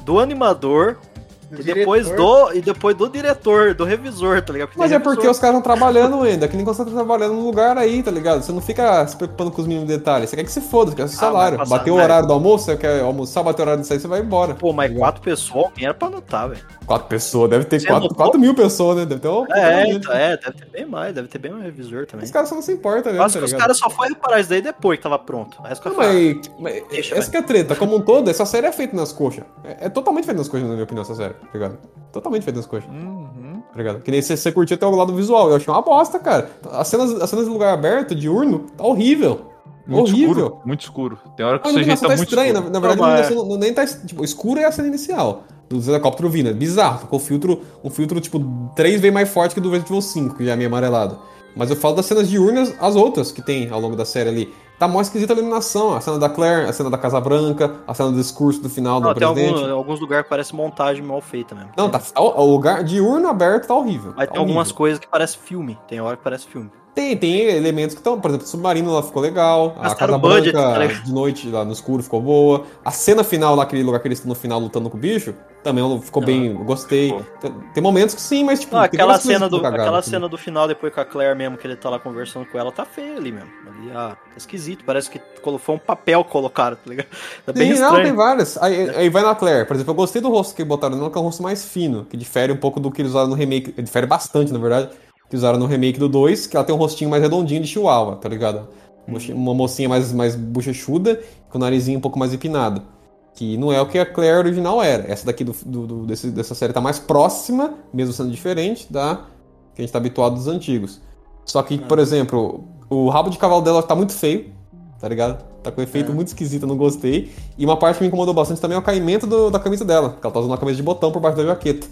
do 0.05 0.19
animador, 0.19 0.99
do 1.24 1.24
e 1.61 1.63
depois 1.63 2.05
diretor. 2.05 2.17
do 2.51 2.53
e 2.55 2.61
depois 2.61 2.97
do 2.97 3.09
diretor, 3.09 3.75
do 3.75 3.85
revisor, 3.85 4.43
tá 4.43 4.53
ligado? 4.53 4.71
Mas 4.77 4.91
tem 4.91 4.97
é 4.97 4.99
porque 4.99 5.27
revisor. 5.27 5.31
os 5.33 5.39
caras 5.39 5.57
estão 5.59 5.63
trabalhando 5.63 6.23
ainda, 6.23 6.49
que 6.49 6.57
nem 6.57 6.65
quando 6.65 6.77
você 6.77 6.85
tá 6.85 6.91
trabalhando 6.91 7.35
num 7.35 7.45
lugar 7.45 7.77
aí, 7.79 8.03
tá 8.03 8.11
ligado? 8.11 8.43
Você 8.43 8.53
não 8.53 8.61
fica 8.61 9.07
se 9.07 9.17
preocupando 9.17 9.51
com 9.51 9.61
os 9.63 9.67
mínimos 9.67 9.89
detalhes. 9.89 10.31
Você 10.31 10.37
quer 10.37 10.45
que 10.45 10.53
se 10.53 10.61
foda, 10.61 10.91
você 10.91 10.97
quer 10.97 11.09
seu 11.09 11.17
Ah, 11.19 11.21
salário. 11.21 11.59
passar, 11.59 11.79
Bateu 11.79 11.95
o 11.95 11.99
horário 11.99 12.27
do 12.27 12.33
almoço, 12.33 12.65
você 12.67 12.77
quer 12.77 13.01
almoçar, 13.01 13.43
bateu 13.43 13.65
o 13.65 13.67
horário 13.67 13.83
de 13.83 13.89
sair, 13.89 14.01
você 14.01 14.09
vai 14.09 14.21
embora. 14.21 14.55
Pô, 14.55 14.73
mas 14.73 14.93
tá 14.93 14.99
quatro 14.99 15.23
pessoas, 15.23 15.65
alguém 15.67 15.85
era 15.85 15.95
pra 15.95 16.09
anotar, 16.09 16.49
velho. 16.49 16.61
Quatro 16.87 17.09
pessoas, 17.09 17.51
deve 17.51 17.65
ter 17.65 17.81
Você 17.81 17.87
quatro, 17.87 18.09
quatro 18.15 18.39
mil 18.41 18.55
pessoas, 18.55 18.97
né? 18.99 19.07
Deve 19.07 19.21
ter 19.21 19.29
um. 19.29 19.47
É, 19.53 19.91
então, 19.91 20.13
é, 20.13 20.37
deve 20.37 20.53
ter 20.53 20.67
bem 20.71 20.87
mais, 20.87 21.15
deve 21.15 21.29
ter 21.29 21.39
bem 21.39 21.53
mais 21.53 21.65
revisor 21.65 22.07
também. 22.07 22.25
Os 22.25 22.31
caras 22.31 22.49
só 22.49 22.55
não 22.55 22.63
se 22.63 22.73
importam, 22.73 23.13
né? 23.13 23.19
Acho 23.21 23.35
tá 23.35 23.39
que 23.41 23.45
os 23.45 23.51
ligado? 23.51 23.61
caras 23.61 23.79
só 23.79 23.89
foram 23.91 24.11
reparar 24.11 24.41
isso 24.41 24.51
daí 24.51 24.61
depois 24.63 24.99
que 24.99 25.03
tava 25.03 25.19
pronto. 25.19 25.57
Os 25.63 25.81
Não, 25.85 25.97
mas, 25.97 26.37
mas 26.59 26.83
Deixa, 26.91 27.15
essa 27.17 27.31
que 27.31 27.37
é 27.37 27.41
a 27.41 27.43
treta. 27.43 27.75
Como 27.77 27.97
um 27.97 28.01
todo, 28.01 28.29
essa 28.31 28.45
série 28.45 28.67
é 28.67 28.73
feita 28.73 28.95
nas 28.97 29.13
coxas. 29.13 29.45
É, 29.65 29.87
é 29.87 29.89
totalmente 29.89 30.25
feita 30.25 30.39
nas 30.39 30.49
coxas, 30.49 30.67
na 30.67 30.73
minha 30.75 30.85
opinião, 30.85 31.03
essa 31.03 31.15
série, 31.15 31.35
tá 31.45 31.51
ligado? 31.55 31.79
Totalmente 32.13 32.43
feita 32.45 32.59
nas 32.59 32.67
coxas, 32.67 32.89
Uhum. 32.91 33.61
tá 33.73 33.77
ligado? 33.79 34.01
Que 34.03 34.11
nem 34.11 34.23
você, 34.23 34.37
você 34.37 34.53
curtiu 34.53 34.77
até 34.77 34.87
o 34.87 34.91
lado 34.95 35.15
visual. 35.15 35.51
Eu 35.51 35.57
achei 35.57 35.73
uma 35.73 35.83
bosta, 35.83 36.19
cara. 36.19 36.51
As 36.73 36.87
cenas, 36.89 37.11
as 37.21 37.29
cenas 37.29 37.45
de 37.47 37.51
lugar 37.51 37.75
aberto, 37.75 38.15
diurno, 38.15 38.67
tá 38.77 38.85
horrível. 38.85 39.51
Muito 39.87 40.09
horrível. 40.13 40.31
escuro, 40.31 40.61
muito 40.65 40.81
escuro. 40.81 41.19
Tem 41.37 41.45
hora 41.45 41.59
que 41.59 41.67
A 41.67 41.71
o 41.71 41.75
CGI 41.75 41.81
iluminação 41.81 42.09
tá 42.09 42.15
tá 42.15 42.17
muito 42.17 42.29
estranha, 42.31 42.53
na, 42.55 42.61
na 42.61 42.79
verdade 42.81 42.97
Não, 43.01 43.05
a 43.05 43.11
mas- 43.11 43.27
iluminação 43.31 43.49
não, 43.51 43.59
nem 43.59 43.75
tá. 43.75 43.85
Tipo, 43.87 44.25
escuro 44.25 44.59
é 44.61 44.65
a 44.65 44.73
cena 44.73 44.89
inicial. 44.89 45.43
Dos 45.69 45.89
helicópteros 45.89 46.33
vindo. 46.33 46.49
É 46.49 46.53
bizarro. 46.55 47.01
Ficou 47.01 47.19
filtro, 47.19 47.61
um 47.83 47.91
filtro, 47.91 48.19
tipo, 48.21 48.41
três 48.77 49.01
vezes 49.01 49.13
mais 49.13 49.29
forte 49.29 49.55
que 49.55 49.61
do 49.61 49.69
Resident 49.71 49.91
Evil 49.91 50.01
5, 50.03 50.37
que 50.37 50.45
já 50.45 50.53
é 50.53 50.57
meio 50.57 50.69
amarelado. 50.69 51.19
Mas 51.57 51.69
eu 51.71 51.77
falo 51.77 51.97
das 51.97 52.07
cenas 52.07 52.29
diurnas, 52.29 52.75
as 52.81 52.97
outras 52.97 53.31
que 53.31 53.43
tem 53.43 53.69
ao 53.71 53.79
longo 53.81 53.95
da 53.97 54.05
série 54.07 54.29
ali. 54.31 54.55
Tá 54.85 54.89
mó 54.89 55.01
esquisita 55.01 55.33
a 55.33 55.37
iluminação. 55.37 55.95
A 55.97 56.01
cena 56.03 56.19
da 56.19 56.29
Claire, 56.29 56.69
a 56.69 56.73
cena 56.73 56.91
da 56.91 56.99
Casa 56.99 57.19
Branca, 57.19 57.77
a 57.87 57.95
cena 57.95 58.11
do 58.11 58.17
discurso 58.19 58.61
do 58.61 58.69
final 58.69 59.01
Não, 59.01 59.15
do 59.15 59.19
tem 59.19 59.27
presidente. 59.33 59.63
algum, 59.63 59.75
alguns 59.75 59.99
lugares 59.99 60.25
que 60.25 60.29
parece 60.31 60.55
montagem 60.55 61.03
mal 61.03 61.23
feita 61.23 61.55
mesmo. 61.55 61.71
Não, 61.75 61.89
tá. 61.89 62.03
O, 62.19 62.43
o 62.43 62.51
lugar 62.51 62.85
diurno 62.85 63.27
aberto 63.27 63.67
tá 63.67 63.75
horrível. 63.75 64.13
Mas 64.15 64.27
tá 64.27 64.33
tem 64.33 64.41
algumas 64.41 64.67
horrível. 64.69 64.77
coisas 64.77 64.99
que 64.99 65.07
parece 65.09 65.39
filme. 65.39 65.79
Tem 65.89 66.01
hora 66.03 66.19
que 66.19 66.23
parece 66.23 66.47
filme. 66.47 66.71
Tem, 66.95 67.17
tem 67.17 67.41
elementos 67.41 67.95
que 67.95 68.01
estão, 68.01 68.21
por 68.21 68.29
exemplo, 68.29 68.47
o 68.47 68.49
submarino 68.49 68.93
lá 68.93 69.03
ficou 69.03 69.21
legal, 69.21 69.75
a 69.79 69.85
Gastaram 69.85 70.21
Casa 70.21 70.35
budget, 70.37 70.53
Branca 70.53 70.79
tá 70.79 70.87
de 71.03 71.13
noite 71.13 71.49
lá 71.49 71.65
no 71.65 71.73
escuro 71.73 72.05
ficou 72.05 72.21
boa, 72.21 72.63
a 72.85 72.93
cena 72.93 73.25
final 73.25 73.57
lá, 73.57 73.65
aquele 73.65 73.83
lugar 73.83 73.99
que 73.99 74.07
eles 74.07 74.19
estão 74.19 74.29
no 74.29 74.37
final 74.37 74.61
lutando 74.61 74.89
com 74.89 74.97
o 74.97 75.01
bicho, 75.01 75.35
também 75.65 76.01
ficou 76.01 76.23
Ah, 76.23 76.27
bem, 76.27 76.47
eu 76.47 76.59
gostei. 76.65 77.09
ficou. 77.09 77.53
Tem, 77.73 77.83
momentos 77.83 78.15
que 78.15 78.21
sim, 78.21 78.45
mas 78.45 78.61
tipo, 78.61 78.77
Não, 78.77 78.83
aquela 78.83 79.19
cena, 79.19 79.49
do, 79.49 79.61
cagado, 79.61 79.83
aquela 79.83 79.99
assim. 79.99 80.11
cena 80.11 80.29
do 80.29 80.39
final, 80.39 80.69
depois 80.69 80.95
com 80.95 81.01
a 81.01 81.05
Claire 81.05 81.37
mesmo, 81.37 81.57
que 81.57 81.67
ele 81.67 81.75
tá 81.75 81.91
lá 81.91 81.99
conversando 81.99 82.47
com 82.47 82.59
ela, 82.59 82.71
tá 82.71 82.85
feio 82.85 83.17
ali 83.17 83.33
mesmo. 83.33 83.49
Ali, 83.67 83.91
ah, 83.93 84.17
tá 84.31 84.37
esquisito. 84.37 84.85
Parece 84.85 85.11
que 85.11 85.21
foi 85.59 85.75
um 85.75 85.79
papel 85.79 86.23
que 86.23 86.31
colocaram, 86.31 86.77
tá 86.77 86.83
ligado? 86.89 87.07
Tá 87.45 87.53
bem 87.53 87.75
Sim, 87.75 87.81
não, 87.81 87.89
tem 87.89 87.97
estranho. 87.99 88.17
várias. 88.17 88.57
Aí, 88.63 88.91
aí 88.91 89.09
vai 89.09 89.23
na 89.23 89.35
Claire, 89.35 89.67
por 89.67 89.75
exemplo, 89.75 89.91
eu 89.93 89.97
gostei 89.97 90.23
do 90.23 90.29
rosto 90.31 90.55
que 90.55 90.63
botaram 90.65 90.97
nela, 90.97 91.11
que 91.11 91.19
é 91.19 91.21
um 91.21 91.25
rosto 91.25 91.43
mais 91.43 91.65
fino, 91.65 92.05
que 92.05 92.17
difere 92.17 92.53
um 92.53 92.57
pouco 92.57 92.79
do 92.79 92.91
que 92.91 93.03
eles 93.03 93.11
usaram 93.13 93.29
no 93.29 93.35
remake, 93.35 93.73
difere 93.83 94.07
bastante, 94.07 94.53
na 94.53 94.59
verdade, 94.59 94.91
que 95.29 95.35
usaram 95.37 95.59
no 95.59 95.67
remake 95.67 95.99
do 95.99 96.09
2, 96.09 96.47
que 96.47 96.57
ela 96.57 96.65
tem 96.65 96.75
um 96.75 96.79
rostinho 96.79 97.11
mais 97.11 97.23
redondinho 97.23 97.63
de 97.63 97.67
chihuahua, 97.69 98.17
tá 98.17 98.29
ligado? 98.29 98.69
Mochi- 99.07 99.33
Uma 99.33 99.53
mocinha 99.55 99.89
mais, 99.89 100.13
mais 100.13 100.35
bochechuda, 100.35 101.21
com 101.51 101.59
o 101.59 101.61
narizinho 101.61 101.99
um 101.99 102.01
pouco 102.01 102.19
mais 102.19 102.33
empinado. 102.33 102.83
Que 103.35 103.57
não 103.57 103.73
é 103.73 103.81
o 103.81 103.87
que 103.87 103.99
a 103.99 104.07
Claire 104.07 104.39
original 104.39 104.83
era. 104.83 105.11
Essa 105.11 105.27
daqui 105.27 105.43
do, 105.43 105.55
do- 105.67 105.87
do- 105.87 106.07
desse- 106.07 106.31
dessa 106.31 106.55
série 106.55 106.73
tá 106.73 106.81
mais 106.81 106.99
próxima, 106.99 107.75
mesmo 107.93 108.13
sendo 108.13 108.31
diferente, 108.31 108.87
da 108.93 109.17
que 109.75 109.83
a 109.83 109.85
gente 109.85 109.91
tá 109.93 109.99
habituado 109.99 110.37
dos 110.37 110.47
antigos. 110.47 111.01
Só 111.45 111.61
que, 111.63 111.77
por 111.79 111.99
exemplo, 111.99 112.65
o 112.89 113.09
rabo 113.09 113.29
de 113.31 113.37
cavalo 113.39 113.61
dela 113.61 113.83
tá 113.83 113.95
muito 113.97 114.13
feio, 114.13 114.53
tá 115.01 115.09
ligado? 115.09 115.45
Tá 115.65 115.73
com 115.73 115.81
um 115.81 115.85
efeito 115.85 116.13
É. 116.13 116.15
muito 116.15 116.29
esquisito, 116.29 116.63
eu 116.63 116.69
não 116.69 116.77
gostei. 116.77 117.33
E 117.59 117.65
uma 117.65 117.77
parte 117.77 117.97
que 117.97 118.03
me 118.05 118.09
incomodou 118.09 118.33
bastante 118.33 118.61
também 118.61 118.77
é 118.77 118.79
o 118.79 118.83
caimento 118.83 119.27
do- 119.27 119.51
da 119.51 119.59
camisa 119.59 119.85
dela, 119.85 120.11
que 120.21 120.25
ela 120.25 120.33
tá 120.33 120.39
usando 120.39 120.53
uma 120.53 120.59
camisa 120.59 120.77
de 120.77 120.83
botão 120.85 121.11
por 121.11 121.21
baixo 121.21 121.37
da 121.37 121.45
jaqueta. 121.45 121.87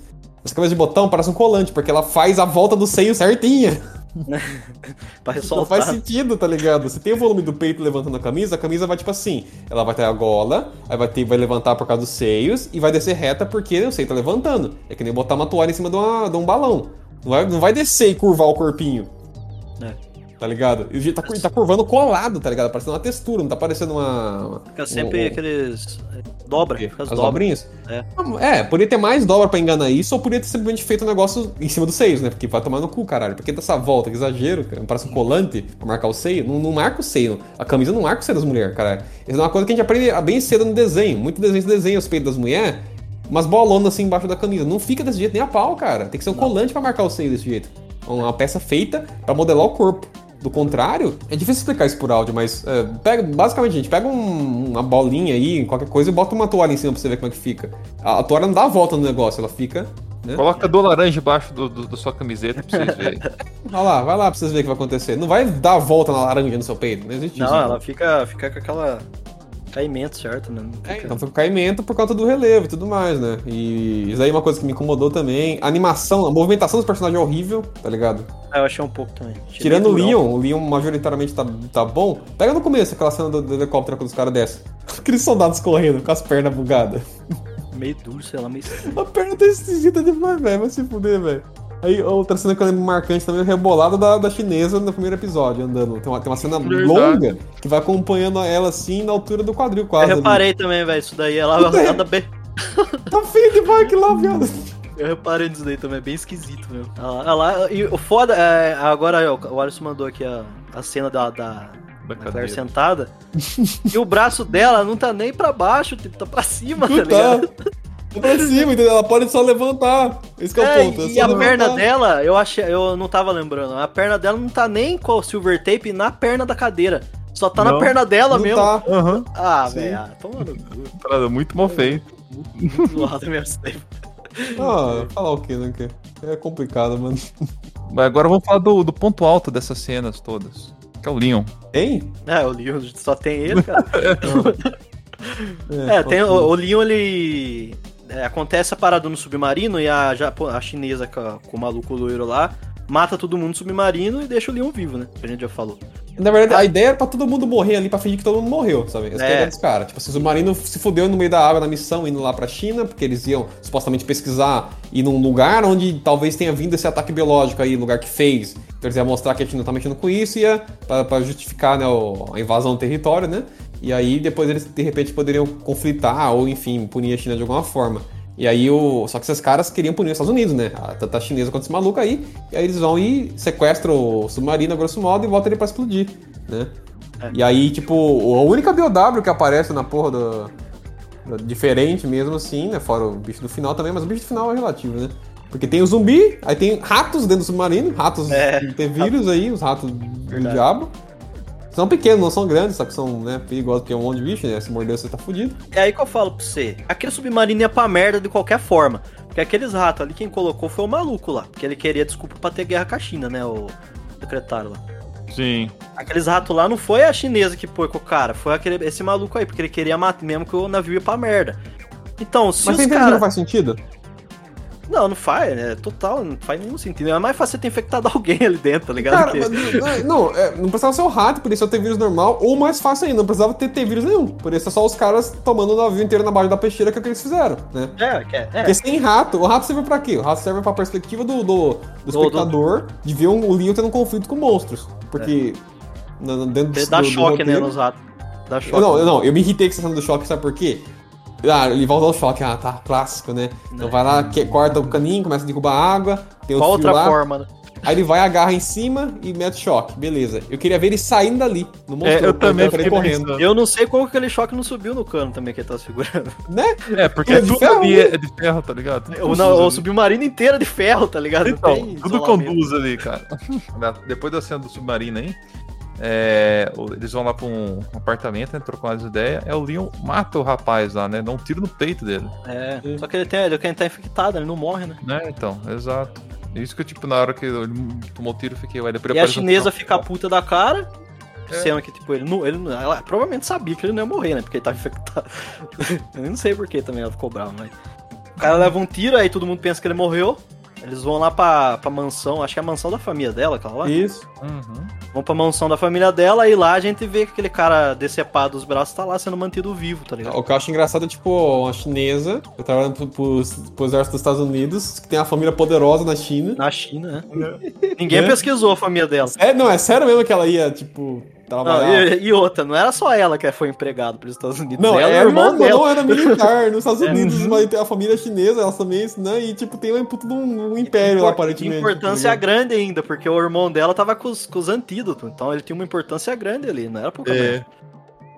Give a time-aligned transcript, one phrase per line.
[0.45, 3.81] Essa camisa de botão parece um colante, porque ela faz a volta do seio certinha.
[5.57, 6.83] Não faz sentido, tá ligado?
[6.89, 9.45] Você tem o volume do peito levantando a camisa, a camisa vai tipo assim.
[9.71, 12.79] Ela vai ter a gola, aí vai, ter, vai levantar por causa dos seios e
[12.81, 14.75] vai descer reta porque o seio tá levantando.
[14.89, 16.91] É que nem botar uma toalha em cima de, uma- de um balão.
[17.25, 19.09] Não vai, não vai descer e curvar o corpinho.
[19.81, 20.12] É.
[20.43, 20.89] Tá ligado?
[20.91, 22.69] E tá, tá curvando colado, tá ligado?
[22.73, 24.61] Parecendo uma textura, não tá parecendo uma.
[24.67, 26.01] Fica sempre um- aqueles.
[26.17, 27.69] é, Dobra, fica as As dobrinhas?
[27.89, 28.05] É.
[28.41, 31.53] É, poderia ter mais dobra pra enganar isso, ou poderia ter simplesmente feito um negócio
[31.61, 32.29] em cima dos seios, né?
[32.29, 33.37] Porque vai tomar no cu, caralho.
[33.37, 34.83] Porque dessa volta, que exagero, cara.
[34.85, 36.45] Parece um colante pra marcar o seio.
[36.45, 37.39] Não, não marca o seio.
[37.57, 39.03] A camisa não marca o seio das mulheres, caralho.
[39.29, 41.19] Isso é uma coisa que a gente aprende bem cedo no desenho.
[41.19, 42.81] Muito desenho se desenha os peitos das mulheres,
[43.31, 44.65] umas bolonas assim embaixo da camisa.
[44.65, 46.07] Não fica desse jeito nem a pau, cara.
[46.07, 47.69] Tem que ser um colante pra marcar o seio desse jeito.
[48.09, 50.09] Uma peça feita pra modelar o corpo.
[50.43, 54.71] Do contrário, é difícil explicar isso por áudio, mas é, pega, basicamente, gente, pega um-
[54.71, 57.29] uma bolinha aí, qualquer coisa, e bota uma toalha em cima pra você ver como
[57.29, 57.71] é que fica.
[58.03, 59.87] A, a toalha não dá a volta no negócio, ela fica.
[60.25, 60.35] Né?
[60.37, 63.19] Coloca do laranja embaixo do, do- da sua camiseta pra vocês verem.
[63.65, 65.17] Vai lá, vai lá pra vocês verem o que vai acontecer.
[65.17, 67.55] Não vai dar a volta na laranja no seu peito, não existe Não, isso.
[67.55, 68.99] ela fica, fica com aquela.
[69.73, 70.53] Caimento, certo?
[70.53, 70.63] Né?
[70.87, 73.39] É, então foi caimento por conta do relevo e tudo mais, né?
[73.47, 75.59] E isso aí é uma coisa que me incomodou também.
[75.61, 78.25] A animação, a movimentação dos personagens é horrível, tá ligado?
[78.51, 79.35] Ah, eu achei um pouco também.
[79.49, 82.21] Achei Tirando o Leon, o Leon majoritariamente tá, tá bom.
[82.37, 84.63] Pega no começo aquela cena do, do helicóptero quando os caras descem.
[84.99, 87.03] Aqueles soldados correndo com as pernas bugadas.
[87.75, 88.65] Meio duro, sei lá, meio.
[88.97, 90.61] A perna tá esquisita demais, velho.
[90.61, 91.43] Vai se fuder, velho.
[91.83, 94.93] Aí, outra cena que eu lembro marcante também, é o rebolado da, da chinesa no
[94.93, 96.01] primeiro episódio, andando.
[96.01, 96.85] Tem uma, tem uma cena Verdade.
[96.85, 100.07] longa que vai acompanhando ela assim na altura do quadril quase.
[100.13, 100.23] Eu ali.
[100.23, 101.37] reparei também, velho, isso daí.
[101.39, 101.57] Ela
[101.91, 102.25] anda bem.
[103.11, 104.49] Tá feio demais aquilo lá, viado.
[104.97, 106.93] Eu reparei nisso daí também, é bem esquisito mesmo.
[106.97, 108.75] Ela, ela- e o foda é.
[108.75, 111.71] Agora o Alisson mandou aqui a, a cena da, da,
[112.07, 113.09] Da Claire sentada.
[113.93, 117.05] e o braço dela não tá nem pra baixo, tipo, tá pra cima, tá Não
[117.05, 117.11] tá.
[117.17, 117.49] ligado?
[117.49, 117.65] Tá
[118.21, 118.91] pra cima, entendeu?
[118.93, 120.21] Ela pode só levantar.
[120.39, 121.03] Esse que é, É, o ponto.
[121.03, 121.47] é e a levantar.
[121.47, 123.75] perna dela, eu achei, eu não tava lembrando.
[123.75, 127.01] A perna dela não tá nem com o silver tape na perna da cadeira.
[127.35, 128.59] Só tá na Não, perna dela Não mesmo.
[128.59, 128.83] tá.
[128.89, 129.25] Aham.
[129.35, 131.29] Ah, velho, ah, toma no cu.
[131.31, 132.05] Muito mal feito.
[132.55, 133.63] Muito zoado mesmo.
[134.59, 135.73] Ah, falar o quê, né?
[135.77, 135.89] que
[136.27, 137.17] É complicado, mano.
[137.93, 140.75] Mas agora vamos falar do, do ponto alto dessas cenas todas.
[141.03, 141.43] Que é o Leon.
[141.75, 142.13] Hein?
[142.27, 143.85] É, o Leon só tem ele, cara.
[145.89, 147.75] É, tem o, o Leon, ele.
[148.15, 151.61] É, acontece a parada no submarino e a, japo- a chinesa com, a- com o
[151.61, 152.55] maluco loiro lá
[152.89, 155.07] mata todo mundo no submarino e deixa o Leon vivo, né?
[155.19, 155.79] Que a gente já falou.
[156.19, 158.51] Na verdade, a ideia era pra todo mundo morrer ali, pra fingir que todo mundo
[158.51, 159.07] morreu, sabe?
[159.07, 159.27] Essa é.
[159.27, 159.33] a É.
[159.35, 159.87] ideia dos caras.
[159.87, 162.47] Tipo, assim, o submarino se fudeu no meio da água na missão, indo lá pra
[162.47, 167.13] China, porque eles iam supostamente pesquisar e num lugar onde talvez tenha vindo esse ataque
[167.13, 168.51] biológico aí, lugar que fez.
[168.53, 171.21] Então eles iam mostrar que a China tá mexendo com isso e ia pra, pra
[171.23, 173.45] justificar né, o- a invasão do território, né?
[173.83, 177.63] E aí depois eles de repente poderiam conflitar ou, enfim, punir a China de alguma
[177.65, 178.01] forma.
[178.39, 179.07] E aí o.
[179.09, 180.71] Só que esses caras queriam punir os Estados Unidos, né?
[180.75, 182.25] A tanta chinesa quanto esse maluco aí.
[182.51, 185.67] E aí eles vão e sequestram o submarino, a grosso modo, e voltam ele pra
[185.67, 186.09] explodir,
[186.49, 186.69] né?
[187.35, 187.95] E aí, tipo,
[188.35, 190.51] a única BOW que aparece na porra do.
[191.37, 192.81] do- Diferente mesmo assim, né?
[192.81, 195.09] Fora o bicho do final também, mas o bicho do final é relativo, né?
[195.51, 198.59] Porque tem o zumbi, aí tem ratos dentro do submarino, ratos É.
[198.61, 200.89] que tem vírus aí, os ratos do diabo.
[201.73, 204.25] São pequenos, não são grandes, só que são né, perigosos porque é um monte de
[204.25, 204.61] bicho, né?
[204.61, 205.57] Se morder você tá fudido.
[205.71, 206.77] É aí que eu falo pra você.
[206.87, 209.03] Aquele submarino ia pra merda de qualquer forma.
[209.27, 211.45] Porque aqueles ratos ali, quem colocou foi o maluco lá.
[211.51, 213.43] Porque ele queria desculpa pra ter guerra com a China, né?
[213.45, 213.69] O
[214.21, 214.77] secretário lá.
[215.35, 215.71] Sim.
[215.97, 219.03] Aqueles ratos lá não foi a chinesa que pôs com o cara, foi aquele, esse
[219.03, 221.59] maluco aí, porque ele queria matar mesmo que o navio ia pra merda.
[222.21, 223.77] Então, se Mas você os entende que não faz sentido?
[224.93, 227.09] Não, não faz, é total, não faz nenhum sentido.
[227.11, 229.15] É mais fácil você ter infectado alguém ali dentro, tá ligado?
[229.15, 229.39] Cara, Que-
[229.81, 232.55] mas, não, não, é, não precisava ser o rato, por isso ter vírus normal, ou
[232.57, 234.27] mais fácil ainda, não precisava ter, ter vírus nenhum.
[234.27, 236.99] Por isso é só os caras tomando o navio inteiro na base da peixeira que
[236.99, 237.89] é o que eles fizeram, né?
[237.99, 238.05] É,
[238.37, 238.59] é, é.
[238.59, 240.17] Porque sem rato, o rato serve pra quê?
[240.19, 243.73] O rato serve pra perspectiva do, do, do Do- espectador de ver um, o Leon
[243.73, 244.87] tendo um conflito com monstros.
[245.11, 245.55] Porque
[246.21, 248.01] na- dentro do, dá do choque, né, roteiro- nos ratos.
[248.49, 248.75] Dá choque.
[248.77, 250.83] Eu, não, eu não, eu me irritei com essa cena do choque, sabe por quê?
[251.51, 253.51] Ah, ele vai usar o choque, ah, tá, clássico, né?
[253.73, 256.77] Então vai lá, que, corta o caninho, começa a derrubar água, tem o Qual fio
[256.77, 257.47] outra lá, forma, né?
[257.85, 260.41] aí ele vai, agarra em cima e mete choque, beleza.
[260.49, 262.25] Eu queria ver ele saindo dali, no monstro.
[262.25, 263.41] É, eu também fiquei correndo, pensando.
[263.41, 265.77] Eu não sei como que aquele choque não subiu no cano também que ele tá
[265.77, 266.31] segurando.
[266.49, 266.77] né?
[266.97, 269.13] É, porque É de tudo ferro, ali é de ferro, tá ligado?
[269.25, 271.49] O, não, o submarino inteiro é de ferro, tá ligado?
[271.49, 273.27] Então, tudo conduz ali, cara.
[274.07, 275.35] Depois da cena do submarino aí,
[276.05, 279.45] é, eles vão lá pra um apartamento, né, trocam umas ideias.
[279.47, 281.23] É o Leon mata o rapaz lá, né?
[281.23, 282.29] Dá um tiro no peito dele.
[282.45, 284.97] É, só que ele tem, ele tá infectado, ele não morre, né?
[285.05, 286.21] Né, então, exato.
[286.57, 287.73] Isso que, tipo, na hora que ele
[288.15, 289.73] tomou o tiro, eu fiquei, ué, E a um chinesa final.
[289.73, 290.91] fica puta da cara,
[291.49, 291.55] É.
[291.55, 294.43] sendo que, tipo, ele não, ele ela provavelmente sabia que ele não ia morrer, né?
[294.43, 295.27] Porque ele tava infectado.
[296.17, 297.71] Eu não sei por que também ela ficou brava, mas.
[298.37, 300.37] O cara leva um tiro, aí todo mundo pensa que ele morreu.
[300.83, 303.75] Eles vão lá pra, pra mansão, acho que é a mansão da família dela, aquela
[303.75, 303.89] lá.
[303.91, 304.27] Isso.
[304.43, 304.87] Uhum.
[305.15, 308.53] Vão pra mansão da família dela e lá a gente vê que aquele cara decepado
[308.57, 310.37] dos braços tá lá sendo mantido vivo, tá ligado?
[310.37, 313.43] O que eu acho engraçado é, tipo, uma chinesa, que trabalhando pro, pro,
[313.77, 316.55] pro exército dos Estados Unidos, que tem uma família poderosa na China.
[316.59, 317.59] Na China, né?
[317.99, 318.23] Ninguém É.
[318.27, 319.31] pesquisou a família dela.
[319.39, 321.23] É, não, é sério mesmo que ela ia, tipo,
[321.57, 322.13] Não, trabalhar.
[322.13, 324.79] e, e outra, não era só ela que foi empregado pelos Estados Unidos.
[324.83, 325.71] Não, ela é, irmão não, dela.
[325.79, 326.71] não era militar.
[326.71, 327.11] Nos Estados É.
[327.11, 329.41] Unidos vai ter a família chinesa, elas também, né?
[329.41, 331.79] E, tipo, tem um puto de um, um império lá, aparentemente.
[331.79, 335.31] Importância tá grande ainda, porque o irmão dela tava com os, com os antídotos.
[335.31, 337.65] Então ele tinha uma importância grande ali, não era pouca É.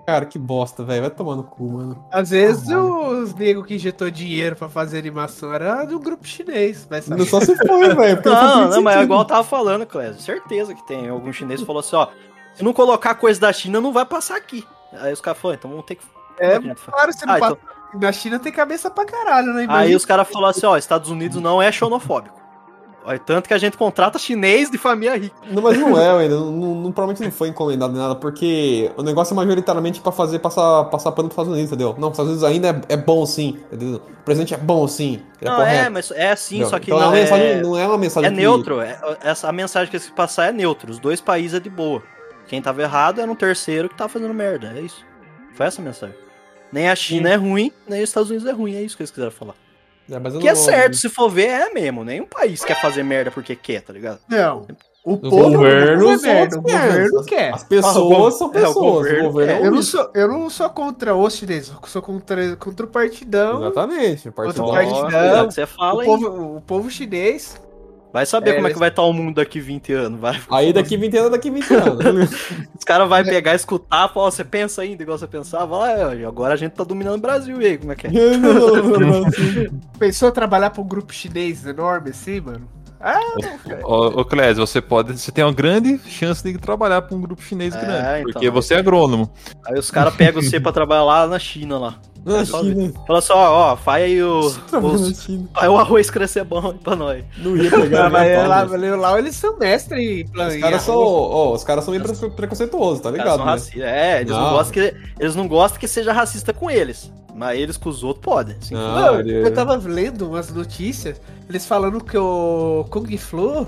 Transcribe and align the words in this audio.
Cara, 0.05 0.23
que 0.25 0.37
bosta, 0.37 0.83
velho. 0.83 1.01
Vai 1.01 1.09
tomar 1.09 1.35
no 1.35 1.43
cu, 1.43 1.67
mano. 1.67 2.05
Às 2.11 2.29
vezes 2.29 2.67
os 2.69 3.33
negros 3.33 3.65
que 3.65 3.73
injetou 3.73 4.11
dinheiro 4.11 4.55
pra 4.55 4.69
fazer 4.69 4.99
animação 4.99 5.51
era 5.51 5.83
do 5.83 5.99
grupo 5.99 6.27
chinês, 6.27 6.85
vai 6.87 7.01
saber. 7.01 7.19
Não 7.21 7.25
só 7.25 7.39
se 7.39 7.55
foi, 7.55 7.89
velho. 7.95 8.21
Não, 8.23 8.57
muito 8.57 8.75
não, 8.75 8.81
mas 8.83 8.97
é 8.97 9.01
igual 9.03 9.21
eu 9.21 9.25
tava 9.25 9.43
falando, 9.43 9.83
Clésio. 9.85 10.21
Certeza 10.21 10.75
que 10.75 10.85
tem. 10.85 11.09
Algum 11.09 11.33
chinês 11.33 11.61
falou 11.61 11.79
assim, 11.79 11.95
ó. 11.95 12.07
Se 12.55 12.63
não 12.63 12.73
colocar 12.73 13.15
coisa 13.15 13.39
da 13.39 13.51
China, 13.53 13.79
não 13.81 13.91
vai 13.93 14.05
passar 14.05 14.37
aqui. 14.37 14.65
Aí 14.93 15.11
os 15.13 15.21
caras 15.21 15.39
falaram, 15.39 15.57
então 15.59 15.69
vamos 15.71 15.85
ter 15.85 15.95
que. 15.95 16.05
É, 16.39 16.59
que 16.59 16.69
a 16.69 16.75
claro, 16.75 17.13
você 17.13 17.25
não 17.25 17.33
Ah, 17.35 17.39
passa. 17.39 17.57
então- 17.61 17.75
Na 18.01 18.11
China 18.11 18.39
tem 18.39 18.51
cabeça 18.51 18.89
pra 18.89 19.05
caralho, 19.05 19.53
né? 19.53 19.59
Aí 19.59 19.63
Imagina- 19.65 19.97
os 19.97 20.05
caras 20.05 20.27
falaram 20.27 20.49
assim, 20.51 20.65
ó, 20.65 20.75
Estados 20.75 21.09
Unidos 21.09 21.41
não 21.41 21.61
é 21.61 21.71
xenofóbico. 21.71 22.43
Olha, 23.07 23.19
tanto 23.19 23.47
que 23.47 23.53
a 23.53 23.57
gente 23.59 23.77
contrata 23.77 24.17
chinês 24.17 24.69
de 24.71 24.77
família 24.79 25.15
rica. 25.15 25.35
Não, 25.49 25.61
mas 25.61 25.77
não 25.77 25.95
é, 25.97 26.23
ainda. 26.23 26.35
Não, 26.35 26.51
não- 26.51 26.91
provavelmente 26.91 27.23
não 27.23 27.31
foi 27.31 27.49
encomendado 27.49 27.93
nem 27.93 28.01
nada, 28.01 28.15
porque 28.15 28.91
o 28.97 29.03
negócio 29.03 29.33
é 29.33 29.35
majoritariamente 29.35 30.01
pra 30.01 30.11
fazer 30.11 30.39
passar, 30.39 30.85
passar 30.85 31.11
pano 31.11 31.29
pros 31.29 31.33
Estados 31.35 31.53
Unidos, 31.53 31.71
entendeu? 31.71 31.95
Não, 31.99 32.07
os 32.09 32.13
Estados 32.15 32.31
Unidos 32.31 32.43
ainda 32.43 32.83
é, 32.89 32.93
é 32.95 32.97
bom 32.97 33.23
sim, 33.27 33.59
entendeu? 33.71 33.97
O 33.97 34.23
presidente 34.25 34.55
é 34.55 34.57
bom 34.57 34.87
sim. 34.87 35.21
É 35.39 35.45
não, 35.45 35.55
correto. 35.57 35.85
é, 35.85 35.89
mas 35.89 36.11
é 36.11 36.31
assim, 36.31 36.55
entendeu? 36.55 36.69
só 36.71 36.79
que 36.79 36.85
então 36.91 36.97
é 36.97 37.01
não 37.01 37.09
uma 37.11 37.17
é, 37.17 37.21
mensagem, 37.21 37.61
não 37.61 37.77
é 37.77 37.87
uma 37.87 37.97
mensagem 37.99 38.27
é 38.27 38.33
que- 38.33 38.37
neutro. 38.39 38.81
É, 38.81 38.99
essa, 39.21 39.47
a 39.47 39.51
mensagem 39.53 39.89
que 39.89 39.95
eles 39.95 40.05
querem 40.05 40.15
passar 40.17 40.49
é 40.49 40.51
neutro. 40.51 40.91
Os 40.91 40.97
dois 40.99 41.21
países 41.21 41.53
é 41.53 41.59
de 41.59 41.69
boa. 41.69 42.01
Quem 42.47 42.61
tava 42.61 42.81
errado 42.81 43.21
era 43.21 43.31
um 43.31 43.35
terceiro 43.35 43.89
que 43.89 43.95
tava 43.95 44.09
fazendo 44.09 44.33
merda. 44.33 44.73
É 44.75 44.81
isso. 44.81 45.03
Foi 45.53 45.65
essa 45.65 45.81
a 45.81 45.85
mensagem. 45.85 46.15
Nem 46.71 46.89
a 46.89 46.95
China 46.95 47.29
é 47.29 47.35
ruim, 47.35 47.71
nem 47.87 48.03
os 48.03 48.09
Estados 48.09 48.29
Unidos 48.29 48.47
é 48.47 48.51
ruim. 48.51 48.75
É 48.75 48.81
isso 48.81 48.95
que 48.97 49.03
eles 49.03 49.11
quiseram 49.11 49.31
falar. 49.31 49.53
É, 50.09 50.39
Que 50.39 50.47
é 50.49 50.55
certo, 50.55 50.95
se 50.97 51.09
for 51.09 51.29
ver, 51.29 51.47
é 51.47 51.73
mesmo. 51.73 52.03
Nenhum 52.03 52.25
país 52.27 52.63
quer 52.63 52.79
fazer 52.79 53.03
merda 53.03 53.31
porque 53.31 53.55
quer, 53.55 53.81
tá 53.81 53.91
ligado? 53.93 54.19
Não. 54.29 54.67
O 55.03 55.13
Os 55.13 55.19
povo 55.29 55.51
são 55.51 55.65
é 55.65 56.17
merda, 56.17 56.57
o 56.57 56.61
governo 56.63 57.23
quer. 57.25 57.53
As 57.53 57.63
pessoas 57.63 57.95
Ah, 57.95 57.99
o 58.27 58.31
são 58.31 58.47
é, 58.47 58.49
o 58.49 58.53
pessoas. 58.53 58.75
o 58.75 58.81
governo 58.81 59.23
governo 59.31 59.51
é, 59.53 59.59
um 59.61 59.65
Eu 59.65 59.71
não, 59.71 59.81
sou, 59.83 60.11
eu 60.15 60.27
não 60.27 60.49
sou 60.49 60.69
contra 60.71 61.15
os 61.15 61.35
chineses, 61.35 61.69
eu 61.69 61.87
sou 61.87 62.01
contra, 62.01 62.55
contra 62.55 62.85
o 62.87 62.89
partidão. 62.89 63.61
Exatamente. 63.61 64.31
Partido 64.31 64.65
partidão. 64.65 65.01
cuidado 65.03 65.47
que 65.47 65.53
você 65.53 65.65
fala 65.67 65.95
O 65.97 65.99
aí. 65.99 66.05
povo, 66.07 66.55
o 66.57 66.61
povo 66.61 66.89
chinês. 66.89 67.61
Vai 68.15 68.25
saber 68.25 68.51
É, 68.51 68.53
como 68.53 68.67
é 68.69 68.71
que 68.71 68.79
vai 68.79 68.87
estar 68.87 69.01
o 69.01 69.11
mundo 69.11 69.35
daqui 69.35 69.59
20 69.59 69.91
anos. 69.91 70.17
Vai. 70.21 70.39
Aí 70.49 70.71
daqui 70.71 70.95
20 70.95 71.17
anos, 71.17 71.31
daqui 71.31 71.51
20 71.51 71.73
anos. 71.73 72.31
Os 72.73 72.85
caras 72.85 73.09
vão 73.09 73.23
pegar, 73.25 73.53
escutar, 73.53 74.07
falar, 74.07 74.27
ó, 74.27 74.31
você 74.31 74.45
pensa 74.45 74.83
ainda 74.83 75.03
igual 75.03 75.17
você 75.17 75.27
pensava? 75.27 75.83
Ah, 75.83 75.91
é, 75.91 76.25
agora 76.25 76.53
a 76.53 76.55
gente 76.55 76.71
tá 76.71 76.85
dominando 76.85 77.15
o 77.15 77.21
Brasil, 77.21 77.61
e 77.61 77.65
aí, 77.65 77.77
como 77.77 77.91
é 77.91 77.95
que 77.97 78.07
é? 78.07 78.11
Pensou 79.99 80.31
trabalhar 80.31 80.69
pra 80.69 80.81
um 80.81 80.87
grupo 80.87 81.13
chinês 81.13 81.65
enorme 81.65 82.11
assim, 82.11 82.39
mano? 82.39 82.65
Ah, 83.07 83.19
Ô, 83.83 84.21
ô 84.21 84.25
Clésio, 84.25 84.65
você 84.65 84.81
pode. 84.81 85.17
Você 85.19 85.31
tem 85.31 85.43
uma 85.43 85.53
grande 85.53 85.99
chance 86.09 86.41
de 86.43 86.57
trabalhar 86.57 87.03
pra 87.03 87.15
um 87.15 87.21
grupo 87.21 87.39
chinês 87.41 87.75
É, 87.75 87.79
grande. 87.79 88.19
então. 88.21 88.33
porque 88.33 88.49
você 88.49 88.73
é 88.73 88.77
agrônomo. 88.79 89.29
Aí 89.63 89.77
os 89.77 89.91
caras 89.91 90.15
pegam 90.15 90.41
você 90.41 90.59
pra 90.59 90.71
trabalhar 90.73 91.03
lá 91.03 91.27
na 91.27 91.37
China 91.37 91.77
lá. 91.77 91.95
Na 92.25 92.39
É 92.39 92.45
só 92.45 92.63
China. 92.63 92.91
Fala 93.05 93.21
só, 93.21 93.35
ó, 93.35 93.75
faz 93.75 94.05
aí 94.05 94.23
o. 94.23 94.51
Na 94.71 94.79
os-. 94.79 95.27
Faz 95.53 95.69
o 95.69 95.77
arroz 95.77 96.09
crescer 96.09 96.43
bom 96.43 96.71
aí 96.71 96.79
pra 96.83 96.95
nós. 96.95 97.23
Não 97.37 97.55
ia 97.55 97.69
pegar. 97.69 98.09
Mas 98.09 98.47
lá, 98.47 98.95
lá 98.95 99.19
eles 99.19 99.35
são 99.35 99.55
mestres 99.59 99.99
em 100.01 100.23
Os 100.23 100.55
caras 100.59 100.81
são, 100.81 100.95
ó, 100.97 101.53
os 101.53 101.63
caras 101.63 101.83
são 101.85 101.93
meio 101.93 102.03
pre- 102.03 102.29
preconceituosos, 102.31 103.01
tá 103.01 103.11
ligado? 103.11 103.45
né? 103.45 103.55
É, 103.77 104.21
eles 104.21 104.31
não. 104.31 104.41
Não. 104.41 104.49
gostam 104.53 104.73
que. 104.73 104.95
Eles 105.19 105.35
não 105.35 105.47
gostam 105.47 105.79
que 105.79 105.87
seja 105.87 106.11
racista 106.11 106.51
com 106.51 106.71
eles. 106.71 107.13
Mas 107.35 107.59
eles 107.59 107.75
com 107.77 107.89
os 107.89 108.01
outros 108.03 108.23
podem. 108.23 108.55
Assim, 108.61 108.73
Não. 108.73 109.19
Eu 109.19 109.53
tava 109.53 109.75
lendo 109.75 110.29
umas 110.29 110.49
notícias, 110.53 111.19
eles 111.49 111.65
falando 111.65 112.01
que 112.03 112.17
o 112.17 112.85
Kung 112.89 113.17
Flu 113.17 113.67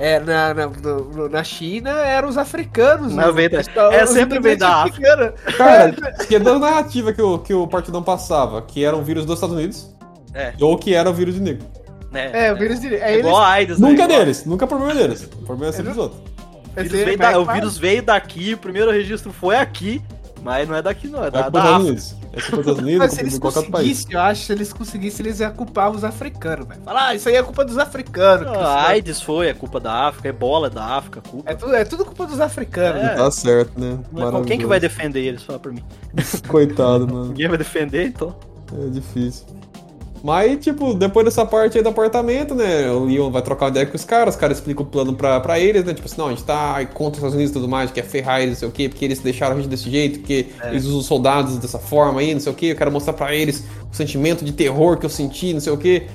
É, 0.00 0.20
na, 0.20 0.54
na, 0.54 0.66
no- 0.68 1.28
na 1.28 1.42
China 1.42 1.90
eram 1.90 2.28
os 2.28 2.38
africanos. 2.38 3.12
Na 3.14 3.32
verdade. 3.32 3.68
É, 3.90 4.06
sempre 4.06 4.38
vem 4.38 4.56
da 4.56 4.82
africanos. 4.84 5.32
Cara, 5.56 5.92
que 6.28 6.36
é 6.36 6.38
da 6.38 6.56
narrativa 6.56 7.12
que 7.12 7.20
o, 7.20 7.38
que 7.40 7.52
o 7.52 7.66
Partidão 7.66 8.00
passava, 8.00 8.62
que 8.62 8.84
era 8.84 8.96
um 8.96 9.02
vírus 9.02 9.24
dos 9.26 9.34
Estados 9.34 9.56
Unidos, 9.56 9.92
É. 10.32 10.52
ou 10.60 10.78
que 10.78 10.94
era 10.94 11.10
o 11.10 11.12
vírus 11.12 11.34
de 11.34 11.40
negro. 11.40 11.66
né? 12.12 12.30
É, 12.32 12.52
o 12.52 12.56
vírus 12.56 12.78
de. 12.80 12.94
É, 12.94 13.00
É 13.10 13.12
eles, 13.14 13.26
igual 13.26 13.42
a 13.42 13.48
AIDS, 13.48 13.78
né? 13.80 13.88
Nunca 13.88 14.02
é 14.02 14.04
Igual- 14.04 14.18
deles, 14.20 14.44
nunca 14.44 14.64
é 14.64 14.68
problema 14.68 14.94
deles. 14.94 15.24
O 15.24 15.44
problema 15.44 15.70
é 15.70 15.72
sempre 15.76 15.92
dos 15.94 15.98
outros. 15.98 16.20
O 16.76 16.80
vírus, 16.80 16.92
veio 17.04 17.18
da- 17.18 17.38
o 17.40 17.44
vírus 17.46 17.78
veio 17.78 18.02
daqui, 18.02 18.54
o 18.54 18.58
primeiro 18.58 18.92
registro 18.92 19.32
foi 19.32 19.56
aqui, 19.56 20.00
mas 20.44 20.68
não 20.68 20.76
é 20.76 20.82
daqui 20.82 21.08
não, 21.08 21.24
é 21.24 21.26
É 21.26 21.30
da, 21.32 21.48
da 21.48 21.76
África. 21.76 22.00
É 22.38 22.50
culpa 22.50 22.56
dos 22.56 22.60
Estados 22.60 22.82
Unidos, 22.82 22.98
Mas 22.98 23.12
é 23.12 23.16
se 23.16 23.22
culpa 23.22 23.48
de 23.48 23.54
qualquer 23.54 23.70
país. 23.70 24.06
eu 24.10 24.20
acho, 24.20 24.42
se 24.44 24.52
eles 24.52 24.72
conseguissem, 24.72 25.26
eles 25.26 25.40
iam 25.40 25.52
culpar 25.52 25.90
os 25.90 26.04
africanos, 26.04 26.66
velho. 26.68 26.80
Falar, 26.82 27.08
ah, 27.08 27.14
isso 27.14 27.28
aí 27.28 27.36
é 27.36 27.42
culpa 27.42 27.64
dos 27.64 27.78
africanos. 27.78 28.46
Ah, 28.48 28.66
A 28.82 28.88
AIDS 28.88 29.20
foi, 29.20 29.48
é 29.48 29.54
culpa 29.54 29.78
da 29.80 30.08
África, 30.08 30.28
Ebola 30.28 30.68
é 30.68 30.70
da 30.70 30.84
África, 30.84 31.20
culpa. 31.20 31.50
É 31.50 31.54
tudo, 31.54 31.74
é 31.74 31.84
tudo 31.84 32.04
culpa 32.04 32.26
dos 32.26 32.40
africanos. 32.40 33.02
É. 33.02 33.14
Tá 33.16 33.30
certo, 33.30 33.78
né? 33.78 33.98
Não 34.12 34.38
é- 34.40 34.44
Quem 34.44 34.58
que 34.58 34.66
vai 34.66 34.80
defender 34.80 35.20
eles? 35.20 35.42
Fala 35.42 35.58
por 35.58 35.72
mim. 35.72 35.82
Coitado, 36.48 37.06
mano. 37.12 37.26
Ninguém 37.28 37.48
vai 37.48 37.58
defender, 37.58 38.06
então. 38.06 38.34
É 38.72 38.88
difícil. 38.90 39.46
Mas, 40.28 40.62
tipo, 40.62 40.92
depois 40.92 41.24
dessa 41.24 41.46
parte 41.46 41.78
aí 41.78 41.82
do 41.82 41.88
apartamento, 41.88 42.54
né? 42.54 42.90
O 42.90 43.06
Leon 43.06 43.30
vai 43.30 43.40
trocar 43.40 43.64
uma 43.64 43.70
ideia 43.70 43.86
com 43.86 43.96
os 43.96 44.04
caras, 44.04 44.34
os 44.34 44.38
caras 44.38 44.58
explicam 44.58 44.84
o 44.84 44.86
plano 44.86 45.14
pra, 45.14 45.40
pra 45.40 45.58
eles, 45.58 45.82
né? 45.86 45.94
Tipo 45.94 46.06
assim, 46.06 46.18
não, 46.18 46.26
a 46.26 46.30
gente 46.32 46.44
tá 46.44 46.84
contra 46.92 47.12
os 47.12 47.16
Estados 47.16 47.34
Unidos 47.34 47.50
e 47.50 47.54
tudo 47.54 47.66
mais, 47.66 47.90
quer 47.90 48.04
ferrar 48.04 48.42
eles, 48.42 48.50
não 48.50 48.58
sei 48.58 48.68
o 48.68 48.70
quê, 48.70 48.90
porque 48.90 49.06
eles 49.06 49.20
deixaram 49.20 49.54
a 49.54 49.56
gente 49.58 49.70
desse 49.70 49.88
jeito, 49.88 50.18
porque 50.18 50.48
eles 50.64 50.84
usam 50.84 50.98
os 50.98 51.06
soldados 51.06 51.56
dessa 51.56 51.78
forma 51.78 52.20
aí, 52.20 52.34
não 52.34 52.42
sei 52.42 52.52
o 52.52 52.54
quê, 52.54 52.66
eu 52.66 52.76
quero 52.76 52.92
mostrar 52.92 53.14
pra 53.14 53.34
eles 53.34 53.64
o 53.90 53.96
sentimento 53.96 54.44
de 54.44 54.52
terror 54.52 54.98
que 54.98 55.06
eu 55.06 55.08
senti, 55.08 55.54
não 55.54 55.60
sei 55.60 55.72
o 55.72 55.78
quê. 55.78 56.06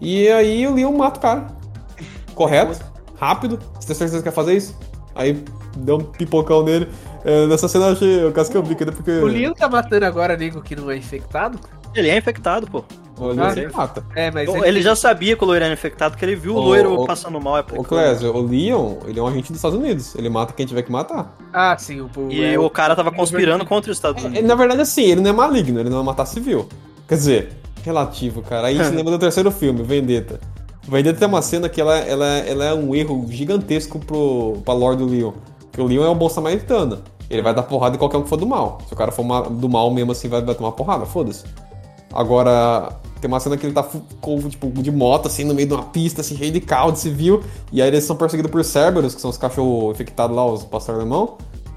E 0.00 0.28
aí 0.28 0.66
o 0.66 0.74
Leon 0.74 0.90
mata 0.90 1.20
o 1.20 1.22
cara. 1.22 1.46
Correto, 2.34 2.84
rápido, 3.20 3.56
você 3.78 3.86
tem 3.86 3.94
certeza 3.94 4.18
que 4.18 4.24
quer 4.24 4.34
fazer 4.34 4.56
isso? 4.56 4.76
Aí 5.14 5.44
deu 5.76 5.98
um 5.98 6.00
pipocão 6.00 6.64
nele. 6.64 6.88
É, 7.24 7.46
nessa 7.46 7.68
cena 7.68 7.86
eu 7.86 7.92
achei, 7.92 8.24
eu 8.24 8.32
quase 8.32 8.50
que 8.50 8.56
eu 8.56 8.64
vi, 8.64 8.74
que 8.74 8.82
é 8.82 8.86
porque... 8.90 9.12
O 9.12 9.26
Leon 9.26 9.52
tá 9.52 9.68
matando 9.68 10.06
agora 10.06 10.36
nego 10.36 10.60
que 10.60 10.74
não 10.74 10.90
é 10.90 10.96
infectado? 10.96 11.56
Ele 11.94 12.08
é 12.08 12.18
infectado, 12.18 12.68
pô. 12.68 12.84
O 13.20 13.28
Leon 13.28 13.44
Ah, 13.44 13.50
sempre 13.54 13.76
mata. 13.76 14.04
É, 14.16 14.30
mas 14.30 14.48
Ele, 14.48 14.80
já 14.82 14.96
sabia 14.96 15.36
que 15.36 15.44
o 15.44 15.46
loiro 15.46 15.64
era 15.64 15.72
infectado, 15.74 16.16
que 16.16 16.24
ele 16.24 16.34
viu 16.34 16.54
o 16.54 16.56
Ô, 16.56 16.60
loiro 16.60 17.00
ô, 17.00 17.06
passando 17.06 17.40
mal. 17.40 17.58
É 17.58 17.64
Ô, 17.76 17.84
Clésio, 17.84 18.34
o 18.34 18.40
Leon, 18.40 18.94
ele 19.06 19.18
é 19.18 19.22
um 19.22 19.26
agente 19.26 19.48
dos 19.48 19.56
Estados 19.56 19.78
Unidos. 19.78 20.14
Ele 20.14 20.28
mata 20.28 20.52
quem 20.52 20.64
tiver 20.66 20.82
que 20.82 20.90
matar. 20.90 21.36
Ah, 21.52 21.76
sim, 21.78 22.00
o. 22.00 22.10
o 22.16 22.30
E 22.30 22.42
é, 22.42 22.58
o 22.58 22.70
cara 22.70 22.96
tava 22.96 23.10
conspirando 23.12 23.64
contra 23.66 23.90
os 23.90 23.96
Estados 23.98 24.24
É, 24.24 24.26
Unidos. 24.26 24.48
na 24.48 24.54
verdade, 24.54 24.80
assim, 24.80 25.02
ele 25.04 25.20
não 25.20 25.30
é 25.30 25.32
maligno, 25.32 25.78
ele 25.80 25.90
não 25.90 25.98
vai 25.98 26.06
matar 26.06 26.26
civil. 26.26 26.68
Quer 27.06 27.14
dizer, 27.16 27.52
relativo, 27.82 28.42
cara. 28.42 28.68
Aí 28.68 28.82
se 28.84 28.90
lembra 28.94 29.12
do 29.12 29.18
terceiro 29.18 29.50
filme, 29.50 29.82
Vendetta. 29.82 30.40
Vendetta 30.88 31.18
tem 31.18 31.28
uma 31.28 31.42
cena 31.42 31.68
que 31.68 31.80
ela, 31.80 31.98
ela, 31.98 32.26
ela 32.26 32.64
é 32.64 32.74
um 32.74 32.94
erro 32.94 33.26
gigantesco 33.28 33.98
pro, 33.98 34.58
pra 34.64 34.74
lore 34.74 34.96
do 34.96 35.06
Leon. 35.06 35.32
Porque 35.70 35.80
o 35.80 35.86
Leon 35.86 36.04
é 36.04 36.10
um 36.10 36.16
bom 36.16 36.28
samaritano. 36.28 36.98
Ele 37.28 37.42
vai 37.42 37.54
dar 37.54 37.62
porrada 37.62 37.94
em 37.94 37.98
qualquer 37.98 38.16
um 38.16 38.22
que 38.22 38.28
for 38.28 38.36
do 38.36 38.46
mal. 38.46 38.78
Se 38.88 38.92
o 38.92 38.96
cara 38.96 39.12
for 39.12 39.22
do 39.50 39.68
mal 39.68 39.88
mesmo 39.92 40.10
assim, 40.10 40.28
vai, 40.28 40.42
vai 40.42 40.54
tomar 40.54 40.72
porrada, 40.72 41.06
foda-se. 41.06 41.44
Agora, 42.12 42.88
tem 43.20 43.28
uma 43.28 43.38
cena 43.40 43.56
que 43.56 43.66
ele 43.66 43.72
tá 43.74 43.82
tipo, 44.48 44.70
de 44.82 44.90
moto, 44.90 45.26
assim, 45.26 45.44
no 45.44 45.54
meio 45.54 45.68
de 45.68 45.74
uma 45.74 45.84
pista, 45.84 46.20
assim, 46.20 46.36
cheio 46.36 46.50
de 46.52 46.60
carro 46.60 46.92
de 46.92 46.98
civil. 47.00 47.42
E 47.72 47.80
aí 47.82 47.88
eles 47.88 48.04
são 48.04 48.16
perseguidos 48.16 48.50
por 48.50 48.64
Cerberus, 48.64 49.14
que 49.14 49.20
são 49.20 49.30
os 49.30 49.36
cachorros 49.36 49.94
infectados 49.94 50.34
lá, 50.34 50.44
os 50.46 50.64
pastores 50.64 51.00
alemão. 51.00 51.36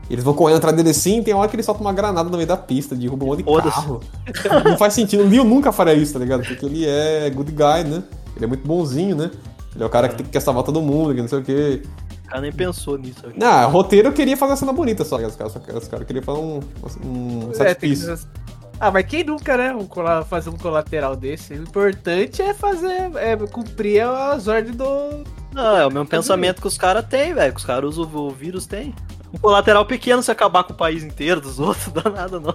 E 0.10 0.14
eles 0.14 0.24
vão 0.24 0.34
correndo 0.34 0.58
atrás 0.58 0.76
dele 0.76 0.90
assim, 0.90 1.20
e 1.20 1.24
tem 1.24 1.34
hora 1.34 1.48
que 1.48 1.56
ele 1.56 1.64
solta 1.64 1.80
uma 1.82 1.94
granada 1.94 2.30
no 2.30 2.36
meio 2.36 2.48
da 2.48 2.58
pista, 2.58 2.94
derruba 2.96 3.24
um 3.24 3.28
monte 3.30 3.38
de 3.40 3.44
carro. 3.72 4.02
Não 4.66 4.78
faz 4.78 4.94
sentido. 4.94 5.24
O 5.24 5.28
Leon 5.30 5.44
nunca 5.46 5.72
faria 5.72 5.94
isso, 5.94 6.14
tá 6.14 6.20
ligado? 6.20 6.44
Porque 6.46 6.66
ele 6.66 6.86
é 6.86 7.30
good 7.30 7.52
guy, 7.52 7.84
né? 7.90 8.04
Ele 8.36 8.46
é 8.46 8.48
muito 8.48 8.68
bonzinho, 8.68 9.16
né? 9.16 9.32
Ele 9.74 9.84
é 9.84 9.88
o 9.88 9.90
cara 9.90 10.10
que 10.10 10.16
tem- 10.18 10.26
quer 10.26 10.40
salvar 10.42 10.64
todo 10.64 10.82
mundo, 10.82 11.16
que 11.16 11.22
não 11.22 11.28
sei 11.28 11.40
o 11.40 11.44
quê. 11.44 11.82
O 12.26 12.28
cara 12.30 12.42
nem 12.42 12.52
pensou 12.52 12.98
nisso. 12.98 13.22
Não, 13.36 13.70
roteiro 13.70 14.10
eu 14.10 14.14
queria 14.14 14.36
fazer 14.36 14.52
uma 14.52 14.58
cena 14.58 14.74
bonita 14.74 15.06
só. 15.06 15.18
Os 15.18 15.36
caras, 15.36 15.56
os 15.56 15.88
caras 15.88 16.06
queriam 16.06 16.24
fazer 16.24 16.40
um, 16.40 16.60
um 17.06 17.50
É, 17.52 17.54
sacrifício. 17.54 18.18
Ah, 18.84 18.92
mas 18.92 19.06
quem 19.06 19.24
nunca, 19.24 19.56
né? 19.56 19.74
um 19.74 19.88
fazer 20.26 20.50
um 20.50 20.58
colateral 20.58 21.16
desse? 21.16 21.54
O 21.54 21.64
importante 21.64 22.42
é 22.42 22.54
fazer. 22.54 23.16
É 23.16 23.38
cumprir 23.38 24.02
as 24.02 24.50
ordens 24.50 24.76
do. 24.76 25.24
Não, 25.54 25.78
é 25.78 25.88
o 25.88 25.90
mesmo 25.90 26.06
pensamento 26.06 26.60
que 26.60 26.68
os 26.68 26.78
caras 26.78 27.06
têm, 27.06 27.34
velho. 27.34 27.54
Que 27.54 27.60
os 27.62 27.66
caras 27.66 27.96
usam 27.96 28.14
o 28.14 28.30
vírus, 28.32 28.68
tem. 28.68 28.94
Um 29.34 29.38
colateral 29.38 29.86
pequeno 29.86 30.22
se 30.22 30.30
acabar 30.30 30.66
com 30.66 30.74
o 30.74 30.76
país 30.76 31.02
inteiro 31.02 31.40
dos 31.40 31.60
outros, 31.64 31.94
dá 31.94 32.10
nada, 32.10 32.42
não. 32.42 32.54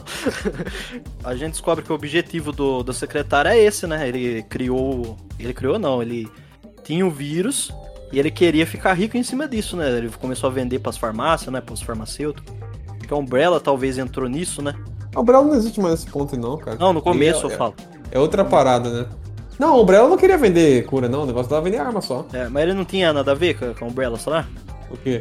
A 1.24 1.34
gente 1.34 1.52
descobre 1.52 1.82
que 1.82 1.90
o 1.90 1.94
objetivo 1.94 2.52
do, 2.52 2.82
do 2.82 2.92
secretário 2.92 3.50
é 3.50 3.58
esse, 3.58 3.86
né? 3.86 4.06
Ele 4.06 4.42
criou. 4.42 5.16
Ele 5.38 5.54
criou, 5.54 5.78
não, 5.78 6.02
ele 6.02 6.28
tinha 6.84 7.06
o 7.06 7.10
vírus 7.10 7.72
e 8.12 8.18
ele 8.18 8.30
queria 8.30 8.66
ficar 8.66 8.92
rico 8.92 9.16
em 9.16 9.22
cima 9.22 9.48
disso, 9.48 9.78
né? 9.78 9.88
Ele 9.96 10.10
começou 10.10 10.50
a 10.50 10.52
vender 10.52 10.80
pras 10.80 10.98
farmácias, 10.98 11.50
né? 11.50 11.62
Pros 11.62 11.80
farmacêuticos. 11.80 12.52
Acho 12.86 13.08
que 13.08 13.14
a 13.14 13.16
Umbrella 13.16 13.58
talvez 13.58 13.96
entrou 13.96 14.28
nisso, 14.28 14.60
né? 14.60 14.74
O 15.18 15.22
Umbrella 15.22 15.44
não 15.44 15.54
existe 15.54 15.80
mais 15.80 16.00
nesse 16.00 16.06
ponto, 16.10 16.36
não, 16.36 16.56
cara. 16.56 16.76
Não, 16.78 16.92
no 16.92 17.02
começo 17.02 17.40
Ele 17.46 17.50
é, 17.50 17.54
eu 17.54 17.58
falo. 17.58 17.74
É 18.10 18.18
outra 18.18 18.44
parada, 18.44 18.88
né? 18.90 19.06
Não, 19.58 19.76
o 19.76 19.82
Umbrella 19.82 20.08
não 20.08 20.16
queria 20.16 20.38
vender 20.38 20.84
cura, 20.86 21.08
não. 21.08 21.24
O 21.24 21.26
negócio 21.26 21.50
dava 21.50 21.62
vender 21.62 21.78
arma 21.78 22.00
só. 22.00 22.24
É, 22.32 22.48
mas 22.48 22.62
ele 22.62 22.74
não 22.74 22.84
tinha 22.84 23.12
nada 23.12 23.32
a 23.32 23.34
ver 23.34 23.58
com 23.58 23.64
a- 23.64 23.74
com 23.74 23.84
a 23.84 23.88
Umbrella, 23.88 24.16
será? 24.18 24.46
O 24.90 24.96
quê? 24.96 25.20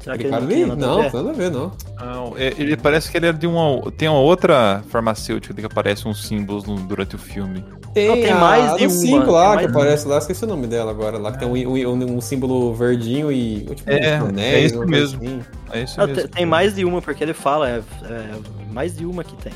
Será 0.00 0.16
que 0.16 0.24
ele 0.24 0.30
cara 0.30 0.42
não 0.42 0.48
ali? 0.48 0.54
tinha 0.56 0.66
nada 0.66 0.84
a 0.84 0.88
Não, 0.88 1.02
ver? 1.02 1.12
nada 1.14 1.30
a 1.30 1.32
ver, 1.32 1.50
não. 1.50 1.72
Não, 2.00 2.34
é- 2.38 2.54
ele 2.58 2.76
parece 2.76 3.10
que 3.10 3.16
ele 3.16 3.26
é 3.26 3.32
de 3.32 3.46
uma. 3.46 3.80
Tem 3.92 4.08
uma 4.08 4.18
outra 4.18 4.82
farmacêutica 4.88 5.54
que 5.54 5.64
aparece 5.66 6.08
uns 6.08 6.26
símbolos 6.26 6.64
no- 6.64 6.76
durante 6.80 7.14
o 7.14 7.18
filme. 7.18 7.64
Tem, 7.92 8.06
Não, 8.08 8.14
tem 8.14 8.30
a- 8.30 8.38
mais 8.38 8.76
de 8.76 8.82
uma, 8.86 8.90
cinco 8.90 9.30
lá 9.32 9.56
que 9.56 9.64
aparece 9.64 10.06
lá, 10.06 10.18
esqueci 10.18 10.44
o 10.44 10.46
nome 10.48 10.66
dela 10.68 10.90
agora. 10.92 11.18
Lá 11.18 11.32
que 11.32 11.38
tem 11.40 11.48
um, 11.48 11.88
um- 11.88 12.16
um 12.16 12.20
símbolo 12.20 12.72
verdinho 12.72 13.32
e. 13.32 13.62
Tipo, 13.74 13.90
É, 13.90 13.96
um 14.22 14.26
é 14.26 14.28
anéis, 14.28 14.72
isso 14.72 14.86
mesmo. 14.86 15.20
assim. 15.24 15.40
É 15.72 15.82
isso 15.82 16.00
mesmo. 16.06 16.28
tem, 16.28 16.46
mais 16.46 16.74
de 16.74 16.84
uma, 16.84 17.02
porque 17.02 17.22
ele 17.24 17.34
fala, 17.34 17.68
é, 17.68 17.82
é 18.04 18.30
mais 18.72 18.96
de 18.96 19.04
uma 19.04 19.24
que 19.24 19.34
tem. 19.36 19.52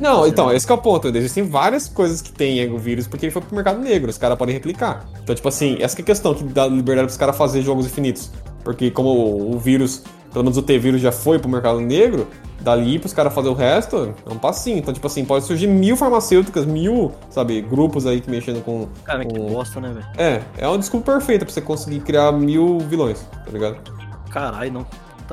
Não, 0.00 0.24
então, 0.28 0.52
esse 0.52 0.64
que 0.64 0.70
é 0.70 0.74
o 0.76 0.78
ponto. 0.78 1.08
Existem 1.08 1.42
várias 1.42 1.88
coisas 1.88 2.22
que 2.22 2.30
tem 2.30 2.70
o 2.72 2.78
vírus 2.78 3.08
porque 3.08 3.26
ele 3.26 3.32
foi 3.32 3.42
pro 3.42 3.52
mercado 3.52 3.80
negro, 3.80 4.08
os 4.10 4.16
caras 4.16 4.38
podem 4.38 4.54
replicar. 4.54 5.04
Então, 5.20 5.34
tipo 5.34 5.48
assim, 5.48 5.76
essa 5.80 5.96
que 5.96 6.02
é 6.02 6.04
a 6.04 6.06
questão 6.06 6.32
que 6.34 6.44
dá 6.44 6.68
liberdade 6.68 7.06
pros 7.08 7.16
caras 7.16 7.36
fazer 7.36 7.62
jogos 7.62 7.84
infinitos. 7.86 8.30
Porque 8.62 8.92
como 8.92 9.08
o, 9.08 9.56
o 9.56 9.58
vírus, 9.58 10.04
pelo 10.32 10.44
menos 10.44 10.56
o 10.56 10.62
T-vírus 10.62 11.00
já 11.00 11.12
foi 11.12 11.38
pro 11.38 11.48
mercado 11.48 11.80
negro, 11.80 12.26
dali 12.60 12.98
pros 12.98 13.12
caras 13.12 13.34
fazer 13.34 13.48
o 13.48 13.54
resto, 13.54 14.14
é 14.28 14.32
um 14.32 14.38
passinho. 14.38 14.78
Então, 14.78 14.92
tipo 14.94 15.06
assim, 15.06 15.24
pode 15.24 15.44
surgir 15.44 15.66
mil 15.66 15.96
farmacêuticas, 15.96 16.64
mil, 16.64 17.12
sabe, 17.30 17.60
grupos 17.60 18.06
aí 18.06 18.20
que 18.20 18.30
mexendo 18.30 18.62
com. 18.64 18.88
Cara, 19.04 19.24
que 19.24 19.34
com- 19.38 19.46
bosta, 19.46 19.80
né, 19.80 19.92
velho? 19.92 20.06
É, 20.16 20.42
é 20.58 20.68
uma 20.68 20.78
desculpa 20.78 21.12
perfeita 21.12 21.44
pra 21.44 21.52
você 21.52 21.60
conseguir 21.60 22.00
criar 22.00 22.32
mil 22.32 22.78
vilões, 22.80 23.20
tá 23.44 23.50
ligado? 23.50 23.76
Caralho, 24.30 24.72
não. 24.72 24.86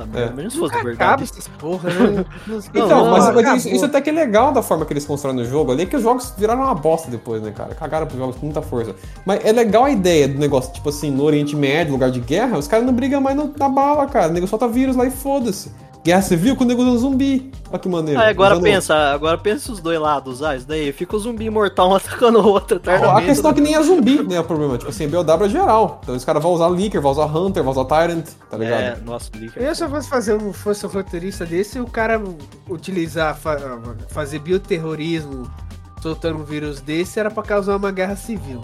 Tá 0.06 0.18
É. 0.18 0.20
merda. 0.20 0.32
Imagina 0.32 0.50
se 0.50 0.58
fosse 0.58 0.74
Acaba 0.74 0.88
verdade. 0.88 1.22
essas 1.24 1.48
porra, 1.48 1.88
né? 1.90 2.24
Então, 2.74 2.88
não, 2.88 3.10
mas, 3.10 3.34
mas 3.34 3.64
isso, 3.64 3.74
isso 3.76 3.84
até 3.84 4.00
que 4.00 4.10
é 4.10 4.12
legal 4.12 4.52
da 4.52 4.62
forma 4.62 4.84
que 4.84 4.92
eles 4.92 5.04
constroem 5.04 5.36
no 5.36 5.44
jogo 5.44 5.72
ali, 5.72 5.82
é 5.82 5.86
que 5.86 5.96
os 5.96 6.02
jogos 6.02 6.32
viraram 6.36 6.62
uma 6.62 6.74
bosta 6.74 7.10
depois, 7.10 7.42
né, 7.42 7.50
cara? 7.50 7.74
Cagaram 7.74 8.06
pros 8.06 8.18
jogos 8.18 8.36
com 8.36 8.46
muita 8.46 8.62
força. 8.62 8.94
Mas 9.24 9.44
é 9.44 9.52
legal 9.52 9.84
a 9.84 9.90
ideia 9.90 10.28
do 10.28 10.38
negócio, 10.38 10.72
tipo 10.72 10.88
assim, 10.88 11.10
no 11.10 11.22
Oriente 11.24 11.54
Médio, 11.56 11.92
lugar 11.92 12.10
de 12.10 12.20
guerra, 12.20 12.58
os 12.58 12.66
caras 12.66 12.84
não 12.86 12.92
brigam 12.92 13.20
mais 13.20 13.36
na 13.36 13.68
bala, 13.68 14.06
cara. 14.06 14.28
O 14.28 14.32
nego 14.32 14.46
solta 14.46 14.66
vírus 14.68 14.96
lá 14.96 15.06
e 15.06 15.10
foda-se. 15.10 15.70
Guerra 16.02 16.22
civil 16.22 16.56
com 16.56 16.64
o 16.64 16.66
nego 16.66 16.96
zumbi. 16.96 17.52
Olha 17.68 17.78
que 17.78 17.88
maneiro. 17.88 18.18
Ah, 18.18 18.28
agora 18.28 18.54
Usando- 18.54 18.64
pensa, 18.64 18.94
agora 19.12 19.36
pensa 19.36 19.70
os 19.70 19.80
dois 19.80 20.00
lados, 20.00 20.42
ah, 20.42 20.56
isso 20.56 20.66
daí, 20.66 20.90
fica 20.92 21.14
o 21.14 21.18
zumbi 21.18 21.44
imortal 21.44 21.90
um 21.90 21.94
atacando 21.96 22.38
o 22.40 22.46
outro 22.48 22.76
A 22.76 22.78
eternamente. 22.80 23.26
questão 23.26 23.50
é 23.50 23.54
que 23.54 23.60
nem 23.60 23.74
é 23.74 23.82
zumbi, 23.82 24.22
né? 24.22 24.40
O 24.40 24.44
problema. 24.44 24.78
Tipo 24.78 24.88
assim, 24.90 25.06
BOW 25.06 25.44
é 25.44 25.48
geral. 25.50 26.00
Então 26.02 26.14
os 26.16 26.24
caras 26.24 26.42
vão 26.42 26.52
usar 26.52 26.68
Licker, 26.70 27.02
vão 27.02 27.10
usar 27.12 27.26
Hunter, 27.26 27.62
vão 27.62 27.72
usar 27.72 27.84
Tyrant, 27.84 28.24
tá 28.48 28.56
ligado? 28.56 28.80
É, 28.80 28.96
nossa, 29.04 29.30
Licker. 29.36 29.62
Eu 29.62 29.74
se 29.74 29.84
eu 29.84 29.90
fosse 29.90 30.08
fazer 30.08 30.34
um, 30.34 30.52
fosse 30.54 30.86
um 30.86 30.88
roteirista 30.88 31.44
desse, 31.44 31.78
o 31.78 31.86
cara 31.86 32.18
utilizar, 32.68 33.36
fa- 33.36 33.58
fazer 34.08 34.38
bioterrorismo 34.38 35.50
soltando 36.00 36.38
um 36.38 36.44
vírus 36.44 36.80
desse 36.80 37.20
era 37.20 37.30
pra 37.30 37.42
causar 37.42 37.76
uma 37.76 37.90
guerra 37.90 38.16
civil. 38.16 38.62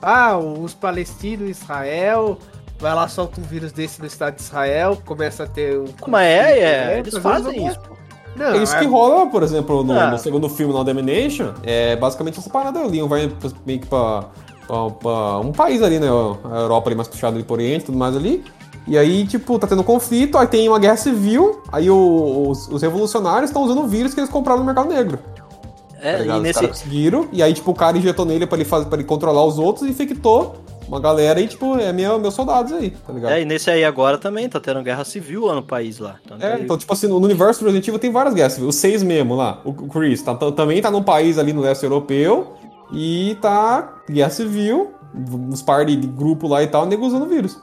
Ah, 0.00 0.38
os 0.38 0.72
palestinos, 0.74 1.50
Israel, 1.50 2.38
vai 2.82 2.94
lá, 2.94 3.08
solta 3.08 3.40
um 3.40 3.44
vírus 3.44 3.72
desse 3.72 4.00
no 4.00 4.06
estado 4.06 4.34
de 4.36 4.42
Israel, 4.42 4.98
começa 5.06 5.44
a 5.44 5.46
ter 5.46 5.78
um. 5.78 5.84
Mas 6.08 6.26
é, 6.26 6.58
é, 6.58 6.84
conflito, 6.96 7.08
eles 7.14 7.22
fazem 7.22 7.66
isso, 7.68 7.80
pô. 7.80 7.94
Não, 8.34 8.46
É 8.46 8.56
isso 8.62 8.74
é- 8.74 8.78
que 8.80 8.86
rola, 8.86 9.26
por 9.26 9.42
exemplo, 9.42 9.84
no, 9.84 9.98
Ah. 9.98 10.10
no 10.10 10.18
segundo 10.18 10.48
filme, 10.48 10.72
no 10.72 10.82
Domination, 10.82 11.52
é 11.62 11.94
basicamente 11.96 12.38
essa 12.38 12.50
parada. 12.50 12.80
O 12.80 12.88
Leon 12.90 13.06
vai 13.06 13.30
meio 13.66 13.78
que 13.80 13.86
pra, 13.86 14.24
pra- 14.66 14.90
pra 14.90 15.38
um 15.38 15.52
país 15.52 15.82
ali, 15.82 15.98
né? 16.00 16.08
A 16.08 16.58
Europa 16.60 16.88
ali 16.88 16.96
mais 16.96 17.08
puxada 17.08 17.36
ali 17.36 17.44
por 17.44 17.54
Oriente 17.58 17.82
e 17.82 17.86
tudo 17.86 17.98
mais 17.98 18.16
ali. 18.16 18.42
E 18.88 18.98
aí, 18.98 19.26
tipo, 19.26 19.58
tá 19.58 19.66
tendo 19.66 19.84
conflito, 19.84 20.36
aí 20.38 20.46
tem 20.46 20.68
uma 20.68 20.78
guerra 20.78 20.96
civil, 20.96 21.62
aí 21.70 21.88
o- 21.90 22.48
os, 22.48 22.66
os 22.68 22.82
revolucionários 22.82 23.50
estão 23.50 23.62
usando 23.62 23.82
o 23.82 23.86
vírus 23.86 24.12
que 24.14 24.18
eles 24.20 24.30
compraram 24.30 24.60
no 24.60 24.66
mercado 24.66 24.88
negro. 24.88 25.18
É, 26.00 26.16
tá 26.16 26.24
e 26.24 26.28
Os 26.30 26.42
nesse. 26.42 26.54
caras 26.60 26.78
conseguiram, 26.78 27.28
e 27.32 27.42
aí, 27.42 27.52
tipo, 27.54 27.70
o 27.70 27.74
cara 27.74 27.96
injetou 27.96 28.24
nele 28.24 28.44
pra 28.46 28.56
ele, 28.58 28.64
fazer, 28.64 28.86
pra 28.86 28.96
ele 28.98 29.04
controlar 29.06 29.44
os 29.44 29.56
outros 29.56 29.86
e 29.86 29.90
infectou 29.92 30.54
uma 30.92 31.00
galera 31.00 31.40
e, 31.40 31.48
tipo, 31.48 31.76
é 31.78 31.92
minha, 31.92 32.18
meus 32.18 32.34
soldados 32.34 32.70
aí, 32.72 32.90
tá 32.90 33.12
ligado? 33.12 33.32
É, 33.32 33.40
e 33.40 33.44
nesse 33.44 33.70
aí 33.70 33.82
agora 33.84 34.18
também 34.18 34.48
tá 34.48 34.60
tendo 34.60 34.82
guerra 34.82 35.04
civil 35.04 35.46
lá 35.46 35.54
no 35.54 35.62
país 35.62 35.98
lá. 35.98 36.16
Então, 36.24 36.36
É, 36.38 36.52
daí- 36.52 36.62
então, 36.62 36.76
tipo 36.76 36.92
assim, 36.92 37.06
no 37.08 37.16
universo 37.16 37.60
do 37.60 37.66
Resident 37.66 37.88
Evil 37.88 37.98
tem 37.98 38.12
várias 38.12 38.34
guerras 38.34 38.52
civis. 38.52 38.68
Os 38.68 38.74
seis 38.76 39.02
mesmo 39.02 39.34
lá. 39.34 39.60
O 39.64 39.72
Chris 39.72 40.20
tá- 40.22 40.34
também 40.34 40.82
tá 40.82 40.90
num 40.90 41.02
país 41.02 41.38
ali 41.38 41.52
no 41.52 41.62
leste 41.62 41.82
europeu 41.84 42.52
e 42.92 43.36
tá 43.40 44.02
guerra 44.10 44.28
civil, 44.30 44.92
uns 45.14 45.62
par 45.62 45.84
de, 45.86 45.96
de 45.96 46.06
grupo 46.06 46.46
lá 46.46 46.62
e 46.62 46.66
tal, 46.66 46.84
nego 46.86 47.06
usando 47.06 47.26
vírus. 47.26 47.58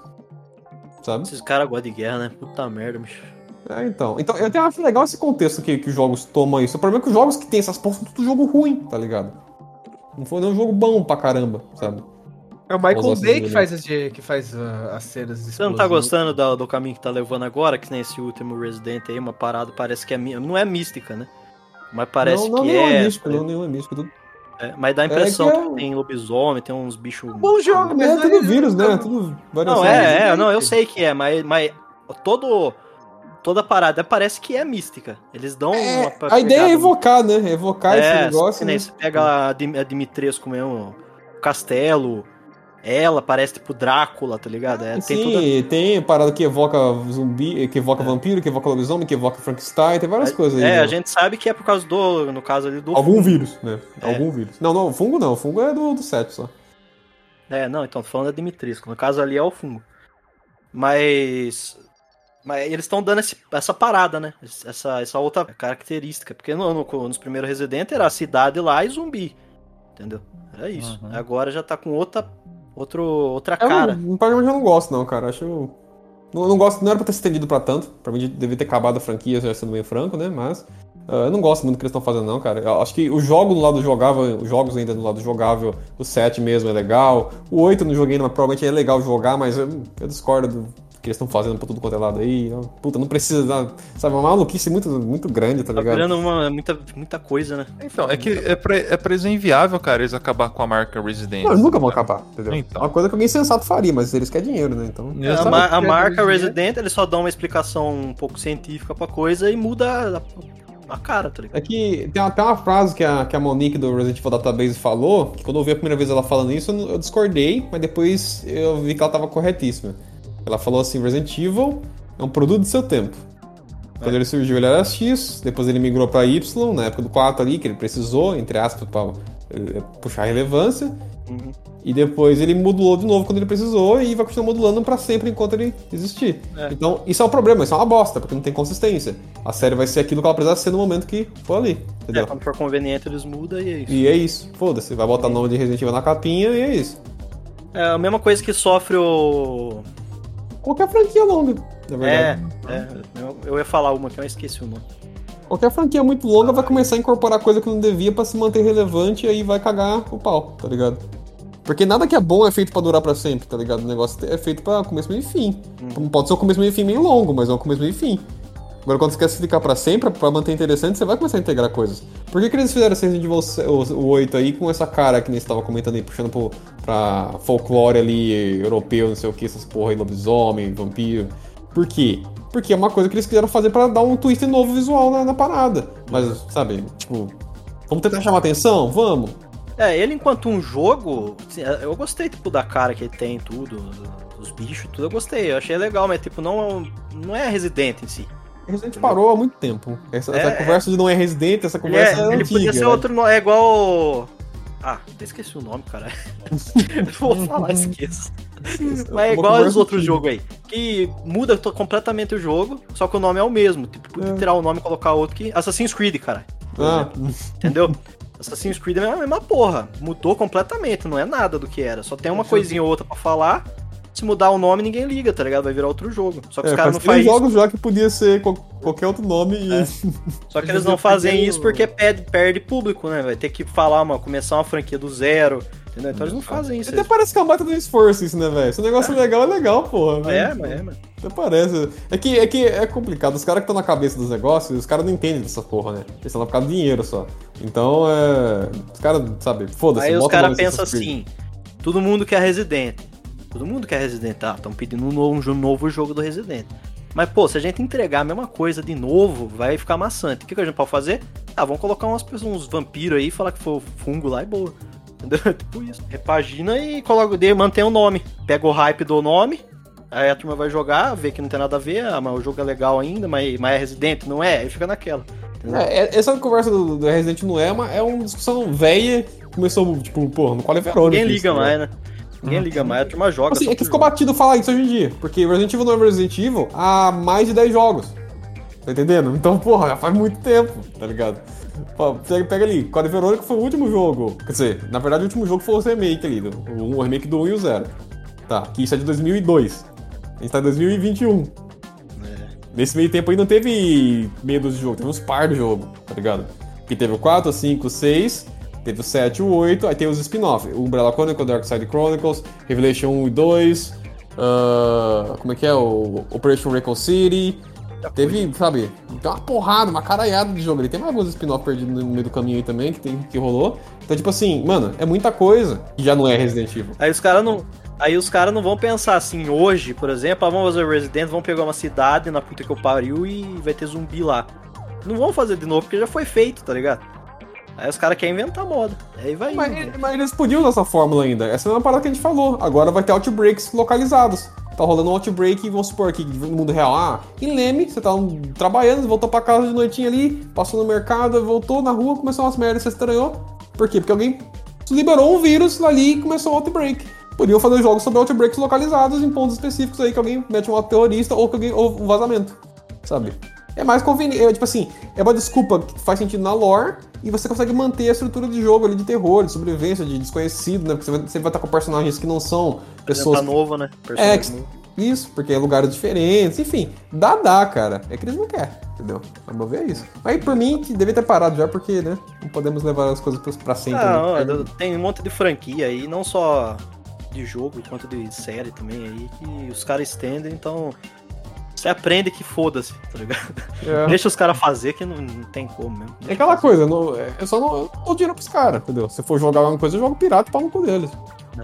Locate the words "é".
3.69-3.85, 7.01-7.03, 12.69-12.75, 20.13-20.17, 20.55-20.63, 22.81-22.95, 22.97-23.03, 23.63-23.67, 24.59-24.75, 25.67-25.75, 28.07-28.15, 29.83-30.17, 30.17-30.19, 31.03-31.13, 34.55-34.65, 35.73-36.13, 36.67-36.71, 38.07-38.25, 44.85-44.93, 50.69-50.75, 51.49-51.53, 54.01-54.13, 55.61-55.73, 57.49-57.67, 59.35-59.41, 86.69-86.73, 88.65-88.71, 91.95-91.97, 98.11-98.17, 98.29-98.55, 98.75-98.97, 99.25-99.29, 102.81-102.85, 105.21-105.31, 105.77-105.81, 111.57-111.61, 122.17-122.23, 136.57-136.69, 137.21-137.25, 137.73-137.77, 142.23-142.25, 143.69-143.77, 144.07-144.15, 146.61-146.75, 147.73-147.85, 152.07-152.35, 153.15-153.21, 162.15-162.19, 162.47-162.51, 164.31-164.37, 167.49-167.53, 182.73-182.75, 189.77-189.97, 197.35-197.47, 200.49-200.55, 201.09-201.13, 202.21-202.29, 202.29-202.33, 203.27-203.37, 209.05-209.11, 213.39-213.43, 214.31-214.35, 218.97-219.11, 221.19-221.25, 226.67-226.71, 229.73-229.85, 237.39-237.41, 239.43-239.45, 240.31-240.53, 240.71-240.81, 242.11-242.17, 242.37-242.45, 242.65-242.85, 248.09-248.69, 272.61-272.63, 273.75-273.77, 274.43-274.59, 275.73-276.03, 276.03-276.17, 277.59-277.71, 277.91-278.01, 280.77-280.81, 283.69-283.75, 285.93-285.97, 298.95-298.97, 315.51-315.55, 315.65-315.73, 324.97-325.05, 326.25-326.37, 341.69-341.71, 363.79-363.83, 364.43-364.51, 365.15-365.23, 374.17-374.37, 375.53-375.57, 378.09-378.17, 393.85-394.07, 396.27-396.33, 397.15-397.31, 401.57-401.63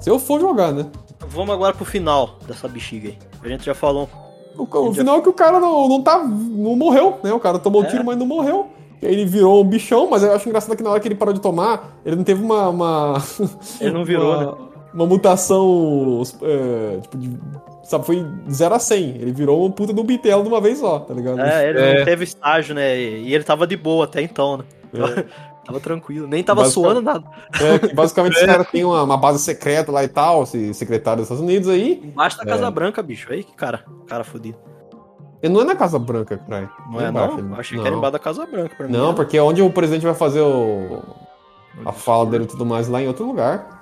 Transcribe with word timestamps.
Se 0.00 0.10
eu 0.10 0.18
for 0.18 0.40
jogar, 0.40 0.72
né? 0.72 0.86
Vamos 1.28 1.54
agora 1.54 1.74
pro 1.74 1.84
final 1.84 2.36
dessa 2.46 2.68
bexiga 2.68 3.08
aí. 3.08 3.18
A 3.42 3.48
gente 3.48 3.64
já 3.64 3.74
falou. 3.74 4.08
O, 4.56 4.64
o 4.64 4.94
final 4.94 5.18
é 5.18 5.20
que 5.20 5.28
o 5.28 5.32
cara 5.32 5.58
não, 5.60 5.88
não 5.88 6.02
tá. 6.02 6.18
não 6.18 6.76
morreu, 6.76 7.18
né? 7.22 7.32
O 7.32 7.40
cara 7.40 7.58
tomou 7.58 7.84
É. 7.84 7.86
tiro, 7.86 8.04
mas 8.04 8.16
não 8.16 8.26
morreu. 8.26 8.66
Ele 9.00 9.24
virou 9.24 9.62
um 9.62 9.64
bichão, 9.66 10.08
mas 10.10 10.22
eu 10.22 10.32
acho 10.32 10.48
engraçado 10.48 10.76
que 10.76 10.82
na 10.82 10.90
hora 10.90 10.98
que 11.00 11.06
ele 11.06 11.14
parou 11.14 11.32
de 11.32 11.40
tomar, 11.40 11.98
ele 12.04 12.16
não 12.16 12.24
teve 12.24 12.42
uma. 12.42 12.68
uma 12.68 13.22
Ele 13.80 13.92
não 13.92 14.04
virou, 14.04 14.34
uma, 14.34 14.44
né? 14.44 14.52
uma 14.92 15.06
mutação. 15.06 16.22
é, 16.42 16.98
tipo, 17.02 17.16
de, 17.16 17.38
sabe, 17.88 18.04
foi 18.06 18.24
0 18.50 18.74
a 18.74 18.78
100. 18.78 19.16
Ele 19.16 19.32
virou 19.32 19.64
uma 19.64 19.72
puta 19.72 19.92
de 19.92 20.00
um 20.00 20.04
bitelo 20.04 20.42
de 20.42 20.48
uma 20.48 20.60
vez 20.60 20.78
só, 20.78 20.98
tá 21.00 21.12
ligado? 21.14 21.40
É, 21.40 21.68
ele 21.70 21.78
É. 21.80 21.98
não 21.98 22.04
teve 22.04 22.24
estágio, 22.24 22.74
né? 22.74 22.96
E 22.98 23.34
ele 23.34 23.44
tava 23.44 23.66
de 23.66 23.76
boa 23.76 24.04
até 24.04 24.20
então, 24.22 24.58
né? 24.58 24.64
É. 24.94 25.24
Tava 25.68 25.80
tranquilo, 25.80 26.26
nem 26.26 26.42
tava 26.42 26.62
Basicamente- 26.62 26.94
suando 26.94 27.02
nada. 27.02 27.24
É, 27.60 27.78
que 27.78 27.94
basicamente 27.94 28.32
esse 28.38 28.46
cara 28.46 28.64
tem 28.64 28.84
uma, 28.86 29.02
uma 29.02 29.18
base 29.18 29.38
secreta 29.38 29.92
lá 29.92 30.02
e 30.02 30.08
tal, 30.08 30.44
esse 30.44 30.72
secretário 30.72 31.18
dos 31.18 31.24
Estados 31.26 31.42
Unidos 31.44 31.68
aí. 31.68 32.00
Embaixo 32.02 32.38
da 32.38 32.44
É. 32.44 32.46
Casa 32.46 32.70
Branca, 32.70 33.02
bicho. 33.02 33.30
Aí 33.30 33.44
que 33.44 33.52
cara, 33.54 33.84
cara 34.06 34.24
fudido. 34.24 34.56
Ele 35.42 35.52
não 35.52 35.60
é 35.60 35.64
na 35.64 35.76
Casa 35.76 35.98
Branca, 35.98 36.38
caralho. 36.38 36.70
Não 36.90 36.98
é, 37.02 37.08
embaixo, 37.10 37.36
não? 37.36 37.52
ele- 37.52 37.60
Achei 37.60 37.78
que 37.78 37.86
era 37.86 37.94
embaixo 37.94 38.12
da 38.12 38.18
Casa 38.18 38.46
Branca 38.46 38.74
pra 38.78 38.86
mim. 38.86 38.92
Não, 38.94 39.08
né? 39.10 39.14
porque 39.14 39.36
é 39.36 39.42
onde 39.42 39.60
o 39.60 39.68
presidente 39.70 40.06
vai 40.06 40.14
fazer 40.14 40.40
o, 40.40 41.02
a 41.84 41.92
fala 41.92 42.24
dele 42.24 42.44
e 42.44 42.46
tudo 42.46 42.64
mais 42.64 42.88
lá 42.88 43.02
em 43.02 43.06
outro 43.06 43.26
lugar. 43.26 43.77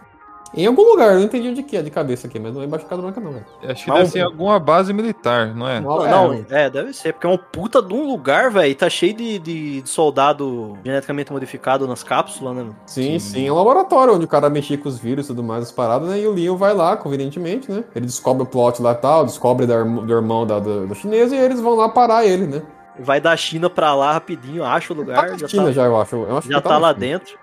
Em 0.57 0.67
algum 0.67 0.83
lugar, 0.91 1.11
eu 1.13 1.17
não 1.19 1.25
entendi 1.25 1.49
onde 1.51 1.63
que 1.63 1.77
é 1.77 1.83
de 1.83 1.91
cabeça 1.91 2.27
aqui, 2.27 2.39
mas 2.39 2.55
não 2.55 2.63
é 2.63 2.65
embaixo 2.65 2.87
da 2.87 2.89
Casa 2.89 3.03
Branca, 3.03 3.21
não, 3.21 3.31
velho. 3.33 3.45
Acho 3.69 3.85
que 3.85 3.91
Mas 3.91 3.99
deve 3.99 4.09
um- 4.09 4.11
ser 4.13 4.19
em 4.21 4.23
alguma 4.23 4.59
base 4.59 4.93
militar, 4.93 5.55
não 5.55 5.69
é? 5.69 5.81
Não, 5.81 6.07
é, 6.07 6.11
não, 6.11 6.45
é, 6.49 6.71
deve 6.71 6.93
ser, 6.95 7.13
porque 7.13 7.27
é 7.27 7.31
um 7.31 7.37
puta 7.37 7.83
de 7.83 7.93
um 7.93 8.07
lugar, 8.07 8.51
velho. 8.51 8.75
Tá 8.75 8.89
cheio 8.89 9.13
de, 9.13 9.39
de, 9.39 9.83
de 9.83 9.89
soldado 9.89 10.79
geneticamente 10.83 11.31
modificado 11.31 11.87
nas 11.87 12.03
cápsulas, 12.03 12.55
né? 12.57 12.63
mano? 12.63 12.77
Sim, 12.87 13.19
sim, 13.19 13.47
é 13.47 13.53
um 13.53 13.57
laboratório 13.57 14.15
onde 14.15 14.25
o 14.25 14.29
cara 14.29 14.49
mexia 14.49 14.79
com 14.79 14.89
os 14.89 14.99
vírus 14.99 15.27
e 15.27 15.29
tudo 15.29 15.43
mais, 15.43 15.65
as 15.65 15.73
paradas, 15.73 16.09
né? 16.09 16.19
E 16.21 16.27
o 16.27 16.33
Leon 16.33 16.57
vai 16.57 16.73
lá, 16.73 16.97
convenientemente, 16.97 17.71
né? 17.71 17.85
Ele 17.95 18.07
descobre 18.07 18.43
o 18.43 18.47
plot 18.47 18.81
lá 18.81 18.93
e 18.93 18.97
tal, 18.97 19.27
descobre 19.27 19.67
da 19.67 19.83
do 19.83 20.11
irmão 20.13 20.47
da, 20.47 20.59
do, 20.59 20.87
do 20.87 20.95
chinês 20.95 21.33
e 21.33 21.37
eles 21.37 21.61
vão 21.61 21.75
lá 21.75 21.89
parar 21.91 22.25
ele, 22.25 22.47
né? 22.47 22.63
Vai 22.99 23.21
da 23.21 23.37
China 23.37 23.69
pra 23.69 23.95
lá 23.95 24.13
rapidinho, 24.15 24.65
acha 24.65 24.91
o 24.93 24.97
Tá 24.97 25.03
lugar, 25.03 25.31
na 25.33 25.37
já 25.37 25.49
China 25.49 25.65
tá, 25.67 25.73
já, 25.73 25.85
eu 25.85 26.01
acho. 26.01 26.17
Eu 26.17 26.39
acho 26.39 26.51
já 26.51 26.57
que 26.63 26.65
tá 26.67 26.71
na 26.71 26.79
lá 26.79 26.89
China. 26.95 27.01
dentro. 27.01 27.39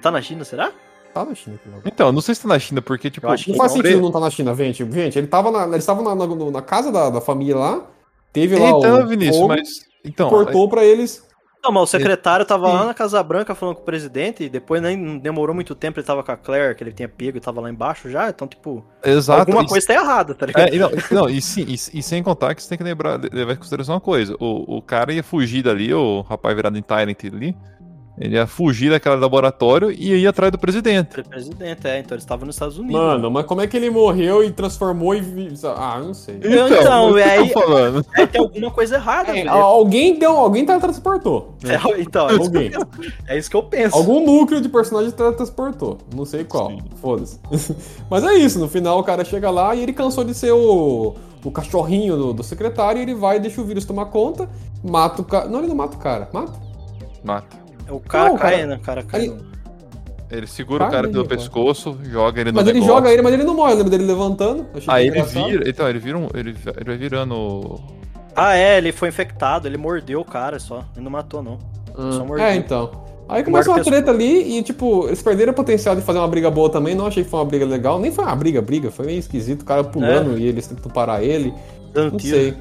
Tá 0.00 0.10
na 0.12 0.22
China, 0.22 0.44
será? 0.44 0.70
Tá 1.14 1.24
na 1.24 1.34
China. 1.34 1.56
aquele 1.56 1.74
lugar. 1.76 1.90
Então, 1.92 2.12
não 2.12 2.20
sei 2.20 2.34
se 2.34 2.42
tá 2.42 2.48
na 2.48 2.58
China, 2.58 2.82
porque, 2.82 3.08
tipo, 3.08 3.26
Eu 3.26 3.30
acho 3.30 3.44
que 3.44 3.50
Não 3.52 3.58
faz 3.58 3.72
Não, 3.74 3.82
sentido 3.82 4.00
não 4.02 4.10
tá 4.10 4.20
na 4.20 4.30
China, 4.30 4.54
gente. 4.54 4.90
Gente, 4.90 5.18
ele 5.18 5.28
tava 5.28 5.50
na, 5.50 5.64
eles 5.64 5.78
estavam 5.78 6.02
na, 6.02 6.14
na, 6.14 6.50
na 6.50 6.62
casa 6.62 6.90
da, 6.90 7.08
da 7.08 7.20
família 7.20 7.56
lá, 7.56 7.86
teve 8.32 8.56
lá 8.58 8.70
Então, 8.70 9.02
o 9.04 9.06
Vinícius, 9.06 9.36
fogo, 9.36 9.48
mas. 9.48 9.68
Então, 10.04 10.28
cortou 10.28 10.68
pra 10.68 10.84
eles. 10.84 11.24
Não, 11.62 11.72
mas 11.72 11.84
o 11.84 11.86
secretário 11.86 12.44
tava 12.44 12.66
Sim. 12.66 12.74
lá 12.74 12.84
na 12.84 12.92
Casa 12.92 13.22
Branca 13.22 13.54
falando 13.54 13.76
com 13.76 13.80
o 13.80 13.84
presidente 13.86 14.44
e 14.44 14.50
depois 14.50 14.82
nem 14.82 14.98
não 14.98 15.16
demorou 15.16 15.54
muito 15.54 15.74
tempo, 15.74 15.98
ele 15.98 16.06
tava 16.06 16.22
com 16.22 16.30
a 16.30 16.36
Claire, 16.36 16.74
que 16.74 16.84
ele 16.84 16.92
tinha 16.92 17.08
pego 17.08 17.38
e 17.38 17.40
tava 17.40 17.58
lá 17.58 17.70
embaixo 17.70 18.10
já, 18.10 18.28
então, 18.28 18.46
tipo, 18.46 18.84
exato. 19.02 19.40
alguma 19.40 19.62
e- 19.62 19.66
coisa 19.66 19.86
tá 19.86 19.94
errada, 19.94 20.34
tá 20.34 20.44
ligado? 20.44 20.68
É, 20.68 20.74
e 20.74 20.78
não, 20.78 20.90
não, 21.10 21.30
e, 21.30 21.40
sim, 21.40 21.64
e, 21.66 21.72
e 21.72 22.02
sem 22.02 22.22
contar 22.22 22.54
que 22.54 22.62
você 22.62 22.68
tem 22.68 22.76
que 22.76 22.84
lembrar, 22.84 23.18
levar 23.32 23.54
em 23.54 23.56
consideração 23.56 23.94
uma 23.94 24.00
coisa: 24.02 24.36
o, 24.38 24.76
o 24.76 24.82
cara 24.82 25.10
ia 25.14 25.22
fugir 25.22 25.62
dali, 25.62 25.94
o 25.94 26.20
rapaz 26.20 26.54
virado 26.54 26.76
em 26.76 26.82
Tyrant 26.82 27.24
ali, 27.32 27.56
ele 28.16 28.36
ia 28.36 28.46
fugir 28.46 28.90
daquele 28.90 29.16
laboratório 29.16 29.90
e 29.90 30.14
ia 30.14 30.30
atrás 30.30 30.52
do 30.52 30.58
presidente. 30.58 31.18
O 31.20 31.28
presidente, 31.28 31.86
é, 31.86 31.98
então 31.98 32.14
eles 32.14 32.22
estavam 32.22 32.46
nos 32.46 32.54
Estados 32.54 32.78
Unidos. 32.78 33.00
Mano, 33.00 33.30
mas 33.30 33.44
como 33.44 33.60
é 33.60 33.66
que 33.66 33.76
ele 33.76 33.90
morreu 33.90 34.44
e 34.44 34.52
transformou 34.52 35.14
e. 35.16 35.22
Ah, 35.76 36.00
não 36.00 36.14
sei. 36.14 36.36
Então, 36.36 36.68
então, 36.68 37.18
é 37.18 37.38
aí- 37.38 37.48
falando. 37.50 38.06
É, 38.14 38.24
tem 38.26 38.40
alguma 38.40 38.70
coisa 38.70 38.94
errada, 38.96 39.36
É, 39.36 39.48
alguém 39.48 40.16
deu. 40.18 40.36
Alguém 40.36 40.64
teletransportou. 40.64 41.56
né? 41.62 41.74
É, 41.74 42.00
então, 42.00 42.28
é 42.28 42.34
isso, 42.34 42.50
que 42.50 42.56
Alguém. 42.56 42.70
eu, 42.72 42.86
é 43.26 43.38
isso 43.38 43.50
que 43.50 43.56
eu 43.56 43.62
penso. 43.64 43.96
Algum 43.96 44.24
núcleo 44.24 44.60
de 44.60 44.68
personagem 44.68 45.10
teletransportou. 45.10 45.98
Não 46.14 46.24
sei 46.24 46.44
qual. 46.44 46.72
Foda-se. 47.00 47.40
Mas 48.08 48.22
é 48.22 48.34
isso, 48.34 48.58
no 48.60 48.68
final 48.68 48.98
o 49.00 49.02
cara 49.02 49.24
chega 49.24 49.50
lá 49.50 49.74
e 49.74 49.82
ele 49.82 49.92
cansou 49.92 50.22
de 50.22 50.34
ser 50.34 50.52
o, 50.52 51.14
o 51.44 51.50
cachorrinho 51.50 52.16
do, 52.16 52.32
do 52.32 52.42
secretário 52.44 53.00
e 53.00 53.02
ele 53.02 53.14
vai 53.14 53.38
e 53.38 53.40
deixa 53.40 53.60
o 53.60 53.64
vírus 53.64 53.84
tomar 53.84 54.06
conta, 54.06 54.48
mata 54.84 55.20
o 55.20 55.24
cara. 55.24 55.48
Não, 55.48 55.58
ele 55.58 55.68
não 55.68 55.74
mata 55.76 55.96
o 55.96 55.98
cara. 55.98 56.28
Mata? 56.32 56.52
Mata. 57.24 57.63
O 57.88 58.00
cara 58.00 58.36
cara, 58.36 58.66
né? 58.66 58.76
O 58.76 58.80
cara 58.80 59.02
cai. 59.02 59.20
aí- 59.22 59.28
no- 59.28 59.54
Ele 60.30 60.46
segura 60.46 60.84
o 60.84 60.86
Para 60.86 60.96
cara 60.96 61.06
aí, 61.06 61.12
pelo 61.12 61.24
cara. 61.26 61.36
pescoço, 61.38 61.96
joga 62.10 62.40
ele 62.40 62.50
no 62.50 62.56
Mas 62.56 62.66
ele 62.66 62.80
negócio. 62.80 62.94
joga 62.96 63.12
ele, 63.12 63.22
mas 63.22 63.32
ele 63.34 63.44
não 63.44 63.54
morre. 63.54 63.74
Lembra 63.74 63.90
dele 63.90 64.04
levantando? 64.04 64.66
Achei 64.74 64.92
Aí 64.92 65.04
que 65.04 65.10
ele 65.10 65.18
engraçado. 65.20 65.46
vira. 65.50 65.68
Então, 65.70 65.88
ele 65.88 65.98
vira 65.98 66.18
um. 66.18 66.28
Ele, 66.34 66.50
ele 66.50 66.84
vai 66.84 66.96
virando. 66.96 67.80
Ah, 68.34 68.56
é, 68.56 68.78
ele 68.78 68.90
foi 68.90 69.08
infectado, 69.10 69.68
ele 69.68 69.76
mordeu 69.76 70.20
o 70.20 70.24
cara 70.24 70.58
só. 70.58 70.82
Ele 70.96 71.04
não 71.04 71.10
matou, 71.12 71.40
não. 71.42 71.58
Só 72.10 72.22
Ah, 72.22 72.24
mordeu. 72.24 72.44
é, 72.46 72.56
então. 72.56 72.90
Aí 73.28 73.42
começa 73.44 73.70
uma 73.70 73.82
treta 73.82 74.10
ali 74.10 74.58
e, 74.58 74.62
tipo, 74.62 75.06
eles 75.06 75.22
perderam 75.22 75.52
o 75.52 75.54
potencial 75.56 75.94
de 75.94 76.02
fazer 76.02 76.18
uma 76.18 76.28
briga 76.28 76.50
boa 76.50 76.68
também. 76.68 76.94
Não 76.94 77.06
achei 77.06 77.22
que 77.22 77.30
foi 77.30 77.38
uma 77.38 77.46
briga 77.46 77.64
legal. 77.64 77.98
Nem 78.00 78.10
foi 78.10 78.24
uma 78.24 78.34
briga, 78.36 78.60
briga. 78.60 78.90
Foi 78.90 79.06
meio 79.06 79.18
esquisito. 79.18 79.62
O 79.62 79.64
cara 79.64 79.84
pulando 79.84 80.36
e 80.36 80.44
eles 80.46 80.66
tentam 80.66 80.90
parar 80.90 81.22
ele. 81.22 81.54
Dando 81.92 82.12
Não 82.12 82.18
tiro, 82.18 82.36
sei. 82.36 82.54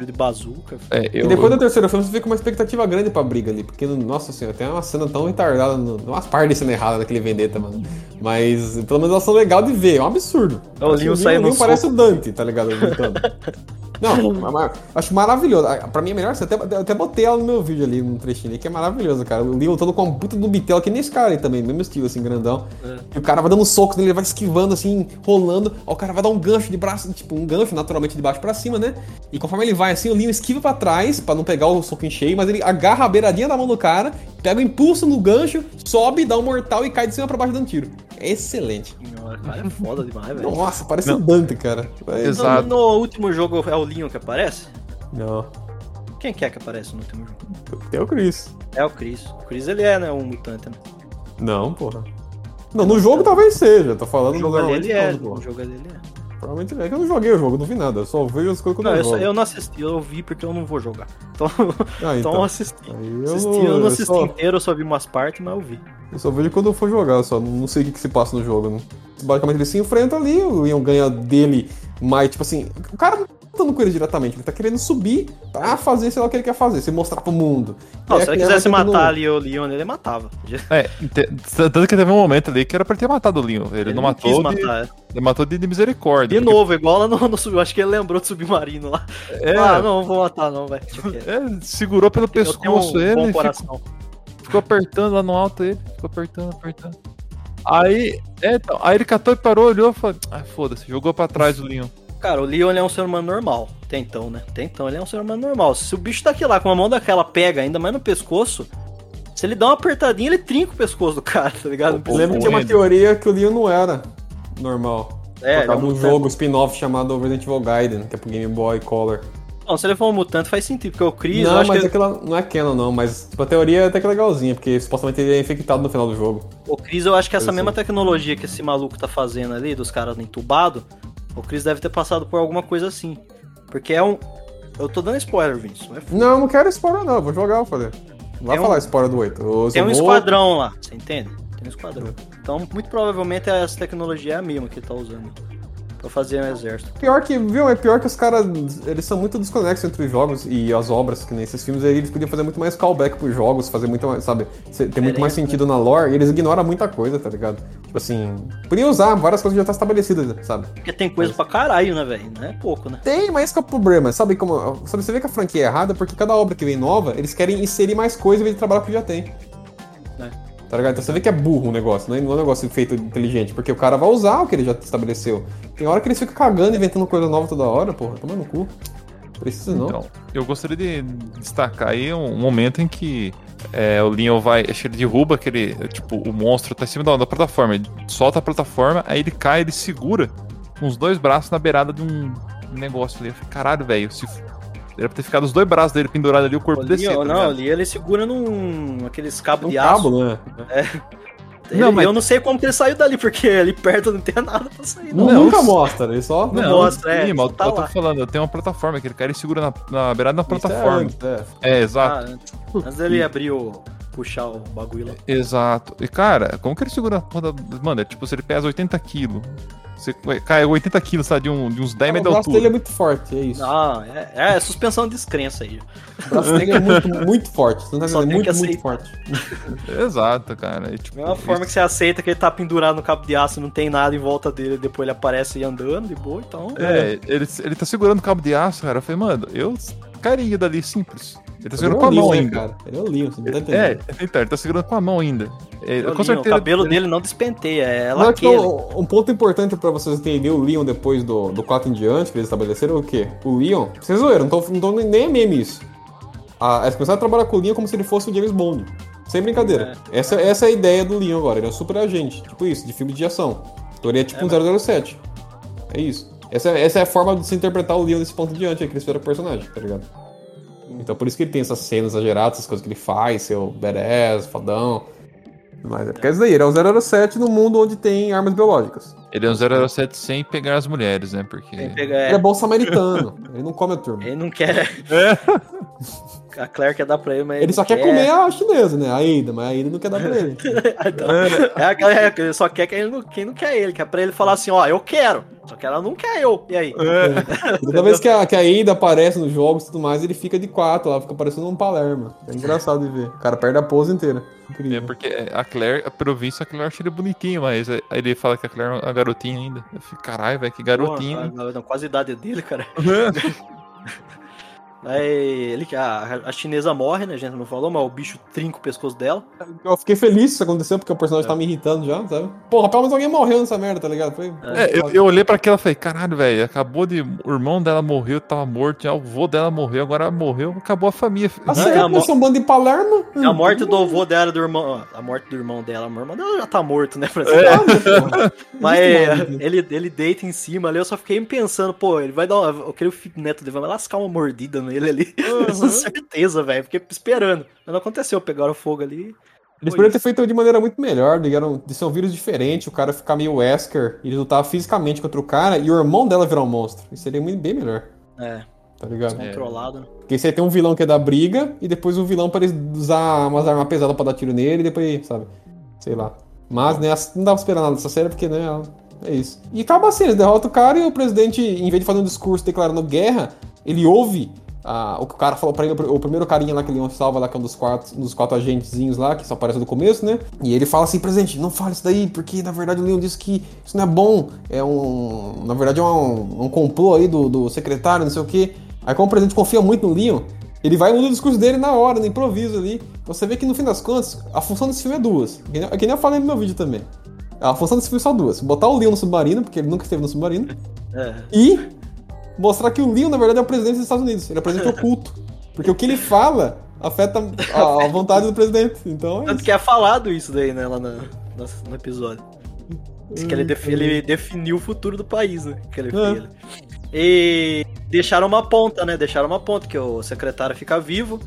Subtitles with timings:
[0.00, 0.76] Tiro de bazuca.
[0.90, 3.50] É, E eu, depois do terceiro filme você fica com uma expectativa grande pra briga
[3.50, 6.98] ali, porque, nossa senhora, tem uma cena tão retardada, no- umas partes de cena errada
[6.98, 7.82] naquele Vendetta, mano.
[8.20, 10.60] Mas pelo menos elas são legais de ver, é um absurdo.
[10.80, 11.94] O Leon Assim, parece soco.
[11.94, 12.70] o Dante, tá ligado?
[14.00, 15.66] Não, mas- mas acho maravilhoso.
[15.66, 18.16] Ah, Pra mim é melhor, até, eu até botei ela no meu vídeo ali, um
[18.16, 19.42] trechinho ali, que é maravilhoso, cara.
[19.42, 21.82] O Leon lutando com um puta do Bitel, que nem esse cara aí também, mesmo
[21.82, 22.66] estilo, assim, grandão.
[23.14, 25.72] E o cara vai dando socos nele, ele vai esquivando, assim, rolando.
[25.86, 28.40] Aí o cara vai dar um gancho de braço, tipo, um gancho naturalmente de baixo
[28.40, 28.94] pra cima, né?
[29.32, 32.06] E conforme ele vai, assim, o Leon esquiva pra trás, pra não pegar o soco
[32.06, 35.18] em cheio, mas ele agarra a beiradinha da mão do cara, pega o impulso no
[35.20, 37.88] gancho, sobe, dá um mortal e cai de cima pra baixo dando tiro.
[38.20, 38.96] É excelente.
[39.42, 40.50] Cara, é foda demais, velho.
[40.50, 41.16] Nossa, parece Não.
[41.16, 41.90] um Dante, cara.
[42.08, 42.68] É- Exato.
[42.68, 44.66] No, no último jogo é o Leon que aparece?
[45.12, 45.46] Não,
[46.20, 47.84] Quem que é que aparece no último jogo?
[47.90, 48.54] tem o Chris.
[48.76, 49.24] É o Chris.
[49.26, 50.74] O Chris ele é, né, um mutante, né?
[51.40, 52.04] Não, porra.
[52.74, 55.12] Não, no jogo talvez seja, tô falando O jogo ali normalmente ele é.
[55.12, 55.38] não, porra.
[55.40, 56.19] O jogo ali ele é.
[56.40, 58.00] Provavelmente é que eu não joguei o jogo, não vi nada.
[58.00, 59.22] Eu só vejo as coisas quando Não, eu eu, só- jogo.
[59.24, 61.06] eu não assisti, eu vi porque eu não vou jogar.
[61.34, 61.48] Então,
[62.02, 62.44] Ah, então então.
[62.44, 62.90] assisti.
[62.90, 65.54] Eu, assisti, não, eu não eu assisti só, inteiro, eu só vi umas partes, mas
[65.54, 65.78] eu vi.
[66.12, 67.38] eu só vejo quando eu for jogar, só.
[67.38, 68.70] Não sei o que, que se passa no jogo.
[68.70, 68.80] Né?
[69.22, 71.70] Basicamente ele se enfrenta ali, o Leon ganha dele,
[72.00, 76.10] mas tipo assim, o cara lutando com ele diretamente, ele tá querendo subir pra fazer
[76.10, 77.76] sei lá o que ele quer fazer, se mostrar pro mundo.
[78.08, 80.30] Não, se é ele quisesse matar ali o Leon, ele matava.
[80.70, 80.88] É,
[81.70, 83.66] tanto que teve um momento ali que era pra ter matado o Leon.
[83.72, 84.88] Ele, não quis matou, de, matar.
[85.10, 86.38] ele matou de, misericórdia.
[86.38, 89.04] De porque- novo, igual lá no, no acho que ele lembrou do submarino lá.
[89.30, 90.82] É, Ah, não, vou matar não, velho.
[91.26, 93.80] É, segurou pelo Eu tenho pescoço um ele bom ficou,
[94.42, 95.78] ficou apertando lá no alto ele.
[95.94, 96.96] Ficou apertando, apertando.
[97.64, 101.28] Aí, é, então, aí ele catou e parou, olhou e falou: Ah, foda-se, jogou pra
[101.28, 101.86] trás o Leon.
[102.20, 103.68] Cara, o Leon ele é um ser humano normal.
[103.88, 104.42] Tem então, né?
[104.54, 105.74] Tem então, ele é um ser humano normal.
[105.74, 108.66] Se o bicho tá aqui lá com a mão daquela pega, ainda mais no pescoço,
[109.34, 112.02] se ele dá uma apertadinha, ele trinca o pescoço do cara, tá ligado?
[112.06, 114.02] Eu lembro que tinha uma teoria que o Leon não era
[114.60, 115.18] normal.
[115.42, 118.52] É, Por é um um jogo spin-off chamado Resident Evil Gaiden, que é pro Game
[118.54, 119.20] Boy Color.
[119.66, 121.80] Não, se ele for um mutante faz sentido, porque o Chris, eu não, acho mas
[121.80, 124.78] que aquela não é canon não, mas tipo, a teoria é até que legalzinha, porque
[124.80, 126.50] supostamente ele é infectado no final do jogo.
[126.66, 127.80] o Chris, eu acho que essa Coisa mesma assim.
[127.80, 130.84] tecnologia que esse maluco tá fazendo ali, dos caras entubado,
[131.36, 133.16] o Chris deve ter passado por alguma coisa assim.
[133.66, 134.18] Porque é um.
[134.78, 135.88] Eu tô dando spoiler, Vince.
[135.88, 137.90] Não é Não, não quero spoiler não, vou jogar, eu falei.
[138.40, 139.42] Não vai um- falar spoiler do 8.
[139.42, 141.28] Eu Tem um esquadrão lá, você entende?
[141.56, 142.14] Tem um esquadrão.
[142.40, 145.30] Então, muito provavelmente essa tecnologia é a mesma que ele tá usando
[146.00, 146.92] pra fazer um exército.
[146.98, 148.46] Pior que, viu, é pior que os caras,
[148.86, 152.10] eles são muito desconexos entre os jogos e as obras, que nesses filmes aí eles
[152.10, 154.46] podiam fazer muito mais callback pros jogos, fazer muito mais, sabe,
[154.76, 157.62] ter muito mais Diferença, sentido na lore, e eles ignoram muita coisa, tá ligado?
[157.84, 158.34] Tipo assim,
[158.68, 160.66] podia usar várias coisas que já tá estabelecidas, sabe?
[160.74, 162.32] Porque tem coisa pra caralho, né, velho?
[162.38, 162.98] Não é pouco, né?
[163.02, 165.64] Tem, mas esse que é o problema, sabe como, sabe, você vê que a franquia
[165.64, 168.56] é errada porque cada obra que vem nova, eles querem inserir mais coisa em vez
[168.56, 169.32] de trabalhar com o que já tem.
[170.70, 170.70] É.
[170.70, 170.92] Tá ligado?
[170.92, 172.94] Então você vê que é burro o negócio, não é não é um negócio feito
[172.94, 175.44] inteligente, porque o cara vai usar o que ele já estabeleceu.
[175.76, 178.68] Tem hora que eles ficam cagando, inventando coisa nova toda hora, porra, toma no cu.
[179.40, 179.88] Precisa não.
[179.88, 181.02] Então, eu gostaria de
[181.38, 183.32] destacar aí um momento em que
[183.72, 184.64] é, o Leon vai.
[184.68, 185.74] Acho que ele derruba aquele.
[185.88, 187.74] Tipo, o monstro tá em cima da, da plataforma.
[187.74, 190.28] Ele solta a plataforma, aí ele cai, ele segura
[190.78, 192.32] com os dois braços na beirada de um
[192.74, 193.30] negócio ali.
[193.30, 194.12] Eu falei, caralho, velho.
[194.12, 194.26] Se...
[195.00, 197.16] Era pra ter ficado os dois braços dele pendurados ali, o corpo Ali, descer.
[197.16, 198.98] ó, tá não, ali ele segura num.
[199.06, 199.96] aqueles cabos um de aço.
[199.96, 200.38] cabo, né?
[201.70, 204.20] Ele- Não, mas- Eu não sei como que ele saiu dali, porque ali perto não
[204.20, 205.14] tem nada pra sair.
[205.14, 205.26] Não.
[205.32, 206.48] Nunca mostra, ele só.
[206.48, 207.86] Não mostra, é, sim, mas tá eu tô lá.
[207.86, 210.68] falando, tem uma plataforma que ele cai e segura na, na beirada da Isso é
[210.68, 210.96] plataforma.
[210.98, 211.44] antes, é.
[211.62, 212.14] É, exato.
[212.16, 213.84] Ah, antes, antes dele abrir o.
[214.10, 215.14] puxar o bagulho lá.
[215.28, 215.94] Exato.
[216.02, 217.62] E cara, como que ele segura a porra da...
[217.80, 219.40] Mano, é tipo, se ele pesa 80 quilos,
[220.00, 222.64] você cai 80 quilos, sabe, de, um, de uns 10 o metros de braço dele
[222.64, 222.70] é altura.
[222.70, 223.60] muito forte, é isso.
[223.60, 225.78] Não, é, é suspensão de descrença aí.
[226.26, 227.82] O braço dele é muito, muito forte.
[227.84, 228.44] Você não tá Só entendendo?
[228.44, 229.10] tem Muito, que muito forte.
[230.00, 230.94] Exato, cara.
[230.94, 233.36] E, tipo, É uma forma que você aceita que ele tá pendurado no cabo de
[233.36, 236.74] aço, não tem nada em volta dele, depois ele aparece andando de boa, então.
[236.78, 238.98] É, ele, ele tá segurando cabo de aço, cara.
[238.98, 239.74] Eu falei, mano, eu
[240.22, 241.38] cairia dali simples.
[241.60, 242.50] Ele tá segurando Ele com é a o mão ainda.
[242.56, 242.76] cara?
[242.86, 243.60] Ele é o Leon, você não tá É,
[243.92, 244.04] entendendo.
[244.22, 245.44] então, ele tá segurando com a mão ainda.
[245.82, 246.40] É, O com Leon, certeza.
[246.40, 248.98] o cabelo ele- dele não despenteia, é Não, tipo, laquele.
[248.98, 252.38] um ponto importante pra vocês entenderem o Leon depois do, do 4 em diante, que
[252.38, 253.28] eles estabeleceram, é o quê?
[253.44, 255.80] O Leon, vocês zoeram, não tô, não tô nem é meme isso.
[256.58, 258.84] Ah, eles começaram a trabalhar com o Leon como se ele fosse o James Bond.
[259.28, 259.92] Sem brincadeira.
[260.10, 262.86] Essa, essa é a ideia do Leon agora, ele é um super agente, tipo isso,
[262.86, 263.62] de filme de ação.
[263.98, 264.48] Então ele é tipo um
[264.78, 265.18] 007.
[265.94, 266.30] É isso.
[266.50, 268.88] Essa, essa é a forma de se interpretar o Leon desse ponto em diante, aí
[268.88, 270.02] que eles fizeram o personagem, tá ligado?
[270.98, 273.68] Então por isso que ele tem essas cenas exageradas, essas coisas que ele faz, seu
[273.68, 275.04] badass, fodão.
[275.82, 278.54] Mas é porque é isso daí, ele é o 007 no mundo onde tem armas
[278.54, 279.16] biológicas.
[279.32, 279.54] Ele é um
[279.88, 281.44] 007 sem pegar as mulheres, né?
[281.48, 281.76] Porque.
[281.76, 284.24] Pegar- Ele é bom samaritano, ele não come a turma.
[284.24, 284.88] Ele não quer.
[286.58, 289.08] A Claire quer dar pra ele, mas Ele só quer comer a chinesa, né?
[289.08, 290.56] A Aida, mas a Aida não quer dar pra ele.
[291.76, 294.04] É a galera que ele só quer quem não, quem não quer ele, que é
[294.04, 295.44] pra ele falar assim, ó, eu quero.
[295.66, 296.64] Só que ela não quer eu.
[296.68, 296.94] E aí?
[297.84, 300.58] Toda vez que a, que a Aida aparece nos jogos e tudo mais, ele fica
[300.58, 302.34] de quatro lá, fica parecendo um Palermo.
[302.48, 303.28] É engraçado de ver.
[303.28, 304.42] O cara perde a pose inteira.
[304.68, 305.02] É Incrível.
[305.02, 308.66] porque a Claire, pelo visto, a Claire acha ele bonitinho, mas aí ele fala que
[308.66, 309.84] a Claire é uma garotinha ainda.
[309.92, 311.50] Eu fico, caralho, velho, que garotinho.
[311.50, 312.86] Porra, não, quase a idade dele, cara.
[315.04, 317.34] Aí ele, a, a chinesa morre, né?
[317.34, 319.42] A gente não falou, mas o bicho trinca o pescoço dela.
[319.84, 322.50] Eu fiquei feliz que isso aconteceu, porque o personagem tá me irritando já, sabe?
[322.70, 324.34] Porra, pelo menos alguém morreu nessa merda, tá ligado?
[324.34, 324.52] Foi.
[324.74, 327.22] É, eu, eu olhei pra aquela e falei, caralho, velho, acabou de.
[327.44, 331.12] O irmão dela morreu, tava morto, já o avô dela morreu, agora morreu, acabou a
[331.12, 331.50] família.
[331.66, 332.02] Ah, é sério?
[332.04, 333.24] a mo- um bando de Palermo?
[333.36, 335.02] A morte do avô dela, do irmão.
[335.14, 337.28] ó, A morte do irmão dela, o irmão dela já tá morto, né?
[337.40, 337.68] É.
[337.74, 339.62] Ah, Mas Justo, mano.
[339.62, 342.90] ele, ele deita em cima ali, eu só fiquei pensando, pô, ele vai dar uma.
[342.90, 345.24] Aquele filho neto dele vai lascar uma mordida nele ali.
[345.34, 346.84] Com certeza, velho.
[346.84, 347.64] Fiquei esperando.
[347.86, 349.34] Mas não aconteceu, pegaram fogo ali.
[349.82, 352.92] Eles poderiam ter feito de maneira muito melhor, ligaram de ser um vírus diferente, o
[352.92, 356.46] cara ficar meio Wesker, e ele lutar fisicamente contra o cara e o irmão dela
[356.46, 357.06] virar um monstro.
[357.10, 358.02] Isso seria muito bem melhor,
[358.38, 358.60] É,
[358.98, 359.38] tá ligado?
[359.38, 360.06] controlado, né?
[360.18, 363.46] Porque você tem um vilão que é da briga, e depois o vilão para usar
[363.46, 365.46] umas armas pesadas pra dar tiro nele, e depois, sabe?
[365.98, 366.36] Sei lá.
[366.68, 368.82] Mas, né, não dava pra esperar nada dessa série, porque, né,
[369.24, 369.62] é isso.
[369.72, 372.24] E acaba assim, eles derrotam o cara e o presidente, em vez de fazer um
[372.24, 373.48] discurso declarando guerra,
[373.86, 374.50] ele ouve
[374.84, 377.38] ah, o que o cara falou pra ele, o primeiro carinha lá que ele salva
[377.38, 379.86] lá, que é um dos quatro, um dos quatro agentezinhos lá, que só aparece no
[379.86, 380.38] começo, né?
[380.62, 383.36] E ele fala assim, presidente, não fale isso daí, porque na verdade o Leon disse
[383.36, 385.64] que isso não é bom, é um.
[385.64, 388.74] Na verdade é um, um complô aí do, do secretário, não sei o quê.
[389.04, 390.40] Aí como o presidente confia muito no Leon,
[390.82, 393.02] ele vai mudar o discurso dele na hora, no improviso ali.
[393.26, 395.60] Você vê que no fim das contas, a função desse filme é duas.
[395.70, 397.02] Que nem, que nem eu falei no meu vídeo também.
[397.60, 398.60] A função desse filme é só duas.
[398.60, 400.68] Botar o Leon no submarino, porque ele nunca esteve no submarino.
[401.12, 401.34] É.
[401.52, 401.78] E
[402.60, 404.48] mostrar que o Leon, na verdade, é o presidente dos Estados Unidos.
[404.50, 405.32] Ele é o presidente oculto.
[405.74, 407.38] Porque o que ele fala afeta
[407.74, 408.96] a, a vontade do presidente.
[409.06, 409.64] Então é Tanto isso.
[409.64, 412.44] que é falado isso daí, né, lá no, no, no episódio.
[413.32, 415.76] Diz que ele, defi- ele definiu o futuro do país, né?
[415.92, 416.42] Que ele É.
[417.12, 419.16] E deixaram uma ponta, né?
[419.16, 421.40] Deixaram uma ponta, que o secretário fica vivo.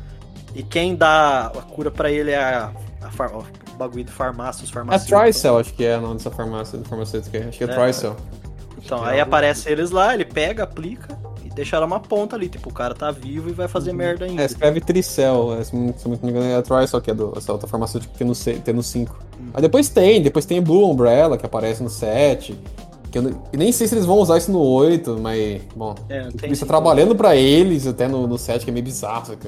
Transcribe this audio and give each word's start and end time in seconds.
E 0.54 0.62
quem 0.62 0.94
dá 0.96 1.46
a 1.46 1.62
cura 1.62 1.90
pra 1.90 2.10
ele 2.10 2.30
é 2.30 2.38
a, 2.42 2.72
a 3.02 3.10
far- 3.10 3.36
o 3.36 3.44
bagulho 3.76 4.04
de 4.04 4.10
farmácia, 4.12 4.64
os 4.64 4.70
É 4.70 4.72
farmacêuticos. 4.72 5.20
Tricel, 5.20 5.58
acho 5.58 5.74
que 5.74 5.84
é 5.84 5.98
o 5.98 6.00
nome 6.00 6.14
dessa 6.16 6.30
farmácia, 6.30 6.78
do 6.78 6.88
farmacêutico. 6.88 7.36
Acho 7.36 7.58
que 7.58 7.64
é, 7.64 7.66
É. 7.66 7.74
Tricel. 7.74 8.16
Então, 8.84 9.02
aí 9.04 9.20
aparece 9.20 9.70
eles 9.70 9.90
lá, 9.90 10.14
ele 10.14 10.24
pega, 10.24 10.62
aplica 10.64 11.16
e 11.44 11.48
deixaram 11.48 11.86
uma 11.86 12.00
ponta 12.00 12.36
ali. 12.36 12.48
Tipo, 12.48 12.68
o 12.68 12.72
cara 12.72 12.94
tá 12.94 13.10
vivo 13.10 13.48
e 13.48 13.52
vai 13.52 13.66
fazer 13.68 13.92
merda 13.92 14.24
ainda. 14.26 14.42
É, 14.42 14.46
escreve 14.46 14.80
Tricel, 14.80 15.56
é, 15.58 15.64
se 15.64 15.74
não 15.74 15.94
me 16.22 16.30
engano 16.30 16.44
é 16.46 16.56
a 16.56 16.62
Tricel, 16.62 17.00
que 17.00 17.10
é 17.10 17.14
do, 17.14 17.32
essa 17.36 17.52
outra 17.52 17.66
farmacêutica 17.68 18.12
que 18.12 18.18
tem 18.18 18.26
no, 18.26 18.34
se- 18.34 18.54
tem 18.54 18.74
no 18.74 18.82
5. 18.82 19.18
Aí 19.54 19.62
depois 19.62 19.88
tem, 19.88 20.20
depois 20.22 20.44
tem 20.44 20.60
Blue 20.60 20.90
Umbrella, 20.90 21.38
que 21.38 21.46
aparece 21.46 21.82
no 21.82 21.88
7. 21.88 22.58
Que 23.10 23.18
eu, 23.18 23.30
nem 23.56 23.70
sei 23.70 23.86
se 23.86 23.94
eles 23.94 24.04
vão 24.04 24.18
usar 24.18 24.38
isso 24.38 24.50
no 24.50 24.58
8, 24.60 25.18
mas, 25.20 25.62
bom. 25.76 25.94
É, 26.08 26.28
tem 26.36 26.50
Isso 26.50 26.62
sim. 26.62 26.66
trabalhando 26.66 27.14
pra 27.14 27.36
eles, 27.36 27.86
até 27.86 28.08
no, 28.08 28.26
no 28.26 28.36
7, 28.36 28.64
que 28.64 28.70
é 28.70 28.74
meio 28.74 28.84
bizarro. 28.84 29.24
sabe? 29.26 29.38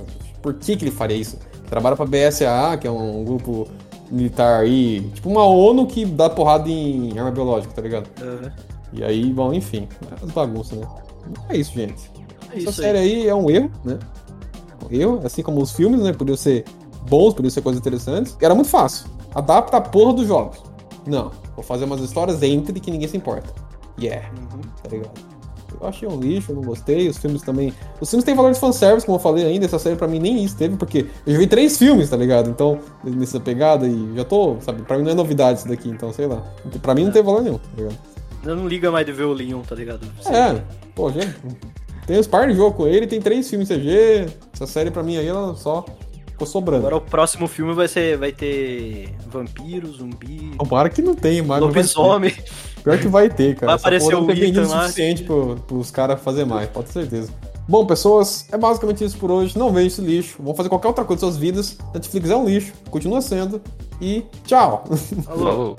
Por 0.40 0.54
que, 0.54 0.76
que 0.76 0.84
ele 0.84 0.92
faria 0.92 1.16
isso? 1.16 1.36
Trabalha 1.68 1.96
pra 1.96 2.06
BSAA, 2.06 2.76
que 2.78 2.86
é 2.86 2.90
um 2.90 3.24
grupo 3.24 3.66
militar 4.08 4.60
aí, 4.60 5.00
tipo 5.14 5.28
uma 5.28 5.44
ONU 5.44 5.84
que 5.84 6.04
dá 6.04 6.30
porrada 6.30 6.68
em 6.70 7.18
arma 7.18 7.32
biológica, 7.32 7.74
tá 7.74 7.82
ligado? 7.82 8.08
Aham. 8.22 8.52
E 8.96 9.04
aí, 9.04 9.32
bom, 9.32 9.52
enfim, 9.52 9.86
é 10.10 10.24
as 10.24 10.30
bagunças, 10.30 10.78
né? 10.78 10.86
É 11.50 11.56
isso, 11.56 11.72
gente. 11.74 12.10
É 12.50 12.58
Essa 12.58 12.70
isso 12.70 12.72
série 12.82 12.98
aí. 12.98 13.12
aí 13.22 13.28
é 13.28 13.34
um 13.34 13.50
erro, 13.50 13.70
né? 13.84 13.98
Um 14.90 14.94
erro, 14.94 15.20
assim 15.24 15.42
como 15.42 15.60
os 15.60 15.72
filmes, 15.72 16.00
né? 16.00 16.12
Podiam 16.12 16.36
ser 16.36 16.64
bons, 17.08 17.34
podiam 17.34 17.50
ser 17.50 17.60
coisas 17.62 17.80
interessantes. 17.80 18.36
Era 18.40 18.54
muito 18.54 18.70
fácil. 18.70 19.06
Adapta 19.34 19.76
a 19.76 19.80
porra 19.80 20.12
dos 20.14 20.26
jogos. 20.26 20.62
Não, 21.06 21.30
vou 21.54 21.62
fazer 21.64 21.84
umas 21.84 22.00
histórias 22.00 22.42
entre 22.42 22.80
que 22.80 22.90
ninguém 22.90 23.08
se 23.08 23.16
importa. 23.16 23.52
Yeah, 24.00 24.28
Uhum. 24.30 24.60
tá 24.82 24.88
ligado? 24.90 25.10
Eu 25.80 25.86
achei 25.88 26.08
um 26.08 26.18
lixo, 26.18 26.52
eu 26.52 26.56
não 26.56 26.62
gostei. 26.62 27.06
Os 27.08 27.18
filmes 27.18 27.42
também. 27.42 27.72
Os 28.00 28.08
filmes 28.08 28.24
têm 28.24 28.34
valor 28.34 28.52
de 28.52 28.58
fanservice, 28.58 29.04
como 29.04 29.16
eu 29.18 29.22
falei 29.22 29.44
ainda. 29.44 29.66
Essa 29.66 29.78
série 29.78 29.96
pra 29.96 30.08
mim 30.08 30.18
nem 30.18 30.42
isso 30.42 30.56
teve, 30.56 30.76
porque 30.76 31.06
eu 31.26 31.32
já 31.34 31.38
vi 31.38 31.46
três 31.46 31.76
filmes, 31.76 32.08
tá 32.08 32.16
ligado? 32.16 32.48
Então, 32.48 32.78
nessa 33.04 33.38
pegada 33.38 33.86
e 33.86 34.14
já 34.16 34.24
tô, 34.24 34.56
sabe? 34.60 34.82
Pra 34.82 34.96
mim 34.96 35.04
não 35.04 35.10
é 35.10 35.14
novidade 35.14 35.58
isso 35.58 35.68
daqui, 35.68 35.90
então 35.90 36.12
sei 36.14 36.26
lá. 36.28 36.42
Pra 36.80 36.94
mim 36.94 37.04
não 37.04 37.12
tem 37.12 37.22
valor 37.22 37.42
nenhum, 37.42 37.58
tá 37.58 37.68
ligado? 37.76 37.96
Eu 38.46 38.56
não 38.56 38.68
liga 38.68 38.90
mais 38.90 39.04
de 39.04 39.12
ver 39.12 39.24
o 39.24 39.32
Leon, 39.32 39.60
tá 39.62 39.74
ligado? 39.74 40.06
É, 40.26 40.62
pô, 40.94 41.10
já. 41.10 41.20
Tem 42.06 42.18
uns 42.18 42.26
par 42.26 42.46
de 42.46 42.54
jogo 42.54 42.76
com 42.76 42.86
ele, 42.86 43.06
tem 43.06 43.20
três 43.20 43.48
filmes 43.50 43.68
CG. 43.68 44.26
Essa 44.54 44.66
série 44.66 44.90
pra 44.90 45.02
mim 45.02 45.16
aí, 45.16 45.26
ela 45.26 45.54
só 45.56 45.84
ficou 46.26 46.46
sobrando. 46.46 46.86
Agora 46.86 46.96
o 46.96 47.00
próximo 47.00 47.48
filme 47.48 47.74
vai 47.74 47.88
ser. 47.88 48.16
Vai 48.16 48.30
ter 48.30 49.08
vampiro, 49.28 49.92
zumbi, 49.92 50.52
Tomara 50.58 50.88
que 50.88 51.02
não 51.02 51.14
tenha, 51.14 51.42
mas. 51.42 51.60
lobisomem. 51.60 52.32
Pior 52.84 52.98
que 52.98 53.08
vai 53.08 53.28
ter, 53.28 53.56
cara. 53.56 53.72
Vai 53.72 53.76
aparecer 53.76 54.14
o 54.14 54.24
tem 54.26 54.44
Ethan 54.44 54.68
lá. 54.68 54.82
suficiente 54.82 55.24
pro, 55.24 55.56
pros 55.66 55.90
caras 55.90 56.20
fazer 56.20 56.44
mais, 56.44 56.68
pode 56.68 56.86
ter 56.86 56.92
certeza. 56.92 57.32
Bom, 57.68 57.84
pessoas, 57.84 58.46
é 58.52 58.56
basicamente 58.56 59.02
isso 59.02 59.18
por 59.18 59.28
hoje. 59.28 59.58
Não 59.58 59.72
veja 59.72 59.88
esse 59.88 60.00
lixo. 60.00 60.40
Vão 60.40 60.54
fazer 60.54 60.68
qualquer 60.68 60.86
outra 60.86 61.04
coisa 61.04 61.18
em 61.18 61.28
suas 61.28 61.36
vidas. 61.36 61.76
Netflix 61.92 62.30
é 62.30 62.36
um 62.36 62.46
lixo, 62.46 62.72
continua 62.92 63.20
sendo. 63.20 63.60
E 64.00 64.22
tchau! 64.44 64.84
Alô. 65.26 65.44
Falou. 65.44 65.76